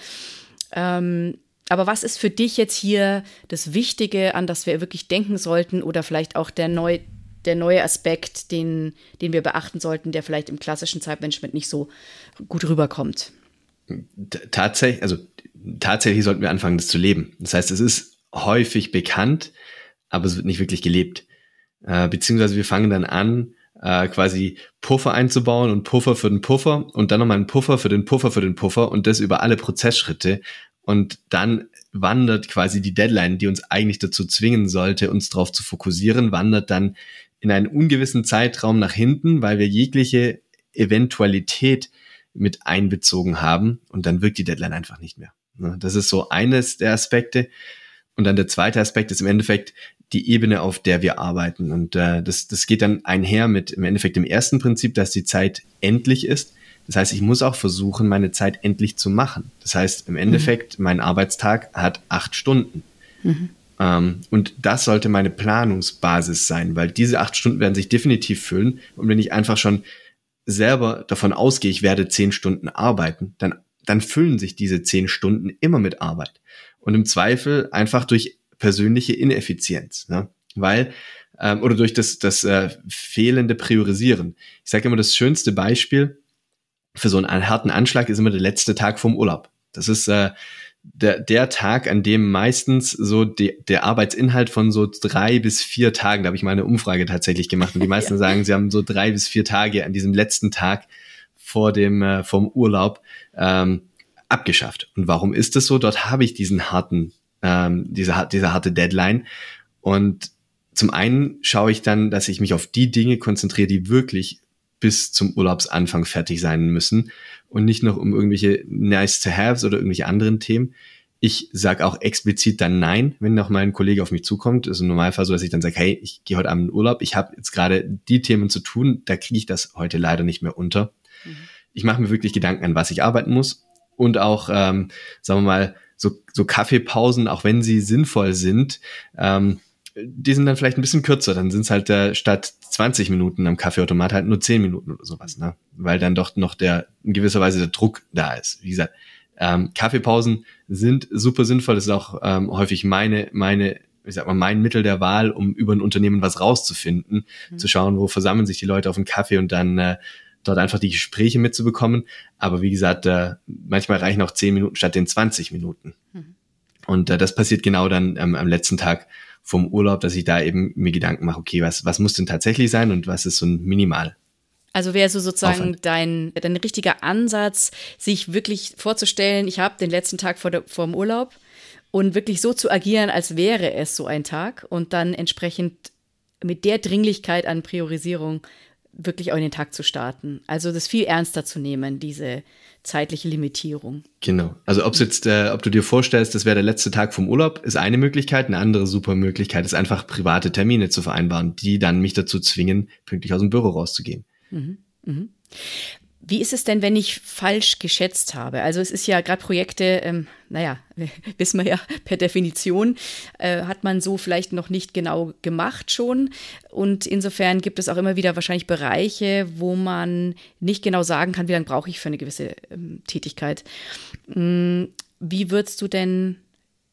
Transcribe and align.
Ähm, 0.72 1.38
aber 1.68 1.86
was 1.86 2.04
ist 2.04 2.18
für 2.18 2.30
dich 2.30 2.56
jetzt 2.56 2.76
hier 2.76 3.24
das 3.48 3.72
Wichtige, 3.72 4.34
an 4.34 4.46
das 4.46 4.66
wir 4.66 4.80
wirklich 4.80 5.08
denken 5.08 5.38
sollten 5.38 5.82
oder 5.82 6.02
vielleicht 6.02 6.36
auch 6.36 6.50
der, 6.50 6.68
neu, 6.68 6.98
der 7.46 7.54
neue 7.54 7.82
Aspekt, 7.82 8.50
den, 8.50 8.94
den 9.22 9.32
wir 9.32 9.42
beachten 9.42 9.80
sollten, 9.80 10.12
der 10.12 10.22
vielleicht 10.22 10.50
im 10.50 10.58
klassischen 10.58 11.00
Zeitmanagement 11.00 11.54
nicht 11.54 11.68
so 11.68 11.88
gut 12.48 12.68
rüberkommt? 12.68 13.32
Tatsächlich, 14.50 15.02
also 15.02 15.16
tatsächlich 15.80 16.24
sollten 16.24 16.42
wir 16.42 16.50
anfangen, 16.50 16.76
das 16.76 16.88
zu 16.88 16.98
leben. 16.98 17.34
Das 17.38 17.54
heißt, 17.54 17.70
es 17.70 17.80
ist 17.80 18.18
häufig 18.34 18.92
bekannt, 18.92 19.52
aber 20.10 20.26
es 20.26 20.36
wird 20.36 20.46
nicht 20.46 20.58
wirklich 20.58 20.82
gelebt. 20.82 21.24
Äh, 21.82 22.08
beziehungsweise 22.08 22.56
wir 22.56 22.64
fangen 22.64 22.90
dann 22.90 23.04
an, 23.04 23.53
äh, 23.80 24.08
quasi 24.08 24.58
Puffer 24.80 25.12
einzubauen 25.14 25.70
und 25.70 25.84
Puffer 25.84 26.16
für 26.16 26.30
den 26.30 26.40
Puffer 26.40 26.86
und 26.94 27.10
dann 27.10 27.20
nochmal 27.20 27.36
einen 27.36 27.46
Puffer 27.46 27.78
für 27.78 27.88
den 27.88 28.04
Puffer 28.04 28.30
für 28.30 28.40
den 28.40 28.54
Puffer 28.54 28.90
und 28.90 29.06
das 29.06 29.20
über 29.20 29.42
alle 29.42 29.56
Prozessschritte. 29.56 30.40
Und 30.82 31.18
dann 31.30 31.68
wandert 31.92 32.48
quasi 32.48 32.82
die 32.82 32.94
Deadline, 32.94 33.38
die 33.38 33.46
uns 33.46 33.62
eigentlich 33.70 33.98
dazu 33.98 34.26
zwingen 34.26 34.68
sollte, 34.68 35.10
uns 35.10 35.30
darauf 35.30 35.50
zu 35.50 35.62
fokussieren, 35.62 36.30
wandert 36.32 36.70
dann 36.70 36.96
in 37.40 37.50
einen 37.50 37.66
ungewissen 37.66 38.24
Zeitraum 38.24 38.78
nach 38.78 38.92
hinten, 38.92 39.42
weil 39.42 39.58
wir 39.58 39.68
jegliche 39.68 40.40
Eventualität 40.72 41.90
mit 42.34 42.66
einbezogen 42.66 43.40
haben 43.40 43.80
und 43.88 44.06
dann 44.06 44.22
wirkt 44.22 44.38
die 44.38 44.44
Deadline 44.44 44.72
einfach 44.72 44.98
nicht 44.98 45.18
mehr. 45.18 45.32
Ne, 45.56 45.76
das 45.78 45.94
ist 45.94 46.08
so 46.08 46.28
eines 46.28 46.78
der 46.78 46.92
Aspekte. 46.92 47.48
Und 48.16 48.24
dann 48.24 48.36
der 48.36 48.46
zweite 48.46 48.80
Aspekt 48.80 49.10
ist 49.10 49.20
im 49.20 49.26
Endeffekt 49.26 49.74
die 50.12 50.30
Ebene, 50.30 50.60
auf 50.60 50.78
der 50.78 51.02
wir 51.02 51.18
arbeiten. 51.18 51.72
Und 51.72 51.96
äh, 51.96 52.22
das, 52.22 52.46
das 52.46 52.66
geht 52.66 52.82
dann 52.82 53.04
einher 53.04 53.48
mit 53.48 53.72
im 53.72 53.84
Endeffekt 53.84 54.16
dem 54.16 54.24
ersten 54.24 54.58
Prinzip, 54.58 54.94
dass 54.94 55.10
die 55.10 55.24
Zeit 55.24 55.62
endlich 55.80 56.26
ist. 56.26 56.54
Das 56.86 56.96
heißt, 56.96 57.12
ich 57.12 57.22
muss 57.22 57.42
auch 57.42 57.54
versuchen, 57.54 58.08
meine 58.08 58.30
Zeit 58.30 58.58
endlich 58.62 58.96
zu 58.96 59.10
machen. 59.10 59.50
Das 59.60 59.74
heißt, 59.74 60.08
im 60.08 60.16
Endeffekt, 60.16 60.78
mhm. 60.78 60.84
mein 60.84 61.00
Arbeitstag 61.00 61.70
hat 61.72 62.00
acht 62.08 62.34
Stunden. 62.34 62.82
Mhm. 63.22 63.50
Ähm, 63.80 64.20
und 64.30 64.54
das 64.58 64.84
sollte 64.84 65.08
meine 65.08 65.30
Planungsbasis 65.30 66.46
sein, 66.46 66.76
weil 66.76 66.90
diese 66.90 67.20
acht 67.20 67.36
Stunden 67.36 67.60
werden 67.60 67.74
sich 67.74 67.88
definitiv 67.88 68.42
füllen. 68.42 68.80
Und 68.96 69.08
wenn 69.08 69.18
ich 69.18 69.32
einfach 69.32 69.56
schon 69.56 69.82
selber 70.46 71.04
davon 71.08 71.32
ausgehe, 71.32 71.70
ich 71.70 71.82
werde 71.82 72.08
zehn 72.08 72.32
Stunden 72.32 72.68
arbeiten, 72.68 73.34
dann, 73.38 73.54
dann 73.86 74.00
füllen 74.00 74.38
sich 74.38 74.56
diese 74.56 74.82
zehn 74.82 75.08
Stunden 75.08 75.50
immer 75.60 75.78
mit 75.78 76.02
Arbeit. 76.02 76.40
Und 76.80 76.94
im 76.94 77.06
Zweifel 77.06 77.68
einfach 77.72 78.04
durch 78.04 78.38
persönliche 78.64 79.12
Ineffizienz, 79.12 80.08
ne? 80.08 80.28
weil 80.54 80.94
ähm, 81.38 81.62
oder 81.62 81.74
durch 81.74 81.92
das, 81.92 82.18
das 82.18 82.44
äh, 82.44 82.70
fehlende 82.88 83.54
Priorisieren. 83.54 84.36
Ich 84.64 84.70
sage 84.70 84.88
immer, 84.88 84.96
das 84.96 85.14
schönste 85.14 85.52
Beispiel 85.52 86.22
für 86.96 87.10
so 87.10 87.18
einen 87.18 87.46
harten 87.46 87.70
Anschlag 87.70 88.08
ist 88.08 88.18
immer 88.18 88.30
der 88.30 88.40
letzte 88.40 88.74
Tag 88.74 88.98
vom 88.98 89.18
Urlaub. 89.18 89.50
Das 89.72 89.88
ist 89.88 90.08
äh, 90.08 90.30
der, 90.82 91.20
der 91.20 91.50
Tag, 91.50 91.90
an 91.90 92.02
dem 92.02 92.30
meistens 92.30 92.92
so 92.92 93.26
de, 93.26 93.62
der 93.64 93.84
Arbeitsinhalt 93.84 94.48
von 94.48 94.72
so 94.72 94.86
drei 94.90 95.40
bis 95.40 95.62
vier 95.62 95.92
Tagen, 95.92 96.22
da 96.22 96.28
habe 96.28 96.36
ich 96.38 96.42
mal 96.42 96.52
eine 96.52 96.64
Umfrage 96.64 97.04
tatsächlich 97.04 97.50
gemacht 97.50 97.74
und 97.74 97.82
die 97.82 97.86
meisten 97.96 98.14
ja. 98.14 98.18
sagen, 98.18 98.44
sie 98.44 98.54
haben 98.54 98.70
so 98.70 98.80
drei 98.80 99.10
bis 99.10 99.28
vier 99.28 99.44
Tage 99.44 99.84
an 99.84 99.92
diesem 99.92 100.14
letzten 100.14 100.50
Tag 100.50 100.86
vor 101.36 101.70
dem 101.70 102.00
äh, 102.00 102.24
vom 102.24 102.48
Urlaub 102.48 103.02
ähm, 103.36 103.82
abgeschafft. 104.30 104.90
Und 104.96 105.06
warum 105.06 105.34
ist 105.34 105.54
das 105.54 105.66
so? 105.66 105.76
Dort 105.76 106.06
habe 106.06 106.24
ich 106.24 106.32
diesen 106.32 106.72
harten 106.72 107.12
ähm, 107.44 107.84
diese, 107.88 108.26
diese 108.32 108.52
harte 108.52 108.72
Deadline. 108.72 109.26
Und 109.82 110.32
zum 110.72 110.90
einen 110.90 111.36
schaue 111.42 111.70
ich 111.70 111.82
dann, 111.82 112.10
dass 112.10 112.28
ich 112.28 112.40
mich 112.40 112.54
auf 112.54 112.66
die 112.66 112.90
Dinge 112.90 113.18
konzentriere, 113.18 113.68
die 113.68 113.88
wirklich 113.88 114.40
bis 114.80 115.12
zum 115.12 115.34
Urlaubsanfang 115.34 116.04
fertig 116.04 116.40
sein 116.40 116.70
müssen 116.70 117.12
und 117.48 117.64
nicht 117.64 117.82
noch 117.82 117.96
um 117.96 118.12
irgendwelche 118.14 118.64
Nice-to-Haves 118.66 119.64
oder 119.64 119.76
irgendwelche 119.76 120.06
anderen 120.06 120.40
Themen. 120.40 120.74
Ich 121.20 121.48
sage 121.52 121.86
auch 121.86 122.00
explizit 122.00 122.60
dann 122.60 122.80
Nein, 122.80 123.14
wenn 123.20 123.34
noch 123.34 123.50
mal 123.50 123.62
ein 123.62 123.72
Kollege 123.72 124.02
auf 124.02 124.10
mich 124.10 124.24
zukommt. 124.24 124.66
Das 124.66 124.78
ist 124.78 124.80
im 124.80 124.88
Normalfall 124.88 125.24
so, 125.24 125.32
dass 125.32 125.42
ich 125.42 125.50
dann 125.50 125.62
sage, 125.62 125.76
hey, 125.76 125.98
ich 126.02 126.22
gehe 126.24 126.36
heute 126.36 126.50
Abend 126.50 126.68
in 126.68 126.74
Urlaub, 126.74 127.02
ich 127.02 127.14
habe 127.14 127.34
jetzt 127.36 127.52
gerade 127.52 127.84
die 128.08 128.20
Themen 128.20 128.50
zu 128.50 128.60
tun, 128.60 129.02
da 129.04 129.16
kriege 129.16 129.38
ich 129.38 129.46
das 129.46 129.74
heute 129.74 129.98
leider 129.98 130.24
nicht 130.24 130.42
mehr 130.42 130.58
unter. 130.58 130.92
Mhm. 131.24 131.36
Ich 131.72 131.84
mache 131.84 132.02
mir 132.02 132.10
wirklich 132.10 132.32
Gedanken 132.32 132.64
an, 132.64 132.74
was 132.74 132.90
ich 132.90 133.02
arbeiten 133.02 133.32
muss 133.32 133.64
und 133.96 134.18
auch, 134.18 134.48
ähm, 134.52 134.88
sagen 135.22 135.40
wir 135.40 135.46
mal, 135.46 135.74
so, 135.96 136.10
so 136.32 136.44
Kaffeepausen, 136.44 137.28
auch 137.28 137.44
wenn 137.44 137.62
sie 137.62 137.80
sinnvoll 137.80 138.34
sind, 138.34 138.80
ähm, 139.16 139.60
die 139.96 140.34
sind 140.34 140.46
dann 140.46 140.56
vielleicht 140.56 140.76
ein 140.76 140.80
bisschen 140.80 141.02
kürzer. 141.02 141.34
Dann 141.34 141.50
sind 141.50 141.62
es 141.62 141.70
halt 141.70 141.88
äh, 141.88 142.14
statt 142.14 142.52
20 142.70 143.10
Minuten 143.10 143.46
am 143.46 143.56
Kaffeeautomat 143.56 144.12
halt 144.12 144.26
nur 144.26 144.40
10 144.40 144.62
Minuten 144.62 144.90
oder 144.90 145.04
sowas, 145.04 145.38
ne? 145.38 145.54
Weil 145.72 145.98
dann 145.98 146.14
doch 146.14 146.34
noch 146.36 146.54
der 146.54 146.88
in 147.04 147.12
gewisser 147.12 147.40
Weise 147.40 147.58
der 147.58 147.68
Druck 147.68 148.02
da 148.12 148.34
ist. 148.34 148.62
Wie 148.62 148.70
gesagt, 148.70 148.92
ähm, 149.38 149.72
Kaffeepausen 149.74 150.44
sind 150.68 151.08
super 151.10 151.44
sinnvoll. 151.44 151.76
Das 151.76 151.84
ist 151.84 151.90
auch 151.90 152.20
ähm, 152.22 152.50
häufig 152.50 152.84
meine, 152.84 153.28
meine, 153.32 153.80
wie 154.02 154.12
sag 154.12 154.26
mal, 154.26 154.34
mein 154.34 154.62
Mittel 154.62 154.82
der 154.82 155.00
Wahl, 155.00 155.30
um 155.30 155.54
über 155.54 155.72
ein 155.74 155.80
Unternehmen 155.80 156.22
was 156.22 156.40
rauszufinden, 156.40 157.26
mhm. 157.50 157.58
zu 157.58 157.68
schauen, 157.68 157.98
wo 157.98 158.08
versammeln 158.08 158.46
sich 158.46 158.58
die 158.58 158.66
Leute 158.66 158.90
auf 158.90 158.96
einen 158.96 159.04
Kaffee 159.04 159.38
und 159.38 159.52
dann 159.52 159.78
äh, 159.78 159.96
dort 160.44 160.58
einfach 160.58 160.78
die 160.78 160.90
Gespräche 160.90 161.38
mitzubekommen. 161.38 162.04
Aber 162.38 162.62
wie 162.62 162.70
gesagt, 162.70 163.06
äh, 163.06 163.34
manchmal 163.46 163.98
reichen 163.98 164.22
auch 164.22 164.30
10 164.30 164.54
Minuten 164.54 164.76
statt 164.76 164.94
den 164.94 165.06
20 165.06 165.52
Minuten. 165.52 165.94
Mhm. 166.12 166.34
Und 166.86 167.10
äh, 167.10 167.18
das 167.18 167.34
passiert 167.34 167.62
genau 167.62 167.88
dann 167.88 168.16
ähm, 168.16 168.34
am 168.34 168.46
letzten 168.46 168.76
Tag 168.76 169.06
vom 169.42 169.68
Urlaub, 169.68 170.00
dass 170.00 170.14
ich 170.14 170.24
da 170.24 170.40
eben 170.40 170.72
mir 170.74 170.92
Gedanken 170.92 171.26
mache, 171.26 171.38
okay, 171.38 171.60
was, 171.60 171.84
was 171.84 171.98
muss 171.98 172.14
denn 172.14 172.26
tatsächlich 172.26 172.70
sein 172.70 172.90
und 172.90 173.06
was 173.06 173.26
ist 173.26 173.36
so 173.36 173.46
ein 173.46 173.62
Minimal. 173.62 174.16
Also 174.72 174.92
wäre 174.92 175.08
so 175.08 175.20
sozusagen 175.20 175.76
dein, 175.82 176.32
dein 176.34 176.56
richtiger 176.56 177.04
Ansatz, 177.04 177.70
sich 177.96 178.32
wirklich 178.32 178.74
vorzustellen, 178.76 179.46
ich 179.46 179.60
habe 179.60 179.76
den 179.78 179.90
letzten 179.90 180.18
Tag 180.18 180.38
vor, 180.38 180.50
der, 180.50 180.64
vor 180.66 180.86
dem 180.86 180.96
Urlaub 180.96 181.32
und 181.92 182.16
wirklich 182.16 182.40
so 182.40 182.52
zu 182.52 182.70
agieren, 182.70 183.08
als 183.08 183.36
wäre 183.36 183.72
es 183.74 183.94
so 183.94 184.06
ein 184.06 184.24
Tag 184.24 184.66
und 184.68 184.92
dann 184.92 185.14
entsprechend 185.14 185.92
mit 186.42 186.64
der 186.64 186.78
Dringlichkeit 186.78 187.46
an 187.46 187.62
Priorisierung 187.62 188.44
wirklich 188.96 189.32
auch 189.32 189.36
in 189.36 189.42
den 189.42 189.50
Tag 189.50 189.74
zu 189.74 189.82
starten. 189.82 190.40
Also 190.46 190.72
das 190.72 190.86
viel 190.86 191.04
ernster 191.04 191.44
zu 191.44 191.58
nehmen, 191.58 191.98
diese 191.98 192.42
zeitliche 192.82 193.28
Limitierung. 193.28 194.04
Genau. 194.20 194.54
Also 194.66 194.84
ob 194.84 194.94
jetzt, 194.96 195.26
äh, 195.26 195.50
ob 195.52 195.62
du 195.62 195.70
dir 195.70 195.82
vorstellst, 195.82 196.34
das 196.34 196.44
wäre 196.44 196.54
der 196.54 196.62
letzte 196.62 196.90
Tag 196.90 197.14
vom 197.14 197.28
Urlaub, 197.28 197.64
ist 197.64 197.76
eine 197.76 197.96
Möglichkeit. 197.96 198.46
Eine 198.46 198.58
andere 198.58 198.86
super 198.86 199.14
Möglichkeit 199.14 199.64
ist 199.64 199.74
einfach 199.74 200.06
private 200.06 200.52
Termine 200.52 200.90
zu 200.90 201.02
vereinbaren, 201.02 201.56
die 201.56 201.78
dann 201.78 202.00
mich 202.00 202.12
dazu 202.12 202.38
zwingen, 202.40 202.88
pünktlich 203.06 203.32
aus 203.32 203.40
dem 203.40 203.50
Büro 203.50 203.70
rauszugehen. 203.70 204.24
Mhm. 204.50 204.78
Mhm. 205.02 205.30
Wie 206.26 206.40
ist 206.40 206.54
es 206.54 206.64
denn, 206.64 206.80
wenn 206.80 206.96
ich 206.96 207.20
falsch 207.20 207.78
geschätzt 207.78 208.34
habe? 208.34 208.62
Also 208.62 208.80
es 208.80 208.90
ist 208.90 209.06
ja 209.06 209.20
gerade 209.20 209.42
Projekte, 209.42 209.84
ähm, 210.02 210.26
naja, 210.48 210.78
wissen 211.38 211.58
wir 211.58 211.66
ja 211.66 211.80
per 212.04 212.16
Definition, 212.16 212.96
äh, 213.38 213.62
hat 213.64 213.84
man 213.84 214.00
so 214.00 214.16
vielleicht 214.16 214.52
noch 214.52 214.70
nicht 214.70 214.94
genau 214.94 215.34
gemacht 215.42 215.90
schon. 215.90 216.30
Und 216.70 217.06
insofern 217.06 217.60
gibt 217.60 217.78
es 217.78 217.90
auch 217.90 217.98
immer 217.98 218.16
wieder 218.16 218.36
wahrscheinlich 218.36 218.66
Bereiche, 218.66 219.46
wo 219.56 219.76
man 219.76 220.34
nicht 220.60 220.82
genau 220.82 221.02
sagen 221.02 221.32
kann, 221.32 221.48
wie 221.48 221.52
lange 221.52 221.66
brauche 221.66 221.90
ich 221.90 222.00
für 222.00 222.08
eine 222.08 222.18
gewisse 222.18 222.54
ähm, 222.70 223.02
Tätigkeit. 223.06 223.62
Mhm. 224.26 224.88
Wie 225.20 225.50
würdest 225.50 225.80
du 225.82 225.88
denn 225.88 226.38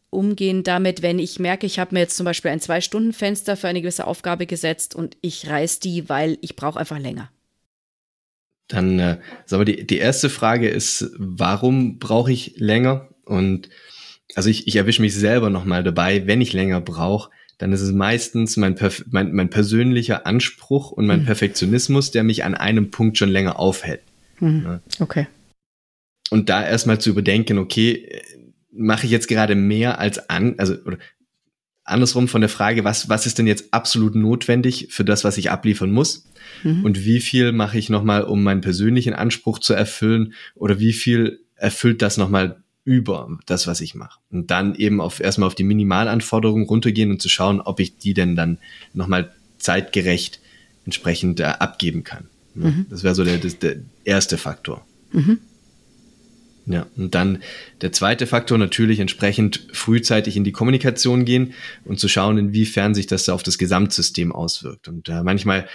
umgehen 0.09 0.63
damit, 0.63 1.01
wenn 1.01 1.19
ich 1.19 1.39
merke, 1.39 1.65
ich 1.65 1.79
habe 1.79 1.95
mir 1.95 2.01
jetzt 2.01 2.17
zum 2.17 2.25
Beispiel 2.25 2.51
ein 2.51 2.59
Zwei-Stunden-Fenster 2.59 3.55
für 3.55 3.69
eine 3.69 3.81
gewisse 3.81 4.07
Aufgabe 4.07 4.45
gesetzt 4.45 4.93
und 4.93 5.15
ich 5.21 5.49
reiß 5.49 5.79
die, 5.79 6.09
weil 6.09 6.37
ich 6.41 6.57
brauche 6.57 6.79
einfach 6.79 6.99
länger? 6.99 7.29
Dann, 8.67 8.99
äh, 8.99 9.17
sagen 9.45 9.65
wir, 9.65 9.75
die, 9.75 9.85
die 9.85 9.97
erste 9.97 10.29
Frage 10.29 10.69
ist, 10.69 11.11
warum 11.17 11.99
brauche 11.99 12.31
ich 12.31 12.53
länger? 12.57 13.09
Und 13.25 13.69
also 14.35 14.49
ich, 14.49 14.67
ich 14.67 14.75
erwische 14.75 15.01
mich 15.01 15.13
selber 15.13 15.49
nochmal 15.49 15.83
dabei, 15.83 16.25
wenn 16.27 16.41
ich 16.41 16.53
länger 16.53 16.81
brauche, 16.81 17.31
dann 17.57 17.73
ist 17.73 17.81
es 17.81 17.91
meistens 17.91 18.57
mein, 18.57 18.75
mein, 19.11 19.33
mein 19.33 19.49
persönlicher 19.49 20.25
Anspruch 20.25 20.91
und 20.91 21.05
mein 21.05 21.21
mhm. 21.21 21.25
Perfektionismus, 21.25 22.11
der 22.11 22.23
mich 22.23 22.43
an 22.43 22.55
einem 22.55 22.89
Punkt 22.89 23.17
schon 23.17 23.29
länger 23.29 23.59
aufhält. 23.59 24.01
Mhm. 24.39 24.63
Ja. 24.63 24.81
Okay. 24.99 25.27
Und 26.31 26.49
da 26.49 26.65
erstmal 26.65 26.99
zu 26.99 27.09
überdenken, 27.09 27.59
okay, 27.59 28.21
mache 28.71 29.05
ich 29.05 29.11
jetzt 29.11 29.27
gerade 29.27 29.53
mehr 29.53 29.99
als 29.99 30.29
an, 30.29 30.55
also 30.57 30.75
oder 30.85 30.97
andersrum 31.91 32.27
von 32.27 32.41
der 32.41 32.49
Frage, 32.49 32.83
was, 32.83 33.09
was 33.09 33.25
ist 33.25 33.37
denn 33.37 33.47
jetzt 33.47 33.73
absolut 33.73 34.15
notwendig 34.15 34.87
für 34.89 35.05
das, 35.05 35.23
was 35.23 35.37
ich 35.37 35.51
abliefern 35.51 35.91
muss? 35.91 36.25
Mhm. 36.63 36.83
Und 36.83 37.05
wie 37.05 37.19
viel 37.19 37.51
mache 37.51 37.77
ich 37.77 37.89
nochmal, 37.89 38.23
um 38.23 38.43
meinen 38.43 38.61
persönlichen 38.61 39.13
Anspruch 39.13 39.59
zu 39.59 39.73
erfüllen? 39.73 40.33
Oder 40.55 40.79
wie 40.79 40.93
viel 40.93 41.39
erfüllt 41.55 42.01
das 42.01 42.17
nochmal 42.17 42.63
über 42.83 43.37
das, 43.45 43.67
was 43.67 43.81
ich 43.81 43.95
mache? 43.95 44.19
Und 44.31 44.51
dann 44.51 44.75
eben 44.75 45.01
auf, 45.01 45.19
erstmal 45.19 45.47
auf 45.47 45.55
die 45.55 45.63
Minimalanforderungen 45.63 46.65
runtergehen 46.65 47.11
und 47.11 47.21
zu 47.21 47.29
schauen, 47.29 47.61
ob 47.61 47.79
ich 47.79 47.97
die 47.97 48.13
denn 48.13 48.35
dann 48.35 48.57
nochmal 48.93 49.31
zeitgerecht 49.57 50.39
entsprechend 50.85 51.39
äh, 51.39 51.43
abgeben 51.43 52.03
kann. 52.03 52.27
Mhm. 52.55 52.87
Das 52.89 53.03
wäre 53.03 53.15
so 53.15 53.23
der, 53.23 53.37
das, 53.37 53.59
der 53.59 53.77
erste 54.03 54.37
Faktor. 54.37 54.85
Mhm. 55.11 55.39
Ja, 56.67 56.85
und 56.95 57.15
dann 57.15 57.41
der 57.81 57.91
zweite 57.91 58.27
Faktor 58.27 58.57
natürlich 58.57 58.99
entsprechend 58.99 59.67
frühzeitig 59.73 60.37
in 60.37 60.43
die 60.43 60.51
Kommunikation 60.51 61.25
gehen 61.25 61.53
und 61.85 61.99
zu 61.99 62.07
schauen, 62.07 62.37
inwiefern 62.37 62.93
sich 62.93 63.07
das 63.07 63.29
auf 63.29 63.41
das 63.41 63.57
Gesamtsystem 63.57 64.31
auswirkt. 64.31 64.87
Und 64.87 65.09
äh, 65.09 65.23
manchmal 65.23 65.67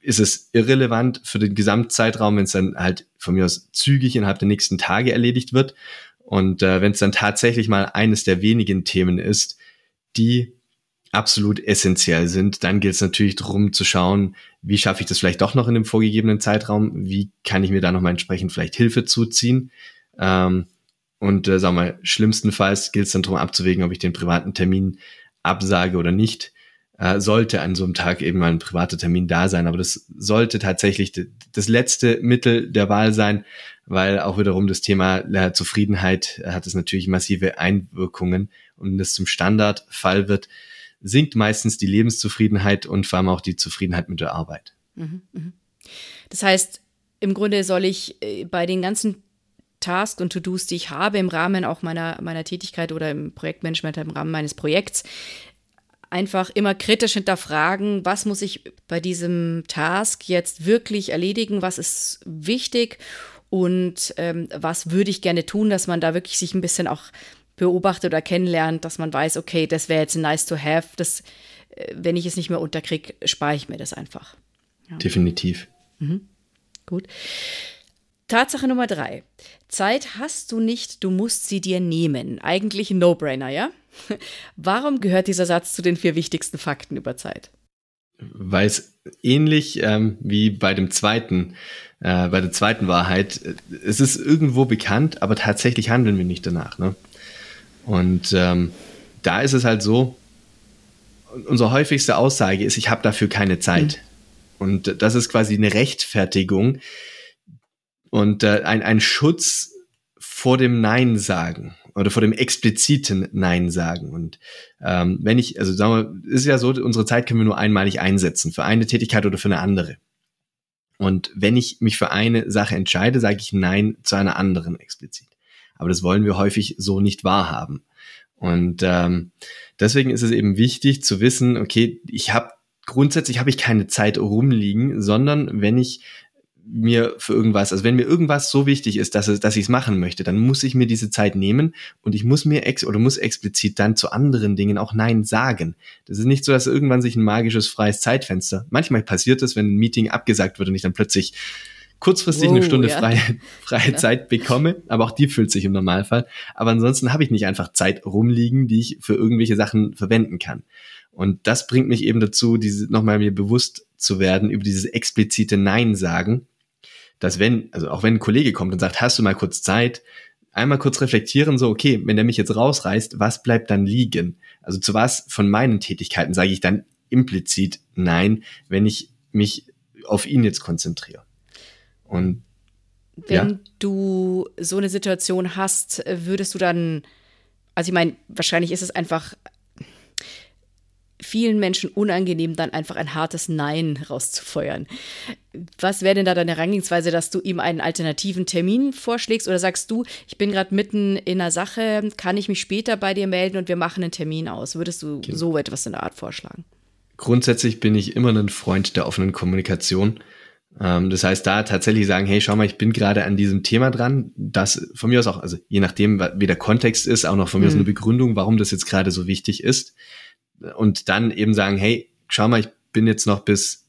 ist 0.00 0.20
es 0.20 0.50
irrelevant 0.52 1.20
für 1.24 1.38
den 1.38 1.54
Gesamtzeitraum, 1.54 2.36
wenn 2.36 2.44
es 2.44 2.52
dann 2.52 2.74
halt 2.76 3.06
von 3.18 3.34
mir 3.34 3.44
aus 3.44 3.70
zügig 3.72 4.16
innerhalb 4.16 4.38
der 4.38 4.48
nächsten 4.48 4.78
Tage 4.78 5.12
erledigt 5.12 5.52
wird. 5.52 5.74
Und 6.18 6.62
äh, 6.62 6.80
wenn 6.80 6.92
es 6.92 6.98
dann 6.98 7.12
tatsächlich 7.12 7.68
mal 7.68 7.86
eines 7.86 8.24
der 8.24 8.40
wenigen 8.40 8.84
Themen 8.84 9.18
ist, 9.18 9.58
die 10.16 10.54
absolut 11.12 11.60
essentiell 11.60 12.28
sind, 12.28 12.64
dann 12.64 12.80
gilt 12.80 12.94
es 12.94 13.00
natürlich 13.00 13.36
darum 13.36 13.72
zu 13.72 13.84
schauen, 13.84 14.36
wie 14.62 14.78
schaffe 14.78 15.02
ich 15.02 15.06
das 15.06 15.18
vielleicht 15.18 15.40
doch 15.40 15.54
noch 15.54 15.68
in 15.68 15.74
dem 15.74 15.84
vorgegebenen 15.84 16.40
Zeitraum, 16.40 17.06
wie 17.06 17.30
kann 17.44 17.62
ich 17.62 17.70
mir 17.70 17.80
da 17.80 17.92
nochmal 17.92 18.10
entsprechend 18.10 18.52
vielleicht 18.52 18.74
Hilfe 18.74 19.04
zuziehen, 19.04 19.70
ähm, 20.18 20.66
und 21.18 21.48
äh, 21.48 21.60
wir 21.60 21.72
mal, 21.72 21.98
schlimmstenfalls 22.02 22.92
gilt 22.92 23.06
es 23.06 23.12
dann 23.12 23.22
darum 23.22 23.38
abzuwägen, 23.38 23.82
ob 23.84 23.92
ich 23.92 23.98
den 23.98 24.12
privaten 24.12 24.52
Termin 24.52 24.98
absage 25.42 25.96
oder 25.96 26.12
nicht. 26.12 26.52
Äh, 26.98 27.20
sollte 27.20 27.60
an 27.60 27.74
so 27.74 27.82
einem 27.84 27.94
Tag 27.94 28.22
eben 28.22 28.38
mal 28.38 28.50
ein 28.50 28.60
privater 28.60 28.96
Termin 28.96 29.26
da 29.26 29.48
sein, 29.48 29.66
aber 29.66 29.78
das 29.78 30.06
sollte 30.16 30.60
tatsächlich 30.60 31.12
das 31.52 31.66
letzte 31.66 32.20
Mittel 32.22 32.70
der 32.70 32.88
Wahl 32.88 33.12
sein, 33.12 33.44
weil 33.86 34.20
auch 34.20 34.38
wiederum 34.38 34.68
das 34.68 34.80
Thema 34.80 35.18
äh, 35.18 35.52
Zufriedenheit 35.52 36.40
äh, 36.44 36.50
hat 36.50 36.68
es 36.68 36.74
natürlich 36.74 37.08
massive 37.08 37.58
Einwirkungen 37.58 38.48
und 38.76 38.90
wenn 38.90 38.98
das 38.98 39.12
zum 39.12 39.26
Standardfall 39.26 40.28
wird, 40.28 40.48
sinkt 41.00 41.34
meistens 41.34 41.78
die 41.78 41.86
Lebenszufriedenheit 41.86 42.86
und 42.86 43.06
vor 43.06 43.18
allem 43.18 43.28
auch 43.28 43.40
die 43.40 43.56
Zufriedenheit 43.56 44.08
mit 44.08 44.20
der 44.20 44.32
Arbeit. 44.32 44.74
Mhm, 44.94 45.22
mhm. 45.32 45.52
Das 46.28 46.42
heißt, 46.42 46.80
im 47.18 47.34
Grunde 47.34 47.64
soll 47.64 47.84
ich 47.84 48.22
äh, 48.22 48.44
bei 48.44 48.66
den 48.66 48.82
ganzen 48.82 49.22
Tasks 49.84 50.20
und 50.20 50.32
To-Dos, 50.32 50.66
die 50.66 50.76
ich 50.76 50.90
habe 50.90 51.18
im 51.18 51.28
Rahmen 51.28 51.64
auch 51.64 51.82
meiner, 51.82 52.18
meiner 52.22 52.44
Tätigkeit 52.44 52.92
oder 52.92 53.10
im 53.10 53.32
Projektmanagement, 53.32 53.96
im 53.98 54.10
Rahmen 54.10 54.30
meines 54.30 54.54
Projekts, 54.54 55.04
einfach 56.10 56.50
immer 56.50 56.74
kritisch 56.74 57.14
hinterfragen, 57.14 58.04
was 58.04 58.24
muss 58.24 58.40
ich 58.40 58.64
bei 58.88 59.00
diesem 59.00 59.64
Task 59.68 60.28
jetzt 60.28 60.64
wirklich 60.64 61.10
erledigen, 61.10 61.60
was 61.60 61.78
ist 61.78 62.20
wichtig 62.24 62.98
und 63.50 64.14
ähm, 64.16 64.48
was 64.54 64.90
würde 64.90 65.10
ich 65.10 65.22
gerne 65.22 65.44
tun, 65.44 65.70
dass 65.70 65.86
man 65.86 66.00
da 66.00 66.14
wirklich 66.14 66.38
sich 66.38 66.54
ein 66.54 66.60
bisschen 66.60 66.86
auch 66.86 67.02
beobachtet 67.56 68.12
oder 68.12 68.22
kennenlernt, 68.22 68.84
dass 68.84 68.98
man 68.98 69.12
weiß, 69.12 69.36
okay, 69.36 69.66
das 69.66 69.88
wäre 69.88 70.02
jetzt 70.02 70.16
nice 70.16 70.46
to 70.46 70.56
have, 70.56 70.88
das, 70.96 71.22
äh, 71.70 71.94
wenn 71.94 72.16
ich 72.16 72.26
es 72.26 72.36
nicht 72.36 72.50
mehr 72.50 72.60
unterkriege, 72.60 73.14
spare 73.24 73.54
ich 73.54 73.68
mir 73.68 73.76
das 73.76 73.92
einfach. 73.92 74.36
Ja. 74.90 74.96
Definitiv. 74.96 75.68
Mhm. 75.98 76.28
Gut. 76.86 77.06
Tatsache 78.28 78.68
Nummer 78.68 78.86
drei. 78.86 79.22
Zeit 79.68 80.18
hast 80.18 80.50
du 80.52 80.60
nicht, 80.60 81.04
du 81.04 81.10
musst 81.10 81.48
sie 81.48 81.60
dir 81.60 81.80
nehmen. 81.80 82.38
Eigentlich 82.38 82.90
ein 82.90 82.98
No-Brainer, 82.98 83.50
ja? 83.50 83.70
Warum 84.56 85.00
gehört 85.00 85.28
dieser 85.28 85.46
Satz 85.46 85.74
zu 85.74 85.82
den 85.82 85.96
vier 85.96 86.14
wichtigsten 86.14 86.58
Fakten 86.58 86.96
über 86.96 87.16
Zeit? 87.16 87.50
Weil 88.18 88.66
es 88.66 88.94
ähnlich 89.22 89.82
ähm, 89.82 90.16
wie 90.20 90.50
bei 90.50 90.72
dem 90.72 90.90
zweiten, 90.90 91.54
äh, 92.00 92.28
bei 92.28 92.40
der 92.40 92.52
zweiten 92.52 92.88
Wahrheit, 92.88 93.40
es 93.84 94.00
ist 94.00 94.16
irgendwo 94.16 94.64
bekannt, 94.64 95.20
aber 95.22 95.36
tatsächlich 95.36 95.90
handeln 95.90 96.16
wir 96.16 96.24
nicht 96.24 96.46
danach. 96.46 96.78
Ne? 96.78 96.94
Und 97.84 98.32
ähm, 98.32 98.72
da 99.22 99.42
ist 99.42 99.52
es 99.52 99.64
halt 99.64 99.82
so, 99.82 100.16
unsere 101.46 101.72
häufigste 101.72 102.16
Aussage 102.16 102.64
ist, 102.64 102.78
ich 102.78 102.88
habe 102.88 103.02
dafür 103.02 103.28
keine 103.28 103.58
Zeit. 103.58 103.98
Mhm. 103.98 104.14
Und 104.58 105.02
das 105.02 105.14
ist 105.14 105.28
quasi 105.28 105.54
eine 105.54 105.74
Rechtfertigung, 105.74 106.78
und 108.14 108.44
äh, 108.44 108.62
ein, 108.62 108.80
ein 108.84 109.00
Schutz 109.00 109.72
vor 110.18 110.56
dem 110.56 110.80
Nein 110.80 111.18
sagen 111.18 111.74
oder 111.96 112.12
vor 112.12 112.20
dem 112.20 112.32
expliziten 112.32 113.28
Nein 113.32 113.72
sagen. 113.72 114.10
Und 114.10 114.38
ähm, 114.80 115.18
wenn 115.20 115.36
ich, 115.36 115.58
also 115.58 115.72
sagen 115.72 116.22
wir, 116.22 116.32
ist 116.32 116.44
ja 116.44 116.58
so, 116.58 116.68
unsere 116.68 117.06
Zeit 117.06 117.26
können 117.26 117.40
wir 117.40 117.44
nur 117.44 117.58
einmalig 117.58 118.00
einsetzen, 118.00 118.52
für 118.52 118.62
eine 118.62 118.86
Tätigkeit 118.86 119.26
oder 119.26 119.36
für 119.36 119.48
eine 119.48 119.58
andere. 119.58 119.96
Und 120.96 121.32
wenn 121.34 121.56
ich 121.56 121.78
mich 121.80 121.98
für 121.98 122.12
eine 122.12 122.48
Sache 122.52 122.76
entscheide, 122.76 123.18
sage 123.18 123.38
ich 123.40 123.52
Nein 123.52 123.96
zu 124.04 124.14
einer 124.14 124.36
anderen 124.36 124.78
explizit. 124.78 125.26
Aber 125.74 125.88
das 125.88 126.04
wollen 126.04 126.24
wir 126.24 126.36
häufig 126.36 126.76
so 126.78 127.00
nicht 127.00 127.24
wahrhaben. 127.24 127.82
Und 128.36 128.84
ähm, 128.84 129.32
deswegen 129.80 130.10
ist 130.10 130.22
es 130.22 130.30
eben 130.30 130.56
wichtig 130.56 131.02
zu 131.02 131.18
wissen, 131.18 131.56
okay, 131.56 132.00
ich 132.06 132.32
habe 132.32 132.50
grundsätzlich 132.86 133.40
habe 133.40 133.50
ich 133.50 133.58
keine 133.58 133.88
Zeit 133.88 134.18
rumliegen, 134.18 135.02
sondern 135.02 135.60
wenn 135.60 135.78
ich 135.78 136.04
mir 136.66 137.14
für 137.18 137.34
irgendwas, 137.34 137.72
also 137.72 137.84
wenn 137.84 137.96
mir 137.96 138.06
irgendwas 138.06 138.50
so 138.50 138.66
wichtig 138.66 138.96
ist, 138.96 139.14
dass, 139.14 139.28
es, 139.28 139.40
dass 139.40 139.56
ich 139.56 139.64
es 139.64 139.68
machen 139.68 139.98
möchte, 139.98 140.24
dann 140.24 140.38
muss 140.38 140.62
ich 140.62 140.74
mir 140.74 140.86
diese 140.86 141.10
Zeit 141.10 141.34
nehmen 141.34 141.74
und 142.02 142.14
ich 142.14 142.24
muss 142.24 142.44
mir 142.44 142.66
ex 142.66 142.84
oder 142.84 142.98
muss 142.98 143.18
explizit 143.18 143.78
dann 143.78 143.96
zu 143.96 144.10
anderen 144.10 144.56
Dingen 144.56 144.78
auch 144.78 144.94
Nein 144.94 145.24
sagen. 145.24 145.76
Das 146.06 146.18
ist 146.18 146.24
nicht 146.24 146.44
so, 146.44 146.52
dass 146.52 146.66
irgendwann 146.66 147.02
sich 147.02 147.16
ein 147.16 147.22
magisches 147.22 147.68
freies 147.68 148.00
Zeitfenster. 148.00 148.66
Manchmal 148.70 149.02
passiert 149.02 149.42
es, 149.42 149.56
wenn 149.56 149.74
ein 149.74 149.76
Meeting 149.76 150.08
abgesagt 150.08 150.58
wird 150.58 150.68
und 150.68 150.74
ich 150.74 150.82
dann 150.82 150.94
plötzlich 150.94 151.34
kurzfristig 152.00 152.48
wow, 152.48 152.56
eine 152.56 152.64
Stunde 152.64 152.88
ja. 152.88 152.98
freie, 152.98 153.20
freie 153.62 153.92
ja. 153.92 153.96
Zeit 153.96 154.28
bekomme, 154.28 154.82
aber 154.88 155.04
auch 155.04 155.12
die 155.12 155.28
füllt 155.28 155.50
sich 155.50 155.64
im 155.64 155.72
Normalfall. 155.72 156.26
Aber 156.54 156.70
ansonsten 156.70 157.12
habe 157.12 157.22
ich 157.22 157.30
nicht 157.30 157.46
einfach 157.46 157.72
Zeit 157.72 158.06
rumliegen, 158.06 158.68
die 158.68 158.80
ich 158.80 158.98
für 159.00 159.14
irgendwelche 159.14 159.56
Sachen 159.56 159.94
verwenden 159.94 160.38
kann. 160.38 160.62
Und 161.12 161.46
das 161.46 161.66
bringt 161.66 161.88
mich 161.88 162.04
eben 162.04 162.20
dazu, 162.20 162.56
diese 162.56 162.90
nochmal 162.90 163.18
mir 163.18 163.32
bewusst 163.32 163.86
zu 163.96 164.18
werden 164.18 164.50
über 164.50 164.64
dieses 164.64 164.86
explizite 164.86 165.56
Nein 165.56 165.94
sagen 165.94 166.48
dass 167.18 167.38
wenn, 167.38 167.68
also 167.72 167.90
auch 167.90 168.02
wenn 168.02 168.14
ein 168.14 168.20
Kollege 168.20 168.52
kommt 168.52 168.72
und 168.72 168.78
sagt, 168.78 169.00
hast 169.00 169.18
du 169.18 169.22
mal 169.22 169.34
kurz 169.34 169.62
Zeit, 169.62 170.02
einmal 170.52 170.78
kurz 170.78 171.00
reflektieren, 171.00 171.58
so, 171.58 171.68
okay, 171.68 172.00
wenn 172.04 172.16
der 172.16 172.24
mich 172.24 172.36
jetzt 172.36 172.54
rausreißt, 172.54 173.18
was 173.18 173.42
bleibt 173.42 173.70
dann 173.70 173.86
liegen? 173.86 174.38
Also 174.62 174.78
zu 174.78 174.94
was 174.94 175.26
von 175.28 175.50
meinen 175.50 175.80
Tätigkeiten 175.80 176.34
sage 176.34 176.50
ich 176.50 176.60
dann 176.60 176.84
implizit 177.10 177.80
nein, 177.94 178.44
wenn 178.68 178.86
ich 178.86 179.10
mich 179.32 179.66
auf 180.06 180.26
ihn 180.26 180.44
jetzt 180.44 180.60
konzentriere. 180.60 181.24
Und 182.04 182.42
wenn 183.16 183.50
ja? 183.50 183.58
du 183.78 184.48
so 184.58 184.78
eine 184.78 184.88
Situation 184.88 185.56
hast, 185.56 186.04
würdest 186.06 186.54
du 186.54 186.58
dann, 186.58 187.02
also 187.74 187.88
ich 187.88 187.94
meine, 187.94 188.16
wahrscheinlich 188.28 188.72
ist 188.72 188.82
es 188.82 188.90
einfach 188.90 189.34
vielen 191.20 191.58
Menschen 191.58 191.90
unangenehm, 191.90 192.54
dann 192.54 192.70
einfach 192.70 192.96
ein 192.96 193.14
hartes 193.14 193.48
Nein 193.48 193.98
rauszufeuern. 194.08 194.86
Was 195.78 196.02
wäre 196.02 196.14
denn 196.14 196.24
da 196.24 196.34
deine 196.34 196.56
Herangehensweise, 196.56 197.10
dass 197.10 197.30
du 197.30 197.40
ihm 197.40 197.60
einen 197.60 197.80
alternativen 197.80 198.46
Termin 198.46 198.92
vorschlägst 198.92 199.48
oder 199.48 199.58
sagst 199.58 199.90
du, 199.90 200.04
ich 200.26 200.38
bin 200.38 200.52
gerade 200.52 200.74
mitten 200.74 201.16
in 201.16 201.40
einer 201.40 201.50
Sache, 201.50 202.08
kann 202.16 202.36
ich 202.36 202.48
mich 202.48 202.60
später 202.60 202.96
bei 202.96 203.14
dir 203.14 203.26
melden 203.26 203.56
und 203.56 203.68
wir 203.68 203.76
machen 203.76 204.02
einen 204.02 204.12
Termin 204.12 204.48
aus? 204.48 204.76
Würdest 204.76 205.02
du 205.02 205.20
genau. 205.20 205.36
so 205.36 205.56
etwas 205.56 205.86
in 205.86 205.92
der 205.92 206.02
Art 206.02 206.14
vorschlagen? 206.14 206.64
Grundsätzlich 207.16 207.80
bin 207.80 207.94
ich 207.94 208.16
immer 208.16 208.30
ein 208.30 208.48
Freund 208.48 208.96
der 208.96 209.06
offenen 209.06 209.32
Kommunikation. 209.32 210.20
Ähm, 210.80 211.10
das 211.10 211.24
heißt, 211.24 211.46
da 211.46 211.62
tatsächlich 211.62 212.06
sagen, 212.06 212.26
hey, 212.26 212.40
schau 212.40 212.56
mal, 212.56 212.66
ich 212.66 212.78
bin 212.78 212.92
gerade 212.92 213.24
an 213.24 213.36
diesem 213.36 213.62
Thema 213.62 213.90
dran. 213.90 214.32
Das 214.36 214.90
von 214.94 215.10
mir 215.10 215.20
aus 215.20 215.26
auch, 215.26 215.38
also 215.38 215.56
je 215.68 215.80
nachdem, 215.80 216.20
wie 216.36 216.46
der 216.46 216.56
Kontext 216.56 217.06
ist, 217.06 217.24
auch 217.24 217.36
noch 217.36 217.48
von 217.48 217.60
mir 217.60 217.68
aus 217.68 217.74
mhm. 217.74 217.80
eine 217.80 217.86
Begründung, 217.86 218.36
warum 218.36 218.56
das 218.56 218.70
jetzt 218.70 218.86
gerade 218.86 219.10
so 219.10 219.26
wichtig 219.26 219.62
ist 219.62 219.94
und 220.76 221.08
dann 221.08 221.30
eben 221.30 221.54
sagen, 221.54 221.76
hey, 221.76 222.10
schau 222.28 222.48
mal, 222.48 222.60
ich 222.60 222.68
bin 222.92 223.06
jetzt 223.06 223.26
noch 223.26 223.40
bis 223.40 223.83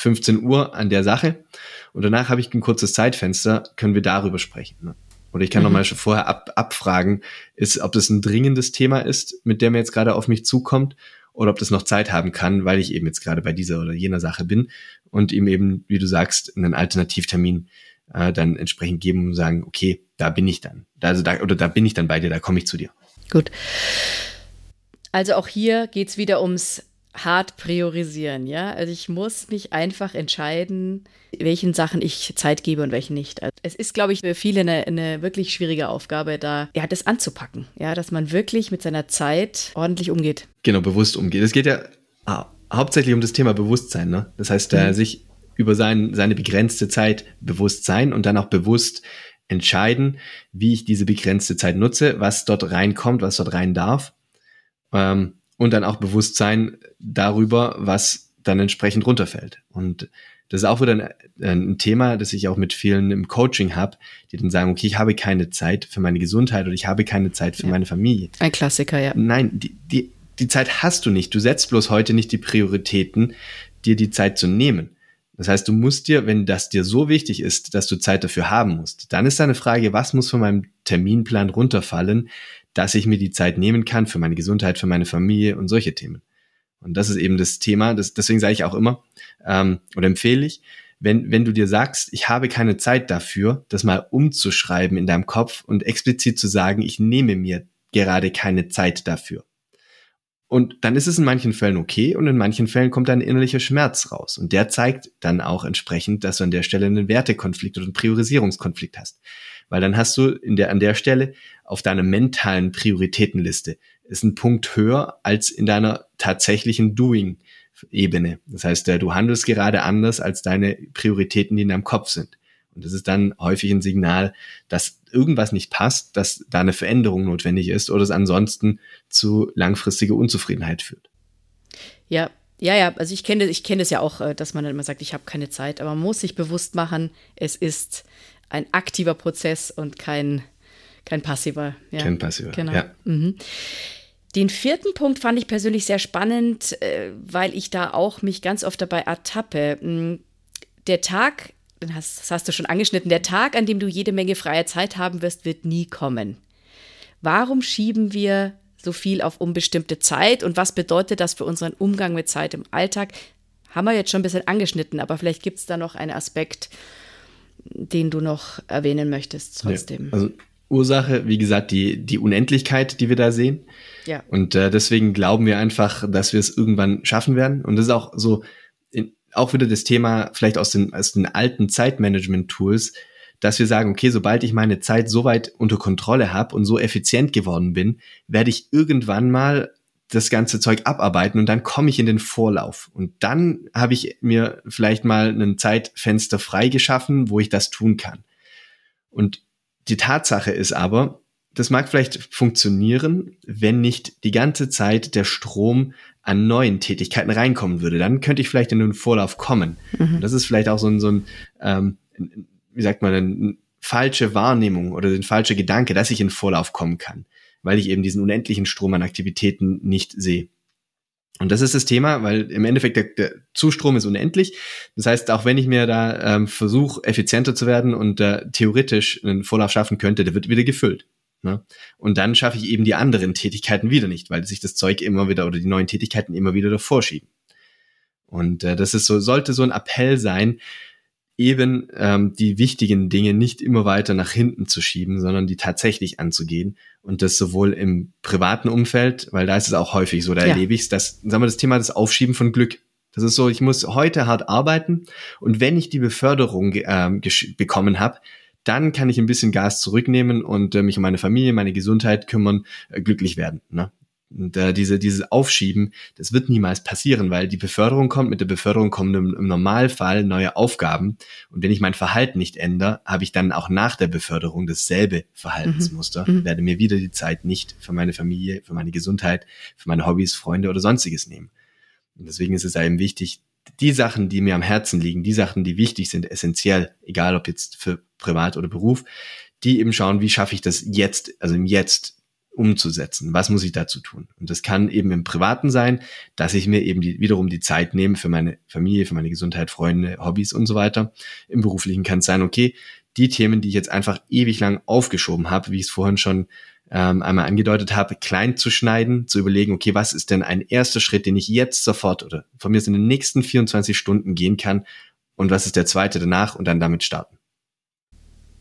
15 0.00 0.42
Uhr 0.42 0.74
an 0.74 0.88
der 0.88 1.04
Sache 1.04 1.44
und 1.92 2.02
danach 2.02 2.28
habe 2.28 2.40
ich 2.40 2.52
ein 2.52 2.60
kurzes 2.60 2.92
Zeitfenster, 2.94 3.64
können 3.76 3.94
wir 3.94 4.02
darüber 4.02 4.38
sprechen. 4.38 4.76
Ne? 4.82 4.94
Oder 5.32 5.44
ich 5.44 5.50
kann 5.50 5.62
mhm. 5.62 5.64
nochmal 5.64 5.84
schon 5.84 5.98
vorher 5.98 6.26
ab, 6.26 6.50
abfragen, 6.56 7.22
ist, 7.54 7.78
ob 7.80 7.92
das 7.92 8.08
ein 8.08 8.22
dringendes 8.22 8.72
Thema 8.72 9.00
ist, 9.00 9.40
mit 9.44 9.62
dem 9.62 9.74
er 9.74 9.80
jetzt 9.80 9.92
gerade 9.92 10.14
auf 10.14 10.26
mich 10.26 10.44
zukommt, 10.44 10.96
oder 11.32 11.50
ob 11.50 11.58
das 11.58 11.70
noch 11.70 11.82
Zeit 11.82 12.12
haben 12.12 12.32
kann, 12.32 12.64
weil 12.64 12.78
ich 12.78 12.92
eben 12.92 13.06
jetzt 13.06 13.20
gerade 13.20 13.40
bei 13.40 13.52
dieser 13.52 13.80
oder 13.80 13.92
jener 13.92 14.20
Sache 14.20 14.44
bin 14.44 14.68
und 15.10 15.32
ihm 15.32 15.46
eben, 15.48 15.84
wie 15.86 15.98
du 15.98 16.06
sagst, 16.06 16.56
einen 16.56 16.74
Alternativtermin 16.74 17.68
äh, 18.12 18.32
dann 18.32 18.56
entsprechend 18.56 19.00
geben 19.00 19.28
und 19.28 19.34
sagen, 19.34 19.64
okay, 19.64 20.04
da 20.16 20.30
bin 20.30 20.48
ich 20.48 20.60
dann. 20.60 20.86
Also 21.00 21.22
da, 21.22 21.40
oder 21.40 21.54
da 21.54 21.68
bin 21.68 21.86
ich 21.86 21.94
dann 21.94 22.08
bei 22.08 22.20
dir, 22.20 22.30
da 22.30 22.40
komme 22.40 22.58
ich 22.58 22.66
zu 22.66 22.76
dir. 22.76 22.90
Gut. 23.30 23.50
Also 25.12 25.34
auch 25.34 25.48
hier 25.48 25.86
geht 25.86 26.08
es 26.08 26.16
wieder 26.16 26.42
ums 26.42 26.89
hart 27.14 27.56
priorisieren, 27.56 28.46
ja. 28.46 28.72
Also 28.72 28.92
ich 28.92 29.08
muss 29.08 29.48
mich 29.50 29.72
einfach 29.72 30.14
entscheiden, 30.14 31.04
welchen 31.38 31.74
Sachen 31.74 32.02
ich 32.02 32.32
Zeit 32.36 32.62
gebe 32.62 32.82
und 32.82 32.92
welchen 32.92 33.14
nicht. 33.14 33.42
Also 33.42 33.52
es 33.62 33.74
ist, 33.74 33.94
glaube 33.94 34.12
ich, 34.12 34.20
für 34.20 34.34
viele 34.34 34.60
eine, 34.60 34.86
eine, 34.86 35.22
wirklich 35.22 35.52
schwierige 35.52 35.88
Aufgabe, 35.88 36.38
da 36.38 36.68
ja 36.74 36.86
das 36.86 37.06
anzupacken, 37.06 37.66
ja, 37.78 37.94
dass 37.94 38.10
man 38.10 38.32
wirklich 38.32 38.70
mit 38.70 38.82
seiner 38.82 39.08
Zeit 39.08 39.72
ordentlich 39.74 40.10
umgeht. 40.10 40.46
Genau, 40.62 40.80
bewusst 40.80 41.16
umgeht. 41.16 41.42
Es 41.42 41.52
geht 41.52 41.66
ja 41.66 41.82
ah, 42.26 42.46
hauptsächlich 42.72 43.14
um 43.14 43.20
das 43.20 43.32
Thema 43.32 43.54
Bewusstsein, 43.54 44.10
ne? 44.10 44.32
Das 44.36 44.50
heißt, 44.50 44.72
äh, 44.74 44.88
mhm. 44.88 44.94
sich 44.94 45.26
über 45.56 45.74
sein, 45.74 46.14
seine 46.14 46.34
begrenzte 46.34 46.88
Zeit 46.88 47.24
bewusst 47.40 47.84
sein 47.84 48.12
und 48.12 48.24
dann 48.24 48.36
auch 48.36 48.46
bewusst 48.46 49.02
entscheiden, 49.48 50.18
wie 50.52 50.72
ich 50.72 50.84
diese 50.84 51.04
begrenzte 51.04 51.56
Zeit 51.56 51.76
nutze, 51.76 52.20
was 52.20 52.44
dort 52.44 52.70
reinkommt, 52.70 53.20
was 53.20 53.36
dort 53.36 53.52
rein 53.52 53.74
darf 53.74 54.14
ähm, 54.92 55.34
und 55.60 55.74
dann 55.74 55.84
auch 55.84 55.96
Bewusstsein 55.96 56.78
darüber, 56.98 57.76
was 57.76 58.30
dann 58.42 58.58
entsprechend 58.60 59.06
runterfällt. 59.06 59.58
Und 59.68 60.08
das 60.48 60.62
ist 60.62 60.64
auch 60.64 60.80
wieder 60.80 60.92
ein, 60.92 61.10
ein 61.42 61.76
Thema, 61.76 62.16
das 62.16 62.32
ich 62.32 62.48
auch 62.48 62.56
mit 62.56 62.72
vielen 62.72 63.10
im 63.10 63.28
Coaching 63.28 63.76
habe, 63.76 63.98
die 64.32 64.38
dann 64.38 64.48
sagen, 64.48 64.70
okay, 64.70 64.86
ich 64.86 64.98
habe 64.98 65.14
keine 65.14 65.50
Zeit 65.50 65.84
für 65.84 66.00
meine 66.00 66.18
Gesundheit 66.18 66.64
oder 66.64 66.72
ich 66.72 66.86
habe 66.86 67.04
keine 67.04 67.32
Zeit 67.32 67.56
für 67.56 67.64
ja. 67.64 67.68
meine 67.68 67.84
Familie. 67.84 68.30
Ein 68.38 68.52
Klassiker, 68.52 68.98
ja. 68.98 69.12
Nein, 69.14 69.50
die, 69.52 69.76
die, 69.84 70.12
die 70.38 70.48
Zeit 70.48 70.82
hast 70.82 71.04
du 71.04 71.10
nicht. 71.10 71.34
Du 71.34 71.40
setzt 71.40 71.68
bloß 71.68 71.90
heute 71.90 72.14
nicht 72.14 72.32
die 72.32 72.38
Prioritäten, 72.38 73.34
dir 73.84 73.96
die 73.96 74.08
Zeit 74.08 74.38
zu 74.38 74.46
nehmen. 74.46 74.96
Das 75.36 75.48
heißt, 75.48 75.68
du 75.68 75.72
musst 75.74 76.08
dir, 76.08 76.24
wenn 76.24 76.46
das 76.46 76.70
dir 76.70 76.84
so 76.84 77.10
wichtig 77.10 77.40
ist, 77.40 77.74
dass 77.74 77.86
du 77.86 77.96
Zeit 77.96 78.24
dafür 78.24 78.50
haben 78.50 78.76
musst, 78.76 79.12
dann 79.12 79.26
ist 79.26 79.40
deine 79.40 79.54
Frage, 79.54 79.92
was 79.92 80.14
muss 80.14 80.30
von 80.30 80.40
meinem 80.40 80.66
Terminplan 80.84 81.50
runterfallen, 81.50 82.30
dass 82.74 82.94
ich 82.94 83.06
mir 83.06 83.18
die 83.18 83.30
Zeit 83.30 83.58
nehmen 83.58 83.84
kann 83.84 84.06
für 84.06 84.18
meine 84.18 84.34
Gesundheit, 84.34 84.78
für 84.78 84.86
meine 84.86 85.06
Familie 85.06 85.56
und 85.56 85.68
solche 85.68 85.94
Themen. 85.94 86.22
Und 86.80 86.94
das 86.94 87.10
ist 87.10 87.16
eben 87.16 87.36
das 87.36 87.58
Thema. 87.58 87.94
Das, 87.94 88.14
deswegen 88.14 88.40
sage 88.40 88.52
ich 88.52 88.64
auch 88.64 88.74
immer 88.74 89.02
ähm, 89.46 89.80
oder 89.96 90.06
empfehle 90.06 90.46
ich, 90.46 90.62
wenn, 90.98 91.30
wenn 91.30 91.44
du 91.44 91.52
dir 91.52 91.66
sagst, 91.66 92.12
ich 92.12 92.28
habe 92.28 92.48
keine 92.48 92.76
Zeit 92.76 93.10
dafür, 93.10 93.64
das 93.68 93.84
mal 93.84 94.06
umzuschreiben 94.10 94.98
in 94.98 95.06
deinem 95.06 95.26
Kopf 95.26 95.64
und 95.64 95.82
explizit 95.82 96.38
zu 96.38 96.46
sagen, 96.46 96.82
ich 96.82 97.00
nehme 97.00 97.36
mir 97.36 97.66
gerade 97.92 98.30
keine 98.30 98.68
Zeit 98.68 99.08
dafür. 99.08 99.44
Und 100.46 100.78
dann 100.80 100.96
ist 100.96 101.06
es 101.06 101.16
in 101.16 101.24
manchen 101.24 101.52
Fällen 101.52 101.76
okay 101.76 102.16
und 102.16 102.26
in 102.26 102.36
manchen 102.36 102.66
Fällen 102.66 102.90
kommt 102.90 103.08
ein 103.08 103.20
innerlicher 103.20 103.60
Schmerz 103.60 104.10
raus. 104.10 104.36
Und 104.36 104.52
der 104.52 104.68
zeigt 104.68 105.10
dann 105.20 105.40
auch 105.40 105.64
entsprechend, 105.64 106.24
dass 106.24 106.38
du 106.38 106.44
an 106.44 106.50
der 106.50 106.64
Stelle 106.64 106.86
einen 106.86 107.08
Wertekonflikt 107.08 107.78
oder 107.78 107.84
einen 107.84 107.92
Priorisierungskonflikt 107.92 108.98
hast. 108.98 109.20
Weil 109.70 109.80
dann 109.80 109.96
hast 109.96 110.16
du 110.18 110.28
in 110.28 110.56
der, 110.56 110.70
an 110.70 110.80
der 110.80 110.94
Stelle 110.94 111.32
auf 111.64 111.80
deiner 111.80 112.02
mentalen 112.02 112.72
Prioritätenliste 112.72 113.78
ist 114.04 114.24
ein 114.24 114.34
Punkt 114.34 114.76
höher 114.76 115.20
als 115.22 115.50
in 115.50 115.66
deiner 115.66 116.06
tatsächlichen 116.18 116.96
Doing-Ebene. 116.96 118.40
Das 118.46 118.64
heißt, 118.64 118.88
äh, 118.88 118.98
du 118.98 119.14
handelst 119.14 119.46
gerade 119.46 119.82
anders 119.82 120.20
als 120.20 120.42
deine 120.42 120.76
Prioritäten, 120.92 121.56
die 121.56 121.62
in 121.62 121.68
deinem 121.68 121.84
Kopf 121.84 122.08
sind. 122.08 122.36
Und 122.74 122.84
das 122.84 122.92
ist 122.92 123.06
dann 123.08 123.34
häufig 123.38 123.70
ein 123.70 123.82
Signal, 123.82 124.34
dass 124.68 125.00
irgendwas 125.12 125.52
nicht 125.52 125.70
passt, 125.70 126.16
dass 126.16 126.44
da 126.50 126.60
eine 126.60 126.72
Veränderung 126.72 127.24
notwendig 127.24 127.68
ist 127.68 127.90
oder 127.90 128.02
es 128.02 128.10
ansonsten 128.10 128.80
zu 129.08 129.50
langfristiger 129.54 130.14
Unzufriedenheit 130.14 130.82
führt. 130.82 131.08
Ja, 132.08 132.30
ja, 132.58 132.74
ja, 132.74 132.94
also 132.96 133.14
ich 133.14 133.24
kenne 133.24 133.44
ich 133.46 133.62
kenne 133.64 133.82
es 133.82 133.90
ja 133.90 134.00
auch, 134.00 134.20
äh, 134.20 134.34
dass 134.34 134.54
man 134.54 134.64
dann 134.64 134.72
immer 134.72 134.82
sagt, 134.82 135.02
ich 135.02 135.14
habe 135.14 135.22
keine 135.24 135.50
Zeit, 135.50 135.80
aber 135.80 135.90
man 135.90 136.00
muss 136.00 136.20
sich 136.20 136.34
bewusst 136.34 136.74
machen, 136.74 137.10
es 137.36 137.54
ist 137.54 138.04
ein 138.50 138.66
aktiver 138.72 139.14
Prozess 139.14 139.70
und 139.70 139.98
kein, 139.98 140.42
kein 141.04 141.22
passiver. 141.22 141.74
Ja. 141.90 142.02
Kein 142.02 142.18
passiver, 142.18 142.50
genau. 142.50 142.72
ja. 142.72 142.90
Mhm. 143.04 143.36
Den 144.36 144.48
vierten 144.48 144.94
Punkt 144.94 145.18
fand 145.18 145.38
ich 145.38 145.46
persönlich 145.46 145.86
sehr 145.86 145.98
spannend, 145.98 146.80
äh, 146.82 147.12
weil 147.24 147.54
ich 147.54 147.70
da 147.70 147.92
auch 147.92 148.22
mich 148.22 148.42
ganz 148.42 148.62
oft 148.62 148.80
dabei 148.80 149.00
ertappe. 149.00 149.78
Mm, 149.80 150.20
der 150.86 151.00
Tag, 151.00 151.52
das 151.80 152.30
hast 152.30 152.46
du 152.46 152.52
schon 152.52 152.66
angeschnitten, 152.66 153.08
der 153.08 153.22
Tag, 153.22 153.56
an 153.56 153.66
dem 153.66 153.80
du 153.80 153.88
jede 153.88 154.12
Menge 154.12 154.36
freie 154.36 154.66
Zeit 154.66 154.96
haben 154.96 155.22
wirst, 155.22 155.44
wird 155.44 155.64
nie 155.64 155.86
kommen. 155.86 156.36
Warum 157.22 157.60
schieben 157.60 158.12
wir 158.12 158.54
so 158.82 158.92
viel 158.92 159.20
auf 159.20 159.40
unbestimmte 159.40 159.98
Zeit 159.98 160.42
und 160.42 160.56
was 160.56 160.72
bedeutet 160.72 161.20
das 161.20 161.34
für 161.34 161.44
unseren 161.44 161.72
Umgang 161.72 162.14
mit 162.14 162.28
Zeit 162.28 162.54
im 162.54 162.64
Alltag? 162.70 163.12
Haben 163.70 163.84
wir 163.86 163.94
jetzt 163.94 164.10
schon 164.10 164.20
ein 164.20 164.22
bisschen 164.22 164.46
angeschnitten, 164.48 165.00
aber 165.00 165.18
vielleicht 165.18 165.42
gibt 165.42 165.58
es 165.58 165.66
da 165.66 165.76
noch 165.76 165.94
einen 165.96 166.12
Aspekt, 166.12 166.70
den 167.64 168.10
du 168.10 168.20
noch 168.20 168.60
erwähnen 168.68 169.10
möchtest 169.10 169.60
trotzdem. 169.60 170.06
Ja, 170.06 170.12
also 170.12 170.30
Ursache, 170.70 171.26
wie 171.26 171.38
gesagt, 171.38 171.72
die, 171.72 172.04
die 172.04 172.18
Unendlichkeit, 172.18 173.00
die 173.00 173.08
wir 173.08 173.16
da 173.16 173.32
sehen. 173.32 173.64
Ja. 174.06 174.22
Und 174.28 174.54
äh, 174.54 174.70
deswegen 174.70 175.12
glauben 175.12 175.44
wir 175.44 175.58
einfach, 175.58 176.08
dass 176.08 176.32
wir 176.32 176.38
es 176.40 176.56
irgendwann 176.56 177.04
schaffen 177.04 177.34
werden. 177.34 177.64
Und 177.64 177.76
das 177.76 177.86
ist 177.86 177.90
auch 177.90 178.12
so, 178.14 178.44
in, 178.92 179.12
auch 179.32 179.52
wieder 179.52 179.66
das 179.66 179.82
Thema 179.82 180.30
vielleicht 180.32 180.58
aus 180.58 180.70
den, 180.70 180.94
aus 180.94 181.12
den 181.12 181.26
alten 181.26 181.68
Zeitmanagement-Tools, 181.68 182.92
dass 183.40 183.58
wir 183.58 183.66
sagen, 183.66 183.90
okay, 183.90 184.10
sobald 184.10 184.44
ich 184.44 184.52
meine 184.52 184.78
Zeit 184.78 185.10
so 185.10 185.24
weit 185.24 185.52
unter 185.58 185.76
Kontrolle 185.76 186.32
habe 186.32 186.54
und 186.54 186.64
so 186.64 186.78
effizient 186.78 187.32
geworden 187.32 187.72
bin, 187.72 187.98
werde 188.28 188.50
ich 188.50 188.68
irgendwann 188.70 189.30
mal 189.30 189.72
das 190.10 190.30
ganze 190.30 190.60
Zeug 190.60 190.82
abarbeiten 190.84 191.38
und 191.38 191.46
dann 191.46 191.62
komme 191.62 191.90
ich 191.90 191.98
in 191.98 192.06
den 192.06 192.18
Vorlauf. 192.18 192.90
Und 192.92 193.12
dann 193.20 193.68
habe 193.74 193.94
ich 193.94 194.18
mir 194.20 194.62
vielleicht 194.66 195.04
mal 195.04 195.28
ein 195.28 195.58
Zeitfenster 195.58 196.38
freigeschaffen, 196.38 197.30
wo 197.30 197.40
ich 197.40 197.48
das 197.48 197.70
tun 197.70 197.96
kann. 197.96 198.24
Und 199.10 199.42
die 199.88 199.96
Tatsache 199.96 200.50
ist 200.50 200.72
aber, 200.72 201.20
das 201.54 201.70
mag 201.70 201.88
vielleicht 201.88 202.32
funktionieren, 202.32 203.36
wenn 203.46 203.80
nicht 203.80 204.24
die 204.24 204.30
ganze 204.30 204.68
Zeit 204.68 205.14
der 205.14 205.24
Strom 205.24 205.94
an 206.22 206.46
neuen 206.46 206.80
Tätigkeiten 206.80 207.30
reinkommen 207.30 207.80
würde. 207.80 207.98
Dann 207.98 208.20
könnte 208.20 208.42
ich 208.42 208.48
vielleicht 208.48 208.72
in 208.72 208.78
den 208.78 208.94
Vorlauf 208.94 209.36
kommen. 209.36 209.78
Mhm. 209.98 210.20
das 210.20 210.32
ist 210.32 210.44
vielleicht 210.44 210.68
auch 210.68 210.78
so 210.78 210.88
ein, 210.88 211.00
so 211.00 211.10
ein 211.10 211.24
ähm, 211.60 211.98
wie 212.72 212.82
sagt 212.82 213.02
man, 213.02 213.14
eine 213.14 213.54
falsche 213.80 214.34
Wahrnehmung 214.34 214.92
oder 214.92 215.08
ein 215.08 215.22
falscher 215.22 215.54
Gedanke, 215.54 215.94
dass 215.94 216.10
ich 216.10 216.20
in 216.20 216.28
den 216.28 216.32
Vorlauf 216.32 216.72
kommen 216.72 216.98
kann, 216.98 217.24
weil 217.62 217.78
ich 217.78 217.88
eben 217.88 218.02
diesen 218.02 218.22
unendlichen 218.22 218.66
Strom 218.66 218.94
an 218.94 219.02
Aktivitäten 219.02 219.80
nicht 219.82 220.12
sehe. 220.16 220.48
Und 221.38 221.50
das 221.50 221.62
ist 221.62 221.74
das 221.74 221.86
Thema, 221.86 222.22
weil 222.22 222.50
im 222.50 222.66
Endeffekt 222.66 222.96
der, 222.96 223.04
der 223.04 223.32
Zustrom 223.54 223.96
ist 223.96 224.04
unendlich. 224.04 224.58
Das 224.94 225.06
heißt, 225.06 225.30
auch 225.30 225.46
wenn 225.46 225.56
ich 225.56 225.66
mir 225.66 225.86
da 225.86 226.36
ähm, 226.36 226.46
versuche, 226.46 227.02
effizienter 227.04 227.54
zu 227.54 227.66
werden 227.66 227.94
und 227.94 228.20
äh, 228.20 228.50
theoretisch 228.52 229.24
einen 229.24 229.42
Vorlauf 229.42 229.72
schaffen 229.72 229.96
könnte, 229.96 230.24
der 230.24 230.34
wird 230.34 230.50
wieder 230.50 230.64
gefüllt. 230.64 231.06
Ne? 231.42 231.64
Und 231.96 232.18
dann 232.18 232.34
schaffe 232.34 232.58
ich 232.58 232.68
eben 232.68 232.84
die 232.84 232.94
anderen 232.94 233.32
Tätigkeiten 233.32 233.88
wieder 233.88 234.06
nicht, 234.06 234.28
weil 234.28 234.44
sich 234.44 234.60
das 234.60 234.74
Zeug 234.74 235.00
immer 235.00 235.30
wieder 235.30 235.46
oder 235.46 235.58
die 235.58 235.66
neuen 235.66 235.86
Tätigkeiten 235.86 236.34
immer 236.34 236.52
wieder 236.52 236.68
davor 236.68 237.02
schieben. 237.02 237.28
Und 238.26 238.62
äh, 238.62 238.76
das 238.76 238.92
ist 238.92 239.06
so, 239.06 239.18
sollte 239.18 239.54
so 239.54 239.62
ein 239.62 239.72
Appell 239.72 240.18
sein, 240.18 240.60
eben 241.38 241.88
ähm, 241.94 242.34
die 242.34 242.58
wichtigen 242.58 243.08
Dinge 243.08 243.32
nicht 243.32 243.62
immer 243.62 243.86
weiter 243.86 244.12
nach 244.12 244.30
hinten 244.30 244.66
zu 244.66 244.82
schieben, 244.82 245.22
sondern 245.22 245.46
die 245.46 245.56
tatsächlich 245.56 246.20
anzugehen. 246.20 246.76
Und 247.02 247.22
das 247.22 247.38
sowohl 247.38 247.72
im 247.72 248.12
privaten 248.22 248.68
Umfeld, 248.68 249.28
weil 249.32 249.46
da 249.46 249.56
ist 249.56 249.68
es 249.68 249.74
auch 249.74 249.94
häufig 249.94 250.24
so, 250.24 250.34
da 250.34 250.42
ja. 250.42 250.48
erlebe 250.48 250.74
ich 250.74 250.82
es, 250.82 250.88
das, 250.88 251.20
sagen 251.22 251.42
wir, 251.42 251.46
das 251.46 251.56
Thema 251.56 251.78
des 251.78 251.90
Aufschieben 251.90 252.34
von 252.34 252.52
Glück. 252.52 252.78
Das 253.12 253.24
ist 253.24 253.34
so, 253.34 253.48
ich 253.48 253.60
muss 253.60 253.86
heute 253.86 254.26
hart 254.26 254.48
arbeiten 254.48 255.06
und 255.40 255.60
wenn 255.60 255.76
ich 255.76 255.88
die 255.88 255.98
Beförderung 255.98 256.72
ähm, 256.74 257.22
bekommen 257.56 257.98
habe, 257.98 258.18
dann 258.64 258.92
kann 258.92 259.08
ich 259.08 259.18
ein 259.18 259.26
bisschen 259.26 259.52
Gas 259.52 259.80
zurücknehmen 259.80 260.44
und 260.44 260.74
äh, 260.74 260.82
mich 260.82 260.98
um 260.98 261.02
meine 261.02 261.18
Familie, 261.18 261.52
meine 261.52 261.72
Gesundheit 261.72 262.26
kümmern, 262.26 262.66
äh, 262.90 263.00
glücklich 263.00 263.36
werden. 263.36 263.62
Ne? 263.70 263.90
Und 264.30 264.56
äh, 264.56 264.72
diese, 264.72 264.98
dieses 264.98 265.32
Aufschieben, 265.32 265.92
das 266.14 266.32
wird 266.32 266.48
niemals 266.48 266.84
passieren, 266.84 267.30
weil 267.30 267.48
die 267.48 267.56
Beförderung 267.56 268.08
kommt, 268.08 268.30
mit 268.30 268.40
der 268.40 268.46
Beförderung 268.46 268.90
kommen 268.90 269.14
im, 269.14 269.34
im 269.34 269.46
Normalfall 269.48 270.22
neue 270.22 270.54
Aufgaben. 270.56 271.16
Und 271.50 271.62
wenn 271.62 271.72
ich 271.72 271.80
mein 271.80 271.94
Verhalten 271.94 272.38
nicht 272.38 272.56
ändere, 272.56 273.00
habe 273.04 273.24
ich 273.24 273.32
dann 273.32 273.50
auch 273.50 273.68
nach 273.68 273.96
der 273.96 274.06
Beförderung 274.06 274.68
dasselbe 274.68 275.24
Verhaltensmuster, 275.32 276.24
mhm. 276.28 276.36
mhm. 276.36 276.44
werde 276.44 276.62
mir 276.62 276.78
wieder 276.78 276.96
die 276.96 277.10
Zeit 277.10 277.44
nicht 277.44 277.74
für 277.80 277.92
meine 277.92 278.12
Familie, 278.12 278.62
für 278.64 278.74
meine 278.74 278.92
Gesundheit, 278.92 279.46
für 279.76 279.88
meine 279.88 280.06
Hobbys, 280.06 280.34
Freunde 280.34 280.70
oder 280.70 280.80
sonstiges 280.80 281.26
nehmen. 281.26 281.50
Und 282.16 282.28
deswegen 282.28 282.54
ist 282.54 282.64
es 282.64 282.76
eben 282.76 283.00
wichtig, 283.00 283.42
die 283.80 283.92
Sachen, 283.92 284.28
die 284.28 284.40
mir 284.40 284.54
am 284.54 284.62
Herzen 284.62 285.00
liegen, 285.00 285.22
die 285.22 285.32
Sachen, 285.32 285.64
die 285.64 285.76
wichtig 285.76 286.08
sind, 286.08 286.30
essentiell, 286.30 286.94
egal 287.02 287.34
ob 287.34 287.48
jetzt 287.48 287.76
für 287.76 288.02
Privat 288.18 288.56
oder 288.56 288.68
Beruf, 288.68 289.04
die 289.64 289.80
eben 289.80 289.92
schauen, 289.92 290.20
wie 290.20 290.28
schaffe 290.28 290.54
ich 290.54 290.60
das 290.60 290.84
jetzt, 290.86 291.32
also 291.40 291.54
im 291.54 291.66
Jetzt 291.66 292.19
umzusetzen. 292.50 293.32
Was 293.32 293.48
muss 293.48 293.64
ich 293.64 293.72
dazu 293.72 294.00
tun? 294.00 294.28
Und 294.38 294.50
das 294.50 294.62
kann 294.62 294.88
eben 294.88 295.10
im 295.12 295.24
Privaten 295.24 295.70
sein, 295.70 296.00
dass 296.36 296.54
ich 296.54 296.66
mir 296.66 296.82
eben 296.82 297.00
die, 297.00 297.20
wiederum 297.20 297.48
die 297.48 297.60
Zeit 297.60 297.94
nehme 297.94 298.16
für 298.16 298.28
meine 298.28 298.58
Familie, 298.66 299.06
für 299.06 299.14
meine 299.14 299.30
Gesundheit, 299.30 299.70
Freunde, 299.70 300.18
Hobbys 300.18 300.52
und 300.52 300.66
so 300.66 300.74
weiter. 300.74 301.12
Im 301.48 301.60
Beruflichen 301.60 302.02
kann 302.02 302.18
es 302.18 302.26
sein, 302.26 302.42
okay, 302.42 302.74
die 303.16 303.28
Themen, 303.28 303.60
die 303.60 303.68
ich 303.68 303.74
jetzt 303.74 303.90
einfach 303.90 304.20
ewig 304.28 304.60
lang 304.60 304.80
aufgeschoben 304.86 305.50
habe, 305.50 305.70
wie 305.70 305.76
ich 305.76 305.86
es 305.86 305.90
vorhin 305.90 306.16
schon 306.16 306.46
ähm, 306.90 307.22
einmal 307.22 307.46
angedeutet 307.46 307.94
habe, 307.94 308.16
klein 308.16 308.56
zu 308.56 308.70
schneiden, 308.70 309.28
zu 309.28 309.38
überlegen, 309.38 309.72
okay, 309.72 309.94
was 309.94 310.12
ist 310.12 310.30
denn 310.30 310.42
ein 310.42 310.60
erster 310.60 311.00
Schritt, 311.00 311.26
den 311.26 311.36
ich 311.36 311.48
jetzt 311.48 311.84
sofort 311.84 312.22
oder 312.22 312.46
von 312.58 312.72
mir 312.72 312.84
in 312.84 312.92
den 312.92 313.06
nächsten 313.06 313.42
24 313.42 313.96
Stunden 313.96 314.34
gehen 314.34 314.56
kann 314.56 314.86
und 315.36 315.50
was 315.50 315.66
ist 315.66 315.76
der 315.76 315.86
zweite 315.86 316.18
danach 316.18 316.56
und 316.56 316.66
dann 316.66 316.80
damit 316.80 317.02
starten. 317.04 317.38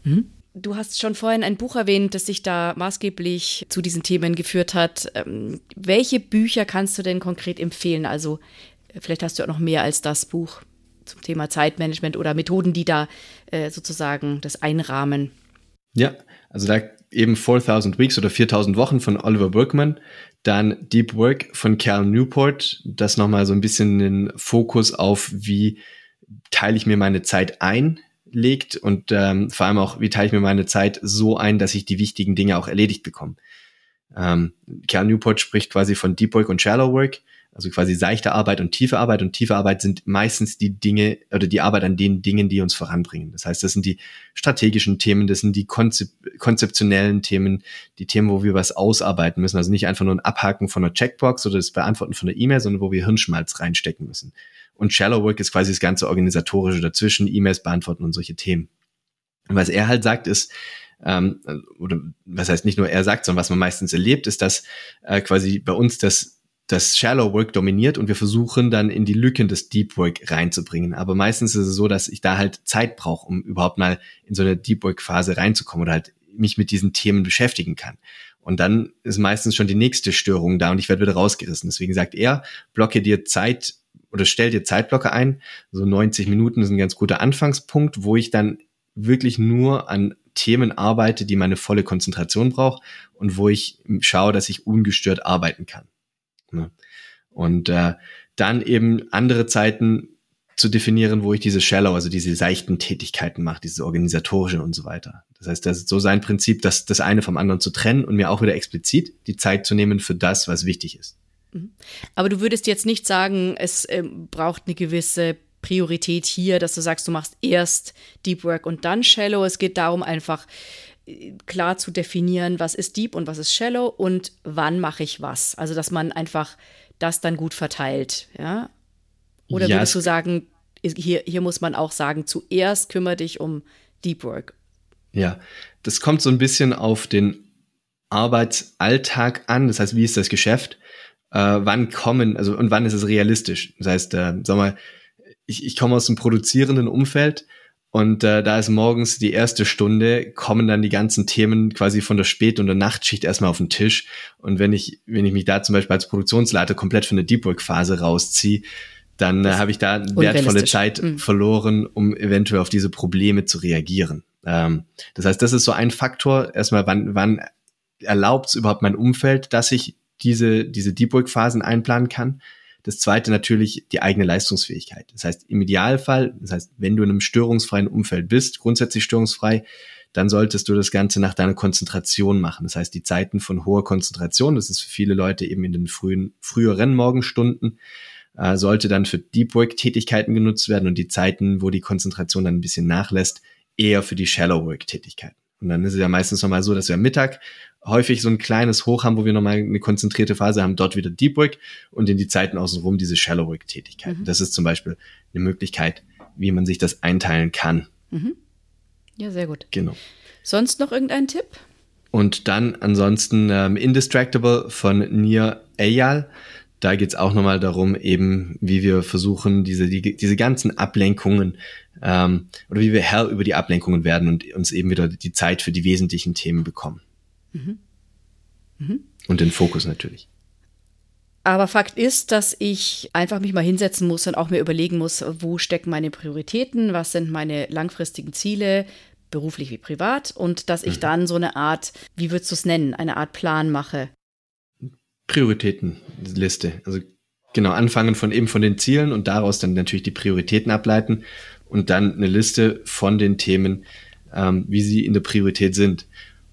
Mhm. 0.03 0.31
Du 0.62 0.76
hast 0.76 0.99
schon 0.99 1.16
vorhin 1.16 1.43
ein 1.43 1.57
Buch 1.57 1.76
erwähnt, 1.76 2.14
das 2.14 2.26
sich 2.26 2.43
da 2.43 2.74
maßgeblich 2.76 3.68
zu 3.70 3.82
diesen 3.82 4.03
Themen 4.03 4.36
geführt 4.36 4.74
hat. 4.74 5.12
Ähm, 5.16 5.62
welche 5.76 6.20
Bücher 6.20 6.66
kannst 6.66 6.97
du 6.97 7.03
denn 7.03 7.20
konkret 7.20 7.60
empfehlen? 7.60 8.05
Also 8.05 8.39
vielleicht 8.99 9.24
hast 9.24 9.39
du 9.39 9.43
auch 9.43 9.47
noch 9.47 9.60
mehr 9.60 9.84
als 9.84 10.01
das 10.01 10.26
Buch 10.26 10.62
zum 11.05 11.22
Thema 11.22 11.49
Zeitmanagement 11.49 12.18
oder 12.18 12.34
Methoden, 12.34 12.74
die 12.74 12.86
da 12.86 13.07
äh, 13.51 13.70
sozusagen 13.70 14.41
das 14.41 14.62
einrahmen. 14.62 15.32
Ja, 15.93 16.16
also 16.49 16.68
da 16.68 16.82
eben 17.12 17.36
4000 17.36 17.97
Weeks 17.97 18.18
oder 18.18 18.30
4000 18.30 18.76
Wochen 18.76 18.99
von 18.99 19.18
Oliver 19.18 19.49
Berkman, 19.49 19.99
dann 20.43 20.78
Deep 20.89 21.16
Work 21.16 21.49
von 21.53 21.78
Cal 21.78 22.05
Newport, 22.05 22.82
das 22.86 23.18
nochmal 23.18 23.45
so 23.45 23.53
ein 23.53 23.62
bisschen 23.62 23.99
den 23.99 24.32
Fokus 24.36 24.93
auf, 24.93 25.32
wie 25.34 25.80
teile 26.51 26.78
ich 26.78 26.86
mir 26.86 26.97
meine 26.97 27.22
Zeit 27.22 27.62
ein, 27.62 27.99
legt 28.32 28.75
und 28.75 29.11
ähm, 29.11 29.49
vor 29.49 29.65
allem 29.65 29.77
auch, 29.77 29.99
wie 29.99 30.09
teile 30.09 30.27
ich 30.27 30.32
mir 30.32 30.39
meine 30.39 30.65
Zeit 30.65 30.99
so 31.01 31.38
ein, 31.38 31.59
dass 31.59 31.75
ich 31.75 31.86
die 31.86 31.99
wichtigen 31.99 32.36
Dinge 32.36 32.57
auch 32.57 32.67
erledigt 32.67 33.03
bekomme. 33.03 33.36
Ähm, 34.15 34.53
Cal 34.88 35.05
Newport 35.05 35.39
spricht 35.39 35.71
quasi 35.71 35.95
von 35.95 36.15
Deep 36.15 36.34
Work 36.34 36.49
und 36.49 36.61
Shallow 36.61 36.91
Work, 36.93 37.21
also 37.51 37.69
quasi 37.69 37.95
seichte 37.95 38.32
Arbeit 38.32 38.61
und 38.61 38.71
tiefe 38.71 38.97
Arbeit. 38.97 39.21
Und 39.21 39.34
tiefe 39.34 39.55
Arbeit 39.55 39.82
sind 39.82 40.05
meistens 40.05 40.57
die 40.57 40.69
Dinge 40.69 41.17
oder 41.32 41.47
die 41.47 41.61
Arbeit 41.61 41.84
an 41.84 41.97
den 41.97 42.21
Dingen, 42.21 42.47
die 42.47 42.61
uns 42.61 42.73
voranbringen. 42.75 43.32
Das 43.32 43.45
heißt, 43.45 43.63
das 43.63 43.73
sind 43.73 43.86
die 43.86 43.97
strategischen 44.34 44.99
Themen, 44.99 45.27
das 45.27 45.39
sind 45.39 45.55
die 45.55 45.65
konzep 45.65 46.09
konzeptionellen 46.38 47.21
Themen, 47.21 47.63
die 47.97 48.05
Themen, 48.05 48.30
wo 48.30 48.43
wir 48.43 48.53
was 48.53 48.71
ausarbeiten 48.71 49.41
müssen. 49.41 49.57
Also 49.57 49.71
nicht 49.71 49.88
einfach 49.88 50.05
nur 50.05 50.15
ein 50.15 50.19
Abhaken 50.19 50.69
von 50.69 50.84
einer 50.84 50.93
Checkbox 50.93 51.45
oder 51.45 51.57
das 51.57 51.71
Beantworten 51.71 52.13
von 52.13 52.30
einer 52.30 52.38
E-Mail, 52.38 52.59
sondern 52.59 52.82
wo 52.82 52.91
wir 52.91 53.05
Hirnschmalz 53.05 53.59
reinstecken 53.59 54.07
müssen. 54.07 54.34
Und 54.80 54.93
Shallow 54.93 55.23
Work 55.23 55.41
ist 55.41 55.51
quasi 55.51 55.71
das 55.71 55.82
ganze 55.82 56.07
organisatorische 56.07 56.80
dazwischen, 56.80 57.27
E-Mails 57.27 57.61
beantworten 57.61 58.05
und 58.05 58.13
solche 58.13 58.36
Themen. 58.36 58.69
Und 59.49 59.57
was 59.57 59.67
er 59.67 59.89
halt 59.89 60.03
sagt 60.03 60.25
ist, 60.25 60.53
ähm, 61.03 61.41
oder 61.80 61.99
was 62.25 62.47
heißt 62.47 62.63
nicht 62.63 62.77
nur 62.77 62.89
er 62.89 63.03
sagt, 63.03 63.25
sondern 63.25 63.41
was 63.41 63.49
man 63.49 63.59
meistens 63.59 63.91
erlebt, 63.91 64.25
ist, 64.25 64.41
dass 64.41 64.63
äh, 65.03 65.19
quasi 65.19 65.59
bei 65.59 65.73
uns 65.73 65.97
das 65.97 66.38
das 66.67 66.97
Shallow 66.97 67.34
Work 67.34 67.51
dominiert 67.53 67.97
und 67.97 68.07
wir 68.07 68.15
versuchen 68.15 68.69
dann 68.69 68.91
in 68.91 69.03
die 69.03 69.13
Lücken 69.13 69.47
des 69.47 69.69
Deep 69.69 69.97
Work 69.97 70.30
reinzubringen. 70.30 70.93
Aber 70.93 71.15
meistens 71.15 71.55
ist 71.55 71.65
es 71.65 71.75
so, 71.75 71.88
dass 71.88 72.07
ich 72.07 72.21
da 72.21 72.38
halt 72.38 72.61
Zeit 72.63 72.95
brauche, 72.95 73.25
um 73.27 73.41
überhaupt 73.41 73.80
mal 73.80 73.99
in 74.23 74.36
so 74.36 74.43
eine 74.43 74.55
Deep 74.55 74.84
Work 74.84 75.01
Phase 75.01 75.36
reinzukommen 75.36 75.82
oder 75.82 75.93
halt 75.93 76.13
mich 76.32 76.59
mit 76.59 76.69
diesen 76.69 76.93
Themen 76.93 77.23
beschäftigen 77.23 77.75
kann. 77.75 77.97
Und 78.39 78.59
dann 78.59 78.93
ist 79.03 79.17
meistens 79.17 79.55
schon 79.55 79.65
die 79.65 79.75
nächste 79.75 80.13
Störung 80.13 80.59
da 80.59 80.69
und 80.69 80.77
ich 80.77 80.89
werde 80.89 81.01
wieder 81.01 81.13
rausgerissen. 81.13 81.69
Deswegen 81.69 81.95
sagt 81.95 82.13
er, 82.13 82.43
blocke 82.73 83.01
dir 83.01 83.25
Zeit 83.25 83.73
oder 84.12 84.26
stell 84.26 84.51
dir 84.51 84.64
Zeitblocke 84.64 85.12
ein. 85.14 85.41
So 85.72 85.86
90 85.86 86.28
Minuten 86.28 86.62
ist 86.62 86.70
ein 86.70 86.78
ganz 86.78 86.95
guter 86.95 87.22
Anfangspunkt, 87.22 88.03
wo 88.03 88.16
ich 88.16 88.32
dann 88.32 88.57
wirklich 88.95 89.38
nur 89.38 89.89
an 89.89 90.16
Themen 90.36 90.72
arbeite, 90.72 91.26
die 91.26 91.36
meine 91.36 91.57
volle 91.57 91.84
Konzentration 91.84 92.49
braucht 92.49 92.82
und 93.14 93.38
wo 93.38 93.49
ich 93.49 93.80
schaue, 93.99 94.32
dass 94.32 94.49
ich 94.49 94.66
ungestört 94.66 95.26
arbeiten 95.26 95.66
kann. 95.66 95.88
Ne? 96.51 96.72
Und 97.30 97.70
äh, 97.70 97.93
dann 98.36 98.62
eben 98.62 99.12
andere 99.12 99.45
Zeiten 99.45 100.10
zu 100.55 100.68
definieren, 100.70 101.24
wo 101.24 101.34
ich 101.34 101.39
diese 101.39 101.62
Shallow, 101.62 101.93
also 101.93 102.10
diese 102.10 102.36
seichten 102.36 102.80
Tätigkeiten 102.80 103.43
mache, 103.43 103.62
diese 103.62 103.86
organisatorische 103.86 104.62
und 104.62 104.74
so 104.74 104.84
weiter. 104.84 105.24
Das 105.38 105.47
heißt, 105.47 105.66
das 105.66 105.78
ist 105.78 105.89
so 105.89 105.99
sein 105.99 106.20
Prinzip, 106.20 106.62
das, 106.62 106.86
das 106.86 106.99
eine 106.99 107.22
vom 107.22 107.38
anderen 107.38 107.62
zu 107.62 107.70
trennen 107.70 108.03
und 108.03 108.16
mir 108.16 108.30
auch 108.30 108.41
wieder 108.41 108.55
explizit 108.55 109.14
die 109.28 109.38
Zeit 109.38 109.66
zu 109.66 109.74
nehmen 109.74 109.99
für 109.99 110.16
das, 110.16 110.47
was 110.47 110.66
wichtig 110.66 110.99
ist. 110.99 111.18
Mhm. 111.52 111.72
Aber 112.16 112.30
du 112.30 112.41
würdest 112.41 112.68
jetzt 112.68 112.86
nicht 112.86 113.08
sagen, 113.08 113.56
es 113.58 113.86
äh, 113.86 114.04
braucht 114.04 114.64
eine 114.66 114.76
gewisse 114.76 115.38
Priorität 115.62 116.26
hier, 116.26 116.60
dass 116.60 116.76
du 116.76 116.82
sagst, 116.82 117.08
du 117.08 117.12
machst 117.12 117.38
erst 117.41 117.93
Deep 118.26 118.43
Work 118.43 118.66
und 118.66 118.86
dann 118.86 119.04
Shallow. 119.04 119.43
Es 119.43 119.60
geht 119.60 119.78
darum, 119.78 120.04
einfach 120.04 120.47
äh, 121.06 121.34
klar 121.45 121.78
zu 121.78 121.91
definieren, 121.91 122.60
was 122.60 122.76
ist 122.76 122.97
Deep 122.97 123.16
und 123.16 123.28
was 123.28 123.38
ist 123.38 123.54
Shallow 123.54 123.88
und 123.88 124.32
wann 124.43 124.80
mache 124.80 125.04
ich 125.04 125.22
was. 125.22 125.56
Also, 125.56 125.74
dass 125.74 125.91
man 125.91 126.12
einfach 126.12 126.58
das 126.97 127.22
dann 127.22 127.38
gut 127.38 127.54
verteilt. 127.54 128.28
Ja? 128.38 128.70
Oder 129.50 129.68
ja, 129.68 129.78
würdest 129.78 129.95
du 129.95 130.00
sagen, 130.00 130.47
hier, 130.84 131.24
hier 131.26 131.41
muss 131.41 131.62
man 131.62 131.76
auch 131.76 131.91
sagen, 131.91 132.26
zuerst 132.26 132.89
kümmere 132.89 133.18
dich 133.18 133.39
um 133.39 133.64
Deep 134.06 134.24
Work? 134.24 134.54
Ja, 135.12 135.39
das 135.84 136.02
kommt 136.02 136.22
so 136.22 136.30
ein 136.30 136.38
bisschen 136.38 136.72
auf 136.72 137.08
den 137.08 137.45
Arbeitsalltag 138.10 139.43
an. 139.47 139.68
Das 139.68 139.80
heißt, 139.80 139.95
wie 139.95 140.04
ist 140.04 140.18
das 140.18 140.30
Geschäft? 140.30 140.78
Äh, 141.32 141.59
wann 141.61 141.89
kommen, 141.89 142.38
also 142.38 142.57
und 142.57 142.71
wann 142.71 142.86
ist 142.86 142.93
es 142.93 143.07
realistisch. 143.07 143.73
Das 143.77 143.88
heißt, 143.88 144.13
äh, 144.13 144.34
sag 144.43 144.57
mal, 144.57 144.77
ich, 145.45 145.65
ich 145.65 145.75
komme 145.75 145.95
aus 145.95 146.05
dem 146.05 146.15
produzierenden 146.15 146.88
Umfeld 146.88 147.45
und 147.91 148.23
äh, 148.23 148.43
da 148.43 148.59
ist 148.59 148.69
morgens 148.69 149.17
die 149.17 149.32
erste 149.32 149.65
Stunde, 149.65 150.32
kommen 150.32 150.67
dann 150.67 150.84
die 150.84 150.89
ganzen 150.89 151.25
Themen 151.25 151.73
quasi 151.73 152.01
von 152.01 152.17
der 152.17 152.23
Spät- 152.23 152.59
und 152.59 152.67
der 152.67 152.75
Nachtschicht 152.75 153.23
erstmal 153.23 153.49
auf 153.49 153.57
den 153.57 153.69
Tisch. 153.69 154.05
Und 154.38 154.59
wenn 154.59 154.73
ich, 154.73 155.01
wenn 155.07 155.25
ich 155.25 155.34
mich 155.34 155.45
da 155.45 155.63
zum 155.63 155.73
Beispiel 155.73 155.95
als 155.95 156.07
Produktionsleiter 156.07 156.75
komplett 156.75 157.07
von 157.07 157.17
der 157.17 157.25
Deep 157.25 157.45
Work-Phase 157.45 157.99
rausziehe, 157.99 158.61
dann 159.17 159.43
äh, 159.43 159.53
habe 159.53 159.71
ich 159.71 159.80
da 159.80 160.03
wertvolle 160.15 160.65
Zeit 160.65 161.01
mhm. 161.01 161.17
verloren, 161.17 161.88
um 161.88 162.15
eventuell 162.15 162.61
auf 162.61 162.69
diese 162.69 162.89
Probleme 162.89 163.45
zu 163.45 163.57
reagieren. 163.57 164.23
Ähm, 164.45 164.84
das 165.15 165.25
heißt, 165.25 165.41
das 165.41 165.53
ist 165.53 165.65
so 165.65 165.71
ein 165.71 165.89
Faktor. 165.89 166.53
Erstmal, 166.53 166.86
wann, 166.86 167.15
wann 167.15 167.41
erlaubt 167.99 168.49
es 168.49 168.55
überhaupt 168.55 168.84
mein 168.84 168.95
Umfeld, 168.95 169.51
dass 169.51 169.71
ich 169.71 169.95
diese, 170.22 170.65
diese 170.65 170.93
Deep 170.93 171.13
Work 171.13 171.30
Phasen 171.30 171.61
einplanen 171.61 172.09
kann. 172.09 172.41
Das 172.84 172.99
zweite 172.99 173.30
natürlich 173.30 173.86
die 173.91 174.01
eigene 174.01 174.26
Leistungsfähigkeit. 174.26 175.11
Das 175.13 175.24
heißt, 175.24 175.45
im 175.49 175.61
Idealfall, 175.61 176.34
das 176.39 176.51
heißt, 176.51 176.72
wenn 176.78 176.95
du 176.95 177.03
in 177.03 177.09
einem 177.09 177.22
störungsfreien 177.22 177.88
Umfeld 177.88 178.30
bist, 178.30 178.59
grundsätzlich 178.59 179.03
störungsfrei, 179.03 179.63
dann 180.13 180.30
solltest 180.30 180.67
du 180.70 180.76
das 180.76 180.91
Ganze 180.91 181.20
nach 181.20 181.34
deiner 181.34 181.53
Konzentration 181.53 182.41
machen. 182.41 182.63
Das 182.63 182.76
heißt, 182.76 182.93
die 182.93 183.03
Zeiten 183.03 183.39
von 183.39 183.65
hoher 183.65 183.84
Konzentration, 183.84 184.55
das 184.55 184.70
ist 184.70 184.82
für 184.82 184.89
viele 184.89 185.13
Leute 185.13 185.45
eben 185.45 185.63
in 185.63 185.72
den 185.72 185.88
frühen, 185.88 186.34
früheren 186.39 186.95
Morgenstunden, 186.95 187.80
äh, 188.36 188.57
sollte 188.57 188.88
dann 188.88 189.05
für 189.05 189.20
Deep 189.20 189.53
Work 189.53 189.78
Tätigkeiten 189.78 190.34
genutzt 190.34 190.70
werden 190.70 190.88
und 190.88 190.97
die 190.97 191.07
Zeiten, 191.07 191.61
wo 191.61 191.70
die 191.70 191.82
Konzentration 191.82 192.45
dann 192.45 192.55
ein 192.55 192.61
bisschen 192.61 192.88
nachlässt, 192.88 193.41
eher 193.78 194.01
für 194.01 194.15
die 194.15 194.28
Shallow 194.28 194.65
Work 194.65 194.88
Tätigkeiten. 194.88 195.36
Und 195.62 195.70
dann 195.70 195.84
ist 195.84 195.93
es 195.93 195.99
ja 195.99 196.07
meistens 196.07 196.41
nochmal 196.41 196.64
so, 196.64 196.74
dass 196.74 196.88
wir 196.88 196.95
am 196.95 197.01
Mittag 197.01 197.39
häufig 197.86 198.22
so 198.22 198.30
ein 198.30 198.38
kleines 198.38 198.86
Hoch 198.86 199.03
haben, 199.03 199.18
wo 199.18 199.26
wir 199.26 199.34
nochmal 199.34 199.57
eine 199.57 199.80
konzentrierte 199.80 200.36
Phase 200.36 200.62
haben, 200.62 200.76
dort 200.76 200.95
wieder 200.95 201.10
Deep 201.10 201.38
Work 201.38 201.57
und 201.91 202.10
in 202.10 202.18
die 202.18 202.28
Zeiten 202.28 202.57
außenrum 202.57 202.97
diese 202.97 203.16
Shallow 203.16 203.47
Work 203.47 203.68
Tätigkeiten. 203.68 204.22
Mhm. 204.22 204.26
Das 204.26 204.41
ist 204.41 204.53
zum 204.53 204.64
Beispiel 204.64 204.97
eine 205.34 205.43
Möglichkeit, 205.43 206.03
wie 206.36 206.51
man 206.51 206.66
sich 206.66 206.78
das 206.78 207.03
einteilen 207.03 207.51
kann. 207.51 207.88
Mhm. 208.12 208.36
Ja, 209.18 209.32
sehr 209.32 209.47
gut. 209.47 209.68
Genau. 209.72 209.95
Sonst 210.43 210.80
noch 210.80 210.91
irgendein 210.91 211.28
Tipp? 211.28 211.45
Und 212.12 212.47
dann 212.47 212.76
ansonsten 212.76 213.49
ähm, 213.51 213.76
Indistractable 213.76 214.70
von 214.70 214.99
Nir 214.99 215.64
Eyal. 215.78 216.30
Da 216.80 216.95
geht's 216.95 217.15
auch 217.15 217.34
nochmal 217.34 217.59
darum, 217.59 217.95
eben, 217.95 218.57
wie 218.61 218.84
wir 218.84 219.03
versuchen, 219.03 219.63
diese, 219.63 219.88
die, 219.88 220.15
diese 220.15 220.36
ganzen 220.36 220.77
Ablenkungen 220.77 221.57
ähm, 222.01 222.47
oder 222.69 222.80
wie 222.82 222.93
wir 222.93 223.01
Herr 223.01 223.27
über 223.27 223.43
die 223.43 223.55
Ablenkungen 223.55 224.03
werden 224.03 224.27
und 224.27 224.45
uns 224.53 224.71
eben 224.71 224.89
wieder 224.89 225.07
die 225.07 225.34
Zeit 225.34 225.61
für 225.61 225.71
die 225.71 225.84
wesentlichen 225.84 226.34
Themen 226.34 226.63
bekommen. 226.63 227.01
Mhm. 227.51 227.80
Mhm. 228.77 228.99
Und 229.27 229.41
den 229.41 229.51
Fokus 229.51 229.86
natürlich. 229.86 230.30
Aber 231.43 231.67
Fakt 231.67 231.97
ist, 231.97 232.32
dass 232.32 232.55
ich 232.59 233.09
einfach 233.13 233.39
mich 233.39 233.53
mal 233.53 233.63
hinsetzen 233.63 234.07
muss 234.07 234.27
und 234.27 234.36
auch 234.36 234.49
mir 234.49 234.59
überlegen 234.59 234.97
muss, 234.97 235.23
wo 235.39 235.57
stecken 235.57 235.89
meine 235.89 236.11
Prioritäten, 236.11 236.93
was 236.93 237.11
sind 237.11 237.32
meine 237.32 237.67
langfristigen 237.67 238.34
Ziele, 238.34 238.86
beruflich 239.32 239.69
wie 239.69 239.77
privat, 239.77 240.32
und 240.32 240.69
dass 240.69 240.84
ich 240.84 240.97
mhm. 240.97 241.01
dann 241.01 241.27
so 241.27 241.36
eine 241.36 241.55
Art, 241.55 241.93
wie 242.15 242.32
würdest 242.32 242.51
du 242.51 242.55
es 242.55 242.65
nennen, 242.65 242.93
eine 242.93 243.17
Art 243.17 243.34
Plan 243.34 243.69
mache. 243.69 244.09
Prioritätenliste. 245.30 246.82
Also 246.86 246.99
genau, 247.53 247.71
anfangen 247.71 248.15
von 248.15 248.32
eben 248.32 248.47
von 248.47 248.61
den 248.61 248.77
Zielen 248.77 249.13
und 249.13 249.27
daraus 249.27 249.59
dann 249.59 249.73
natürlich 249.73 250.03
die 250.03 250.11
Prioritäten 250.11 250.71
ableiten 250.71 251.23
und 251.69 251.89
dann 251.89 252.15
eine 252.15 252.27
Liste 252.27 252.82
von 252.84 253.17
den 253.17 253.38
Themen, 253.38 253.86
ähm, 254.34 254.65
wie 254.67 254.82
sie 254.82 255.05
in 255.05 255.13
der 255.13 255.21
Priorität 255.21 255.75
sind. 255.75 256.07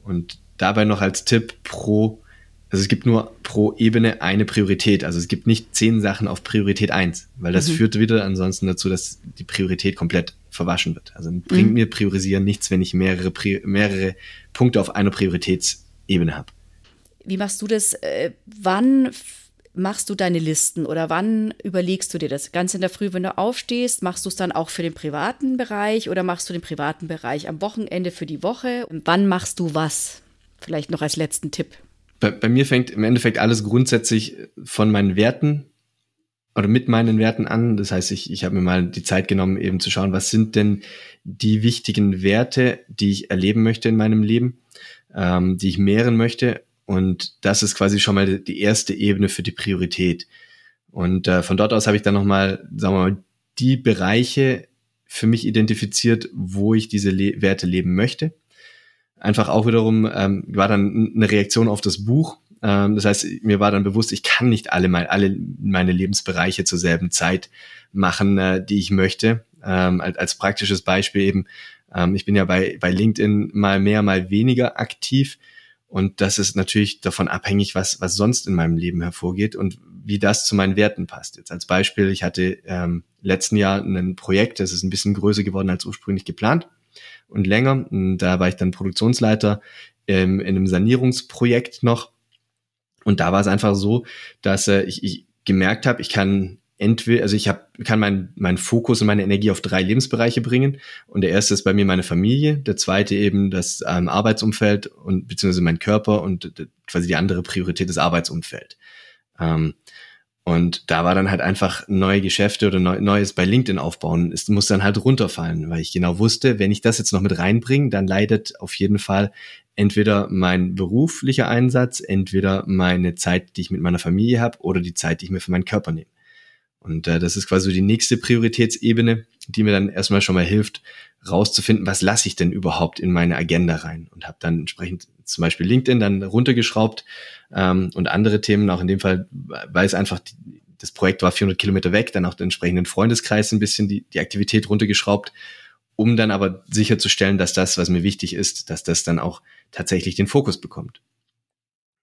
Und 0.04 0.38
dabei 0.58 0.84
noch 0.84 1.00
als 1.00 1.24
Tipp 1.24 1.54
pro, 1.64 2.22
also 2.68 2.82
es 2.82 2.88
gibt 2.88 3.06
nur 3.06 3.34
pro 3.42 3.74
Ebene 3.78 4.20
eine 4.20 4.44
Priorität. 4.44 5.04
Also 5.04 5.18
es 5.18 5.26
gibt 5.26 5.46
nicht 5.46 5.74
zehn 5.74 6.02
Sachen 6.02 6.28
auf 6.28 6.44
Priorität 6.44 6.90
eins, 6.90 7.30
weil 7.38 7.54
das 7.54 7.68
mhm. 7.68 7.74
führt 7.74 7.98
wieder 7.98 8.24
ansonsten 8.24 8.66
dazu, 8.66 8.90
dass 8.90 9.20
die 9.38 9.44
Priorität 9.44 9.96
komplett 9.96 10.34
verwaschen 10.50 10.94
wird. 10.94 11.16
Also 11.16 11.30
bringt 11.48 11.68
mhm. 11.68 11.74
mir 11.74 11.88
Priorisieren 11.88 12.44
nichts, 12.44 12.70
wenn 12.70 12.82
ich 12.82 12.92
mehrere, 12.92 13.32
mehrere 13.64 14.16
Punkte 14.52 14.82
auf 14.82 14.94
einer 14.94 15.10
Prioritätsebene 15.10 16.36
habe. 16.36 16.52
Wie 17.26 17.36
machst 17.36 17.60
du 17.60 17.66
das? 17.66 17.92
Äh, 17.94 18.32
wann 18.46 19.10
machst 19.74 20.08
du 20.08 20.14
deine 20.14 20.38
Listen 20.38 20.86
oder 20.86 21.10
wann 21.10 21.52
überlegst 21.62 22.12
du 22.14 22.18
dir 22.18 22.28
das? 22.28 22.52
Ganz 22.52 22.74
in 22.74 22.80
der 22.80 22.90
Früh, 22.90 23.12
wenn 23.12 23.24
du 23.24 23.36
aufstehst, 23.36 24.02
machst 24.02 24.24
du 24.24 24.28
es 24.28 24.36
dann 24.36 24.52
auch 24.52 24.70
für 24.70 24.82
den 24.82 24.94
privaten 24.94 25.56
Bereich 25.56 26.08
oder 26.08 26.22
machst 26.22 26.48
du 26.48 26.52
den 26.52 26.62
privaten 26.62 27.08
Bereich 27.08 27.48
am 27.48 27.60
Wochenende 27.60 28.10
für 28.10 28.26
die 28.26 28.42
Woche? 28.42 28.86
Wann 29.04 29.26
machst 29.26 29.60
du 29.60 29.74
was? 29.74 30.22
Vielleicht 30.60 30.90
noch 30.90 31.02
als 31.02 31.16
letzten 31.16 31.50
Tipp. 31.50 31.76
Bei, 32.20 32.30
bei 32.30 32.48
mir 32.48 32.64
fängt 32.64 32.90
im 32.90 33.04
Endeffekt 33.04 33.38
alles 33.38 33.64
grundsätzlich 33.64 34.36
von 34.64 34.90
meinen 34.90 35.16
Werten 35.16 35.66
oder 36.54 36.68
mit 36.68 36.88
meinen 36.88 37.18
Werten 37.18 37.46
an. 37.46 37.76
Das 37.76 37.92
heißt, 37.92 38.12
ich, 38.12 38.32
ich 38.32 38.44
habe 38.44 38.54
mir 38.54 38.62
mal 38.62 38.86
die 38.86 39.02
Zeit 39.02 39.28
genommen, 39.28 39.60
eben 39.60 39.80
zu 39.80 39.90
schauen, 39.90 40.12
was 40.12 40.30
sind 40.30 40.56
denn 40.56 40.82
die 41.24 41.62
wichtigen 41.62 42.22
Werte, 42.22 42.80
die 42.88 43.10
ich 43.10 43.30
erleben 43.30 43.62
möchte 43.62 43.90
in 43.90 43.96
meinem 43.96 44.22
Leben, 44.22 44.58
ähm, 45.14 45.58
die 45.58 45.68
ich 45.68 45.76
mehren 45.76 46.16
möchte 46.16 46.62
und 46.86 47.44
das 47.44 47.62
ist 47.62 47.74
quasi 47.74 47.98
schon 48.00 48.14
mal 48.14 48.38
die 48.38 48.60
erste 48.60 48.94
Ebene 48.94 49.28
für 49.28 49.42
die 49.42 49.50
Priorität. 49.50 50.26
Und 50.90 51.28
äh, 51.28 51.42
von 51.42 51.56
dort 51.56 51.72
aus 51.72 51.86
habe 51.86 51.96
ich 51.96 52.02
dann 52.02 52.14
nochmal, 52.14 52.66
sagen 52.74 52.94
wir 52.94 53.10
mal, 53.10 53.16
die 53.58 53.76
Bereiche 53.76 54.68
für 55.04 55.26
mich 55.26 55.46
identifiziert, 55.46 56.28
wo 56.32 56.74
ich 56.74 56.88
diese 56.88 57.10
Le 57.10 57.42
Werte 57.42 57.66
leben 57.66 57.94
möchte. 57.94 58.34
Einfach 59.18 59.48
auch 59.48 59.66
wiederum 59.66 60.08
ähm, 60.12 60.44
war 60.48 60.68
dann 60.68 61.12
eine 61.14 61.30
Reaktion 61.30 61.68
auf 61.68 61.80
das 61.80 62.04
Buch. 62.04 62.38
Ähm, 62.62 62.94
das 62.94 63.04
heißt, 63.04 63.26
mir 63.42 63.58
war 63.58 63.72
dann 63.72 63.84
bewusst, 63.84 64.12
ich 64.12 64.22
kann 64.22 64.48
nicht 64.48 64.72
alle, 64.72 64.88
mein, 64.88 65.06
alle 65.06 65.36
meine 65.58 65.92
Lebensbereiche 65.92 66.64
zur 66.64 66.78
selben 66.78 67.10
Zeit 67.10 67.50
machen, 67.92 68.38
äh, 68.38 68.64
die 68.64 68.78
ich 68.78 68.90
möchte. 68.90 69.44
Ähm, 69.64 70.00
als, 70.00 70.18
als 70.18 70.34
praktisches 70.36 70.82
Beispiel 70.82 71.22
eben, 71.22 71.44
ähm, 71.92 72.14
ich 72.14 72.24
bin 72.24 72.36
ja 72.36 72.44
bei, 72.44 72.78
bei 72.80 72.90
LinkedIn 72.90 73.50
mal 73.54 73.80
mehr, 73.80 74.02
mal 74.02 74.30
weniger 74.30 74.78
aktiv 74.78 75.38
und 75.88 76.20
das 76.20 76.38
ist 76.38 76.56
natürlich 76.56 77.00
davon 77.00 77.28
abhängig, 77.28 77.74
was, 77.74 78.00
was 78.00 78.16
sonst 78.16 78.46
in 78.46 78.54
meinem 78.54 78.76
Leben 78.76 79.02
hervorgeht 79.02 79.54
und 79.54 79.78
wie 80.04 80.18
das 80.18 80.46
zu 80.46 80.54
meinen 80.54 80.76
Werten 80.76 81.06
passt. 81.06 81.36
Jetzt 81.36 81.50
als 81.50 81.66
Beispiel, 81.66 82.10
ich 82.10 82.22
hatte 82.22 82.58
ähm, 82.64 83.04
letzten 83.22 83.56
Jahr 83.56 83.80
ein 83.80 84.16
Projekt, 84.16 84.60
das 84.60 84.72
ist 84.72 84.82
ein 84.82 84.90
bisschen 84.90 85.14
größer 85.14 85.42
geworden 85.42 85.70
als 85.70 85.84
ursprünglich 85.84 86.24
geplant 86.24 86.68
und 87.28 87.46
länger. 87.46 87.86
Und 87.90 88.18
da 88.18 88.40
war 88.40 88.48
ich 88.48 88.56
dann 88.56 88.72
Produktionsleiter 88.72 89.60
ähm, 90.06 90.40
in 90.40 90.48
einem 90.48 90.66
Sanierungsprojekt 90.66 91.82
noch. 91.82 92.12
Und 93.04 93.20
da 93.20 93.32
war 93.32 93.40
es 93.40 93.46
einfach 93.46 93.74
so, 93.74 94.04
dass 94.42 94.68
äh, 94.68 94.82
ich, 94.82 95.04
ich 95.04 95.26
gemerkt 95.44 95.86
habe, 95.86 96.02
ich 96.02 96.08
kann 96.08 96.58
entweder, 96.78 97.22
also 97.22 97.36
ich 97.36 97.48
hab, 97.48 97.72
kann 97.84 98.00
meinen 98.00 98.32
mein 98.36 98.58
Fokus 98.58 99.00
und 99.00 99.06
meine 99.06 99.22
Energie 99.22 99.50
auf 99.50 99.60
drei 99.60 99.82
Lebensbereiche 99.82 100.40
bringen. 100.40 100.78
Und 101.06 101.22
der 101.22 101.30
erste 101.30 101.54
ist 101.54 101.64
bei 101.64 101.72
mir 101.72 101.84
meine 101.84 102.02
Familie, 102.02 102.58
der 102.58 102.76
zweite 102.76 103.14
eben 103.14 103.50
das 103.50 103.82
ähm, 103.86 104.08
Arbeitsumfeld 104.08 104.86
und 104.86 105.28
beziehungsweise 105.28 105.62
mein 105.62 105.78
Körper 105.78 106.22
und 106.22 106.52
quasi 106.86 107.06
die 107.06 107.16
andere 107.16 107.42
Priorität 107.42 107.88
das 107.88 107.98
Arbeitsumfeld. 107.98 108.76
Ähm, 109.38 109.74
und 110.48 110.92
da 110.92 111.04
war 111.04 111.16
dann 111.16 111.28
halt 111.28 111.40
einfach 111.40 111.88
neue 111.88 112.20
Geschäfte 112.20 112.68
oder 112.68 112.78
neu, 112.78 113.00
Neues 113.00 113.32
bei 113.32 113.44
LinkedIn 113.44 113.80
aufbauen. 113.80 114.30
Es 114.30 114.48
muss 114.48 114.66
dann 114.66 114.84
halt 114.84 115.04
runterfallen, 115.04 115.68
weil 115.70 115.80
ich 115.80 115.92
genau 115.92 116.20
wusste, 116.20 116.60
wenn 116.60 116.70
ich 116.70 116.80
das 116.80 116.98
jetzt 116.98 117.12
noch 117.12 117.20
mit 117.20 117.36
reinbringe, 117.36 117.90
dann 117.90 118.06
leidet 118.06 118.60
auf 118.60 118.74
jeden 118.74 119.00
Fall 119.00 119.32
entweder 119.74 120.28
mein 120.30 120.76
beruflicher 120.76 121.48
Einsatz, 121.48 122.00
entweder 122.00 122.62
meine 122.68 123.16
Zeit, 123.16 123.56
die 123.56 123.62
ich 123.62 123.70
mit 123.72 123.80
meiner 123.80 123.98
Familie 123.98 124.40
habe 124.40 124.58
oder 124.60 124.80
die 124.80 124.94
Zeit, 124.94 125.20
die 125.20 125.24
ich 125.24 125.30
mir 125.32 125.40
für 125.40 125.50
meinen 125.50 125.64
Körper 125.64 125.90
nehme. 125.90 126.06
Und 126.86 127.08
äh, 127.08 127.18
das 127.18 127.36
ist 127.36 127.48
quasi 127.48 127.72
die 127.72 127.82
nächste 127.82 128.16
Prioritätsebene, 128.16 129.26
die 129.48 129.62
mir 129.64 129.72
dann 129.72 129.88
erstmal 129.88 130.22
schon 130.22 130.36
mal 130.36 130.44
hilft, 130.44 130.82
rauszufinden, 131.28 131.84
was 131.84 132.00
lasse 132.00 132.28
ich 132.28 132.36
denn 132.36 132.52
überhaupt 132.52 133.00
in 133.00 133.10
meine 133.10 133.36
Agenda 133.36 133.74
rein. 133.76 134.08
Und 134.12 134.26
habe 134.26 134.36
dann 134.38 134.60
entsprechend 134.60 135.08
zum 135.24 135.42
Beispiel 135.42 135.66
LinkedIn 135.66 135.98
dann 135.98 136.22
runtergeschraubt 136.22 137.04
ähm, 137.52 137.90
und 137.94 138.06
andere 138.06 138.40
Themen, 138.40 138.70
auch 138.70 138.80
in 138.80 138.86
dem 138.86 139.00
Fall, 139.00 139.28
weil 139.32 139.84
es 139.84 139.94
einfach, 139.94 140.20
die, 140.20 140.62
das 140.78 140.92
Projekt 140.92 141.22
war 141.22 141.32
400 141.32 141.58
Kilometer 141.58 141.90
weg, 141.90 142.12
dann 142.12 142.24
auch 142.24 142.34
den 142.34 142.44
entsprechenden 142.44 142.86
Freundeskreis 142.86 143.50
ein 143.50 143.58
bisschen 143.58 143.88
die, 143.88 144.02
die 144.12 144.20
Aktivität 144.20 144.70
runtergeschraubt, 144.70 145.32
um 145.96 146.16
dann 146.16 146.30
aber 146.30 146.62
sicherzustellen, 146.70 147.36
dass 147.36 147.52
das, 147.52 147.78
was 147.78 147.88
mir 147.88 148.04
wichtig 148.04 148.34
ist, 148.34 148.70
dass 148.70 148.84
das 148.84 149.02
dann 149.02 149.18
auch 149.18 149.42
tatsächlich 149.72 150.14
den 150.14 150.28
Fokus 150.28 150.60
bekommt. 150.60 151.00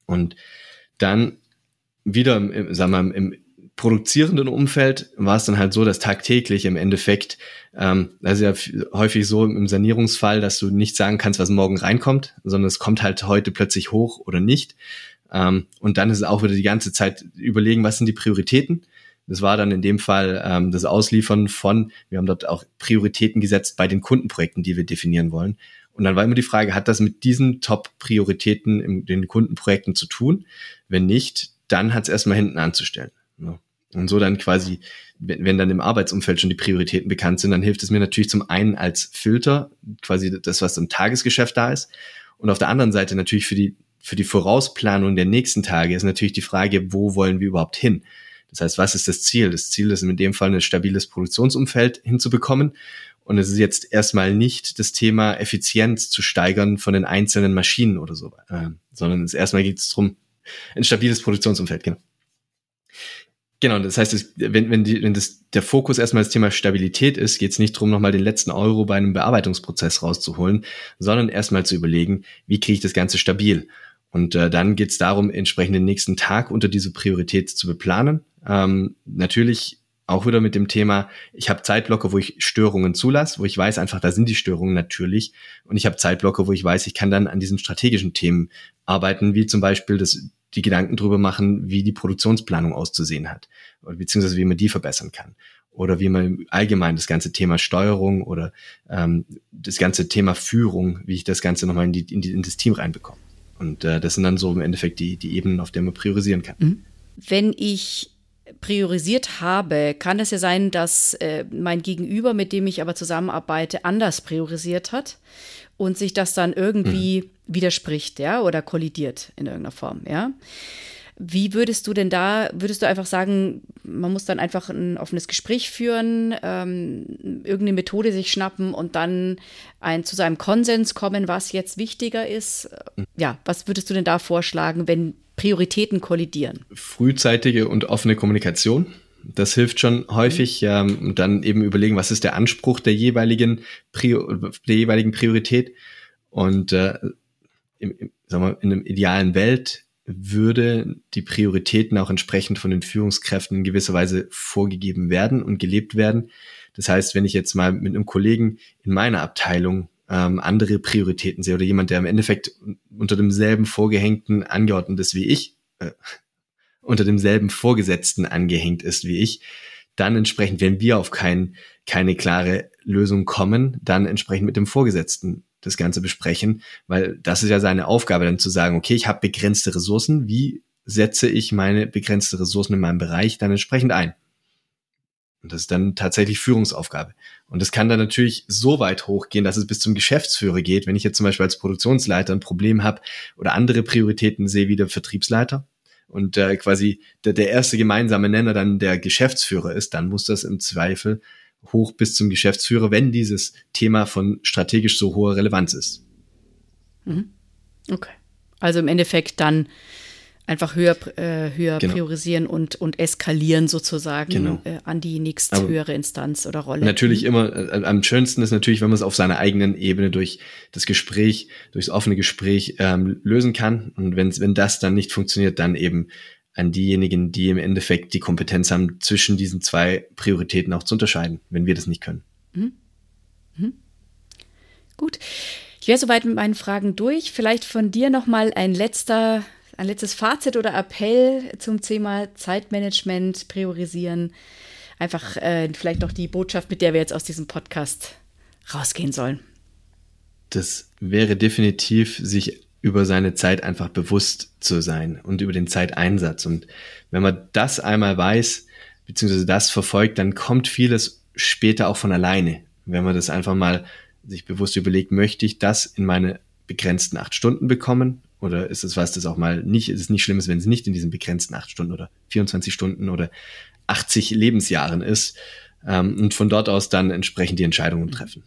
Und 0.05 0.35
dann 0.97 1.37
wieder, 2.03 2.41
sagen 2.73 2.91
wir, 2.91 3.03
mal, 3.03 3.11
im, 3.11 3.42
produzierenden 3.75 4.47
Umfeld 4.47 5.09
war 5.17 5.35
es 5.35 5.45
dann 5.45 5.57
halt 5.57 5.73
so, 5.73 5.83
dass 5.83 5.99
tagtäglich 5.99 6.65
im 6.65 6.75
Endeffekt, 6.75 7.37
ähm, 7.75 8.11
also 8.21 8.45
ja 8.45 8.53
häufig 8.93 9.27
so 9.27 9.45
im 9.45 9.67
Sanierungsfall, 9.67 10.41
dass 10.41 10.59
du 10.59 10.69
nicht 10.69 10.95
sagen 10.95 11.17
kannst, 11.17 11.39
was 11.39 11.49
morgen 11.49 11.77
reinkommt, 11.77 12.35
sondern 12.43 12.67
es 12.67 12.79
kommt 12.79 13.01
halt 13.01 13.23
heute 13.23 13.51
plötzlich 13.51 13.91
hoch 13.91 14.19
oder 14.19 14.39
nicht. 14.39 14.75
Ähm, 15.31 15.65
und 15.79 15.97
dann 15.97 16.09
ist 16.09 16.17
es 16.17 16.23
auch 16.23 16.43
wieder 16.43 16.53
die 16.53 16.61
ganze 16.61 16.91
Zeit 16.91 17.25
überlegen, 17.35 17.83
was 17.83 17.97
sind 17.97 18.05
die 18.05 18.13
Prioritäten. 18.13 18.85
Das 19.25 19.41
war 19.41 19.57
dann 19.57 19.71
in 19.71 19.81
dem 19.81 19.99
Fall 19.99 20.41
ähm, 20.45 20.71
das 20.71 20.85
Ausliefern 20.85 21.47
von, 21.47 21.91
wir 22.09 22.19
haben 22.19 22.25
dort 22.25 22.47
auch 22.47 22.65
Prioritäten 22.77 23.41
gesetzt 23.41 23.77
bei 23.77 23.87
den 23.87 24.01
Kundenprojekten, 24.01 24.63
die 24.63 24.75
wir 24.75 24.85
definieren 24.85 25.31
wollen. 25.31 25.57
Und 25.93 26.03
dann 26.03 26.15
war 26.15 26.23
immer 26.23 26.35
die 26.35 26.41
Frage, 26.41 26.75
hat 26.75 26.87
das 26.87 26.99
mit 26.99 27.23
diesen 27.23 27.61
Top-Prioritäten 27.61 28.81
in 28.81 29.05
den 29.05 29.27
Kundenprojekten 29.27 29.95
zu 29.95 30.07
tun? 30.07 30.45
Wenn 30.89 31.05
nicht, 31.05 31.51
dann 31.67 31.93
hat 31.93 32.03
es 32.03 32.09
erstmal 32.09 32.37
hinten 32.37 32.57
anzustellen. 32.57 33.11
Ne? 33.37 33.59
Und 33.93 34.07
so 34.07 34.19
dann 34.19 34.37
quasi, 34.37 34.79
wenn, 35.19 35.45
wenn 35.45 35.57
dann 35.57 35.69
im 35.69 35.81
Arbeitsumfeld 35.81 36.41
schon 36.41 36.49
die 36.49 36.55
Prioritäten 36.55 37.09
bekannt 37.09 37.39
sind, 37.39 37.51
dann 37.51 37.61
hilft 37.61 37.83
es 37.83 37.91
mir 37.91 37.99
natürlich 37.99 38.29
zum 38.29 38.49
einen 38.49 38.75
als 38.75 39.09
Filter, 39.13 39.71
quasi 40.01 40.39
das, 40.41 40.61
was 40.61 40.77
im 40.77 40.89
Tagesgeschäft 40.89 41.55
da 41.55 41.71
ist. 41.71 41.89
Und 42.37 42.49
auf 42.49 42.57
der 42.57 42.69
anderen 42.69 42.91
Seite 42.91 43.15
natürlich 43.15 43.45
für 43.45 43.55
die, 43.55 43.75
für 43.99 44.15
die 44.15 44.23
Vorausplanung 44.23 45.15
der 45.15 45.25
nächsten 45.25 45.63
Tage 45.63 45.95
ist 45.95 46.03
natürlich 46.03 46.33
die 46.33 46.41
Frage, 46.41 46.91
wo 46.91 47.15
wollen 47.15 47.39
wir 47.39 47.47
überhaupt 47.47 47.75
hin? 47.75 48.03
Das 48.49 48.61
heißt, 48.61 48.77
was 48.77 48.95
ist 48.95 49.07
das 49.07 49.21
Ziel? 49.23 49.49
Das 49.49 49.69
Ziel 49.69 49.89
ist 49.91 50.03
in 50.03 50.15
dem 50.15 50.33
Fall 50.33 50.53
ein 50.53 50.61
stabiles 50.61 51.07
Produktionsumfeld 51.07 52.01
hinzubekommen. 52.03 52.73
Und 53.23 53.37
es 53.37 53.49
ist 53.49 53.57
jetzt 53.57 53.91
erstmal 53.91 54.33
nicht 54.35 54.79
das 54.79 54.91
Thema 54.91 55.35
Effizienz 55.35 56.09
zu 56.09 56.21
steigern 56.21 56.77
von 56.77 56.93
den 56.93 57.05
einzelnen 57.05 57.53
Maschinen 57.53 57.97
oder 57.97 58.15
so, 58.15 58.33
äh, 58.49 58.67
sondern 58.91 59.23
es 59.23 59.33
erstmal 59.33 59.63
geht 59.63 59.79
es 59.79 59.89
darum, 59.89 60.17
ein 60.75 60.83
stabiles 60.83 61.21
Produktionsumfeld, 61.21 61.83
genau. 61.83 61.97
Genau, 63.59 63.79
das 63.79 63.97
heißt, 63.97 64.33
wenn, 64.35 64.69
wenn, 64.69 64.83
die, 64.83 65.01
wenn 65.01 65.13
das, 65.13 65.49
der 65.53 65.61
Fokus 65.61 65.97
erstmal 65.97 66.23
das 66.23 66.33
Thema 66.33 66.51
Stabilität 66.51 67.15
ist, 67.15 67.37
geht 67.37 67.51
es 67.51 67.59
nicht 67.59 67.75
darum, 67.75 67.91
nochmal 67.91 68.11
den 68.11 68.23
letzten 68.23 68.51
Euro 68.51 68.83
bei 68.83 68.97
einem 68.97 69.13
Bearbeitungsprozess 69.13 70.03
rauszuholen, 70.03 70.65
sondern 70.99 71.29
erstmal 71.29 71.65
zu 71.65 71.75
überlegen, 71.75 72.25
wie 72.45 72.59
kriege 72.59 72.73
ich 72.73 72.81
das 72.81 72.91
Ganze 72.91 73.17
stabil. 73.17 73.69
Und 74.11 74.35
äh, 74.35 74.49
dann 74.49 74.75
geht 74.75 74.91
es 74.91 74.97
darum, 74.97 75.31
entsprechend 75.31 75.75
den 75.75 75.85
nächsten 75.85 76.17
Tag 76.17 76.51
unter 76.51 76.67
diese 76.67 76.91
Priorität 76.91 77.49
zu 77.49 77.65
beplanen. 77.65 78.25
Ähm, 78.45 78.95
natürlich 79.05 79.79
auch 80.05 80.25
wieder 80.25 80.41
mit 80.41 80.55
dem 80.55 80.67
Thema, 80.67 81.09
ich 81.31 81.49
habe 81.49 81.61
Zeitblocke, 81.61 82.11
wo 82.11 82.17
ich 82.17 82.35
Störungen 82.39 82.93
zulasse, 82.93 83.39
wo 83.39 83.45
ich 83.45 83.57
weiß 83.57 83.77
einfach, 83.77 84.01
da 84.01 84.11
sind 84.11 84.27
die 84.27 84.35
Störungen 84.35 84.73
natürlich. 84.73 85.31
Und 85.63 85.77
ich 85.77 85.85
habe 85.85 85.95
Zeitblocke, 85.95 86.45
wo 86.45 86.51
ich 86.51 86.63
weiß, 86.63 86.85
ich 86.87 86.93
kann 86.93 87.11
dann 87.11 87.27
an 87.27 87.39
diesen 87.39 87.57
strategischen 87.57 88.13
Themen 88.13 88.49
arbeiten, 88.85 89.33
wie 89.33 89.45
zum 89.45 89.61
Beispiel 89.61 89.97
das 89.97 90.29
die 90.55 90.61
Gedanken 90.61 90.95
drüber 90.95 91.17
machen, 91.17 91.69
wie 91.69 91.83
die 91.83 91.91
Produktionsplanung 91.91 92.73
auszusehen 92.73 93.29
hat, 93.29 93.49
beziehungsweise 93.81 94.37
wie 94.37 94.45
man 94.45 94.57
die 94.57 94.69
verbessern 94.69 95.11
kann. 95.11 95.35
Oder 95.71 95.99
wie 95.99 96.09
man 96.09 96.45
allgemein 96.49 96.95
das 96.95 97.07
ganze 97.07 97.31
Thema 97.31 97.57
Steuerung 97.57 98.21
oder 98.21 98.53
ähm, 98.89 99.25
das 99.51 99.77
ganze 99.77 100.07
Thema 100.07 100.35
Führung, 100.35 100.99
wie 101.05 101.15
ich 101.15 101.23
das 101.23 101.41
Ganze 101.41 101.65
nochmal 101.65 101.85
in, 101.85 101.93
die, 101.93 102.13
in, 102.13 102.21
die, 102.21 102.31
in 102.31 102.43
das 102.43 102.57
Team 102.57 102.73
reinbekomme. 102.73 103.17
Und 103.57 103.83
äh, 103.83 103.99
das 103.99 104.15
sind 104.15 104.23
dann 104.23 104.37
so 104.37 104.51
im 104.51 104.61
Endeffekt 104.61 104.99
die, 104.99 105.17
die 105.17 105.35
Ebenen, 105.35 105.59
auf 105.59 105.71
denen 105.71 105.85
man 105.85 105.95
priorisieren 105.95 106.43
kann. 106.43 106.55
Mhm. 106.59 106.83
Wenn 107.15 107.53
ich 107.57 108.11
priorisiert 108.61 109.41
habe, 109.41 109.95
kann 109.97 110.19
es 110.19 110.31
ja 110.31 110.37
sein, 110.37 110.69
dass 110.69 111.15
äh, 111.15 111.45
mein 111.51 111.81
Gegenüber, 111.81 112.33
mit 112.33 112.51
dem 112.51 112.67
ich 112.67 112.81
aber 112.81 112.93
zusammenarbeite, 112.93 113.85
anders 113.85 114.21
priorisiert 114.21 114.91
hat 114.91 115.17
und 115.77 115.97
sich 115.97 116.13
das 116.13 116.33
dann 116.33 116.53
irgendwie 116.53 117.21
mhm. 117.21 117.55
widerspricht, 117.55 118.19
ja, 118.19 118.41
oder 118.41 118.61
kollidiert 118.61 119.31
in 119.35 119.45
irgendeiner 119.45 119.71
Form, 119.71 120.01
ja. 120.07 120.31
Wie 121.17 121.53
würdest 121.53 121.85
du 121.85 121.93
denn 121.93 122.09
da, 122.09 122.49
würdest 122.53 122.81
du 122.81 122.87
einfach 122.87 123.05
sagen, 123.05 123.61
man 123.83 124.11
muss 124.11 124.25
dann 124.25 124.39
einfach 124.39 124.69
ein 124.69 124.97
offenes 124.97 125.27
Gespräch 125.27 125.69
führen, 125.69 126.33
ähm, 126.41 127.05
irgendeine 127.43 127.73
Methode 127.73 128.11
sich 128.11 128.31
schnappen 128.31 128.73
und 128.73 128.95
dann 128.95 129.37
ein, 129.79 130.03
zu 130.03 130.15
seinem 130.15 130.39
Konsens 130.39 130.95
kommen, 130.95 131.27
was 131.27 131.51
jetzt 131.51 131.77
wichtiger 131.77 132.27
ist? 132.27 132.69
Ja, 133.15 133.37
was 133.45 133.67
würdest 133.67 133.89
du 133.89 133.93
denn 133.93 134.03
da 134.03 134.17
vorschlagen, 134.17 134.87
wenn 134.87 135.13
Prioritäten 135.35 136.01
kollidieren? 136.01 136.65
Frühzeitige 136.73 137.67
und 137.67 137.85
offene 137.85 138.15
Kommunikation. 138.15 138.87
Das 139.23 139.53
hilft 139.53 139.79
schon 139.79 140.05
häufig. 140.09 140.61
Ähm, 140.63 140.99
und 140.99 141.19
dann 141.19 141.43
eben 141.43 141.63
überlegen, 141.63 141.95
was 141.95 142.11
ist 142.11 142.23
der 142.23 142.35
Anspruch 142.35 142.79
der 142.79 142.93
jeweiligen, 142.93 143.61
Prior 143.91 144.51
der 144.67 144.75
jeweiligen 144.75 145.11
Priorität. 145.11 145.73
Und 146.29 146.73
äh, 146.73 146.99
im, 147.79 147.95
im, 147.97 148.11
sagen 148.27 148.43
wir, 148.43 148.57
in 148.61 148.71
einer 148.71 148.85
idealen 148.85 149.35
Welt 149.35 149.85
würde 150.05 150.97
die 151.13 151.21
Prioritäten 151.21 151.97
auch 151.97 152.09
entsprechend 152.09 152.59
von 152.59 152.71
den 152.71 152.81
Führungskräften 152.81 153.57
in 153.57 153.63
gewisser 153.63 153.93
Weise 153.93 154.27
vorgegeben 154.31 155.09
werden 155.09 155.41
und 155.41 155.59
gelebt 155.59 155.95
werden. 155.95 156.29
Das 156.75 156.89
heißt, 156.89 157.15
wenn 157.15 157.25
ich 157.25 157.33
jetzt 157.33 157.53
mal 157.53 157.71
mit 157.71 157.95
einem 157.95 158.05
Kollegen 158.05 158.57
in 158.83 158.93
meiner 158.93 159.21
Abteilung 159.21 159.89
ähm, 160.09 160.39
andere 160.39 160.79
Prioritäten 160.79 161.43
sehe 161.43 161.55
oder 161.55 161.63
jemand, 161.63 161.89
der 161.89 161.99
im 161.99 162.05
Endeffekt 162.05 162.51
unter 162.97 163.15
demselben 163.15 163.65
Vorgehängten 163.65 164.43
angeordnet 164.43 164.99
ist 164.99 165.15
wie 165.15 165.25
ich, 165.25 165.55
äh, 165.79 165.91
unter 166.83 167.05
demselben 167.05 167.49
Vorgesetzten 167.49 168.25
angehängt 168.25 168.83
ist 168.83 169.05
wie 169.05 169.19
ich, 169.19 169.41
dann 169.95 170.15
entsprechend, 170.15 170.61
wenn 170.61 170.79
wir 170.79 170.97
auf 170.97 171.11
kein, 171.11 171.55
keine 171.85 172.15
klare 172.15 172.71
Lösung 172.83 173.25
kommen, 173.25 173.77
dann 173.81 174.05
entsprechend 174.05 174.45
mit 174.45 174.57
dem 174.57 174.65
Vorgesetzten 174.65 175.43
das 175.61 175.77
Ganze 175.77 176.01
besprechen, 176.01 176.61
weil 176.87 177.17
das 177.21 177.43
ist 177.43 177.49
ja 177.49 177.59
seine 177.59 177.87
Aufgabe, 177.87 178.25
dann 178.25 178.39
zu 178.39 178.49
sagen, 178.49 178.75
okay, 178.75 178.95
ich 178.95 179.07
habe 179.07 179.21
begrenzte 179.21 179.73
Ressourcen, 179.73 180.27
wie 180.27 180.63
setze 180.85 181.29
ich 181.29 181.51
meine 181.51 181.87
begrenzte 181.87 182.39
Ressourcen 182.39 182.73
in 182.73 182.79
meinem 182.79 182.97
Bereich 182.97 183.37
dann 183.37 183.51
entsprechend 183.51 183.91
ein? 183.91 184.13
Und 185.41 185.51
das 185.51 185.61
ist 185.61 185.71
dann 185.71 185.95
tatsächlich 185.95 186.39
Führungsaufgabe. 186.39 187.13
Und 187.47 187.61
das 187.61 187.73
kann 187.73 187.89
dann 187.89 187.99
natürlich 187.99 188.45
so 188.47 188.79
weit 188.79 189.07
hochgehen, 189.07 189.43
dass 189.43 189.57
es 189.57 189.67
bis 189.67 189.79
zum 189.79 189.93
Geschäftsführer 189.93 190.61
geht. 190.61 190.87
Wenn 190.87 190.95
ich 190.95 191.03
jetzt 191.03 191.17
zum 191.17 191.25
Beispiel 191.25 191.43
als 191.43 191.59
Produktionsleiter 191.59 192.33
ein 192.33 192.39
Problem 192.39 192.81
habe 192.81 193.01
oder 193.35 193.53
andere 193.53 193.83
Prioritäten 193.83 194.47
sehe 194.47 194.69
wie 194.69 194.77
der 194.77 194.87
Vertriebsleiter 194.87 195.67
und 196.13 196.37
äh, 196.37 196.55
quasi 196.57 197.01
der, 197.25 197.33
der 197.33 197.49
erste 197.49 197.77
gemeinsame 197.77 198.29
Nenner 198.29 198.53
dann 198.53 198.77
der 198.77 198.99
Geschäftsführer 198.99 199.73
ist, 199.73 199.93
dann 199.95 200.09
muss 200.09 200.25
das 200.25 200.43
im 200.43 200.59
Zweifel 200.59 201.21
hoch 201.71 201.93
bis 201.93 202.13
zum 202.13 202.29
Geschäftsführer, 202.29 202.91
wenn 202.91 203.11
dieses 203.11 203.53
Thema 203.73 204.05
von 204.05 204.39
strategisch 204.43 204.99
so 204.99 205.15
hoher 205.15 205.35
Relevanz 205.35 205.73
ist. 205.73 206.05
Mhm. 207.05 207.31
Okay. 207.89 208.11
Also 208.59 208.79
im 208.79 208.87
Endeffekt 208.87 209.39
dann 209.39 209.67
einfach 210.45 210.75
höher, 210.75 210.97
äh, 211.17 211.51
höher 211.55 211.79
genau. 211.79 211.93
priorisieren 211.93 212.47
und, 212.47 212.75
und 212.75 212.99
eskalieren 212.99 213.67
sozusagen 213.67 214.31
genau. 214.31 214.61
äh, 214.65 214.79
an 214.83 214.99
die 214.99 215.19
nächsthöhere 215.19 215.93
Instanz 215.93 216.45
oder 216.45 216.59
Rolle. 216.59 216.85
Natürlich 216.85 217.21
mhm. 217.21 217.27
immer, 217.27 217.55
äh, 217.55 217.83
am 217.85 218.03
schönsten 218.03 218.41
ist 218.41 218.51
natürlich, 218.51 218.81
wenn 218.81 218.89
man 218.89 218.95
es 218.95 219.01
auf 219.01 219.15
seiner 219.15 219.39
eigenen 219.39 219.75
Ebene 219.75 220.11
durch 220.11 220.39
das 220.71 220.85
Gespräch, 220.85 221.47
durchs 221.71 221.89
offene 221.89 222.15
Gespräch 222.15 222.75
ähm, 222.79 223.21
lösen 223.23 223.53
kann. 223.53 223.93
Und 223.95 224.15
wenn, 224.15 224.37
wenn 224.39 224.53
das 224.53 224.79
dann 224.79 224.93
nicht 224.93 225.13
funktioniert, 225.13 225.59
dann 225.59 225.75
eben 225.75 226.07
an 226.55 226.71
diejenigen, 226.71 227.31
die 227.31 227.49
im 227.49 227.57
Endeffekt 227.57 228.13
die 228.13 228.19
Kompetenz 228.19 228.69
haben, 228.69 228.99
zwischen 228.99 229.37
diesen 229.37 229.61
zwei 229.61 230.05
Prioritäten 230.15 230.73
auch 230.73 230.83
zu 230.83 230.95
unterscheiden, 230.95 231.39
wenn 231.49 231.65
wir 231.65 231.73
das 231.73 231.87
nicht 231.87 232.01
können. 232.01 232.23
Mhm. 232.53 232.73
Mhm. 233.55 233.73
Gut. 234.97 235.19
Ich 235.81 235.87
wäre 235.87 235.97
soweit 235.97 236.25
mit 236.25 236.35
meinen 236.35 236.55
Fragen 236.55 236.95
durch. 236.95 237.31
Vielleicht 237.31 237.65
von 237.65 237.91
dir 237.91 238.09
nochmal 238.09 238.53
ein 238.55 238.73
letzter, 238.73 239.43
ein 239.77 239.87
letztes 239.87 240.13
Fazit 240.13 240.57
oder 240.57 240.73
Appell 240.73 241.51
zum 241.57 241.81
Thema 241.81 242.33
Zeitmanagement, 242.35 243.47
Priorisieren. 243.47 244.33
Einfach 244.99 245.37
äh, 245.37 245.69
vielleicht 245.73 246.01
noch 246.01 246.11
die 246.11 246.27
Botschaft, 246.27 246.69
mit 246.69 246.81
der 246.81 246.93
wir 246.93 246.99
jetzt 246.99 247.13
aus 247.13 247.23
diesem 247.23 247.47
Podcast 247.47 248.15
rausgehen 248.73 249.11
sollen. 249.11 249.39
Das 250.49 250.89
wäre 250.99 251.35
definitiv, 251.35 252.17
sich 252.17 252.63
über 252.81 253.05
seine 253.05 253.33
Zeit 253.33 253.63
einfach 253.63 253.89
bewusst 253.89 254.51
zu 254.59 254.81
sein 254.81 255.19
und 255.23 255.41
über 255.41 255.53
den 255.53 255.67
Zeiteinsatz. 255.67 256.45
Und 256.45 256.67
wenn 257.11 257.23
man 257.23 257.47
das 257.53 257.79
einmal 257.79 258.17
weiß, 258.17 258.67
beziehungsweise 259.07 259.45
das 259.45 259.69
verfolgt, 259.69 260.17
dann 260.17 260.35
kommt 260.35 260.67
vieles 260.67 261.21
später 261.35 261.87
auch 261.87 261.97
von 261.97 262.11
alleine. 262.11 262.61
Wenn 262.85 263.03
man 263.03 263.15
das 263.15 263.29
einfach 263.29 263.55
mal 263.55 263.85
sich 264.27 264.45
bewusst 264.45 264.75
überlegt, 264.75 265.11
möchte 265.11 265.45
ich 265.45 265.59
das 265.59 265.85
in 265.85 266.05
meine 266.05 266.39
begrenzten 266.67 267.17
acht 267.17 267.33
Stunden 267.35 267.67
bekommen? 267.67 268.21
Oder 268.43 268.69
ist 268.69 268.83
es 268.83 268.97
was, 268.97 269.13
das 269.13 269.25
auch 269.25 269.37
mal 269.37 269.63
nicht, 269.63 269.89
ist 269.89 270.01
es 270.01 270.09
nicht 270.09 270.23
schlimm 270.23 270.45
wenn 270.45 270.57
es 270.57 270.65
nicht 270.65 270.85
in 270.85 270.93
diesen 270.93 271.11
begrenzten 271.11 271.55
acht 271.55 271.71
Stunden 271.71 271.93
oder 271.93 272.09
24 272.29 272.73
Stunden 272.73 273.07
oder 273.07 273.31
80 273.87 274.31
Lebensjahren 274.31 275.01
ist? 275.01 275.37
Ähm, 275.87 276.19
und 276.19 276.33
von 276.33 276.49
dort 276.49 276.67
aus 276.67 276.89
dann 276.89 277.09
entsprechend 277.09 277.59
die 277.59 277.63
Entscheidungen 277.63 278.11
treffen. 278.11 278.43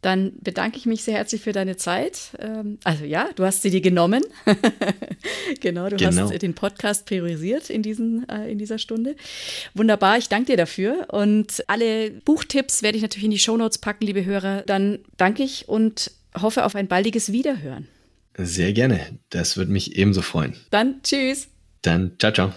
Dann 0.00 0.32
bedanke 0.40 0.78
ich 0.78 0.86
mich 0.86 1.04
sehr 1.04 1.14
herzlich 1.14 1.42
für 1.42 1.52
deine 1.52 1.76
Zeit. 1.76 2.30
Ähm, 2.38 2.78
also 2.84 3.04
ja, 3.04 3.28
du 3.36 3.44
hast 3.44 3.60
sie 3.60 3.70
dir 3.70 3.82
genommen. 3.82 4.22
genau, 5.60 5.90
du 5.90 5.96
genau. 5.96 6.30
hast 6.30 6.42
den 6.42 6.54
Podcast 6.54 7.04
priorisiert 7.04 7.68
in, 7.68 7.82
diesen, 7.82 8.26
äh, 8.30 8.50
in 8.50 8.58
dieser 8.58 8.78
Stunde. 8.78 9.14
Wunderbar, 9.74 10.16
ich 10.16 10.30
danke 10.30 10.52
dir 10.52 10.56
dafür. 10.56 11.06
Und 11.10 11.62
alle 11.68 12.10
Buchtipps 12.10 12.82
werde 12.82 12.96
ich 12.96 13.02
natürlich 13.02 13.26
in 13.26 13.30
die 13.30 13.38
Shownotes 13.38 13.78
packen, 13.78 14.06
liebe 14.06 14.24
Hörer. 14.24 14.62
Dann 14.62 15.00
danke 15.18 15.42
ich 15.42 15.68
und 15.68 16.10
hoffe 16.40 16.64
auf 16.64 16.74
ein 16.74 16.88
baldiges 16.88 17.30
Wiederhören. 17.30 17.86
Sehr 18.36 18.72
gerne. 18.72 19.18
Das 19.30 19.56
würde 19.56 19.72
mich 19.72 19.96
ebenso 19.96 20.22
freuen. 20.22 20.54
Dann 20.70 21.00
tschüss. 21.02 21.48
Dann 21.82 22.12
ciao, 22.18 22.32
ciao. 22.32 22.52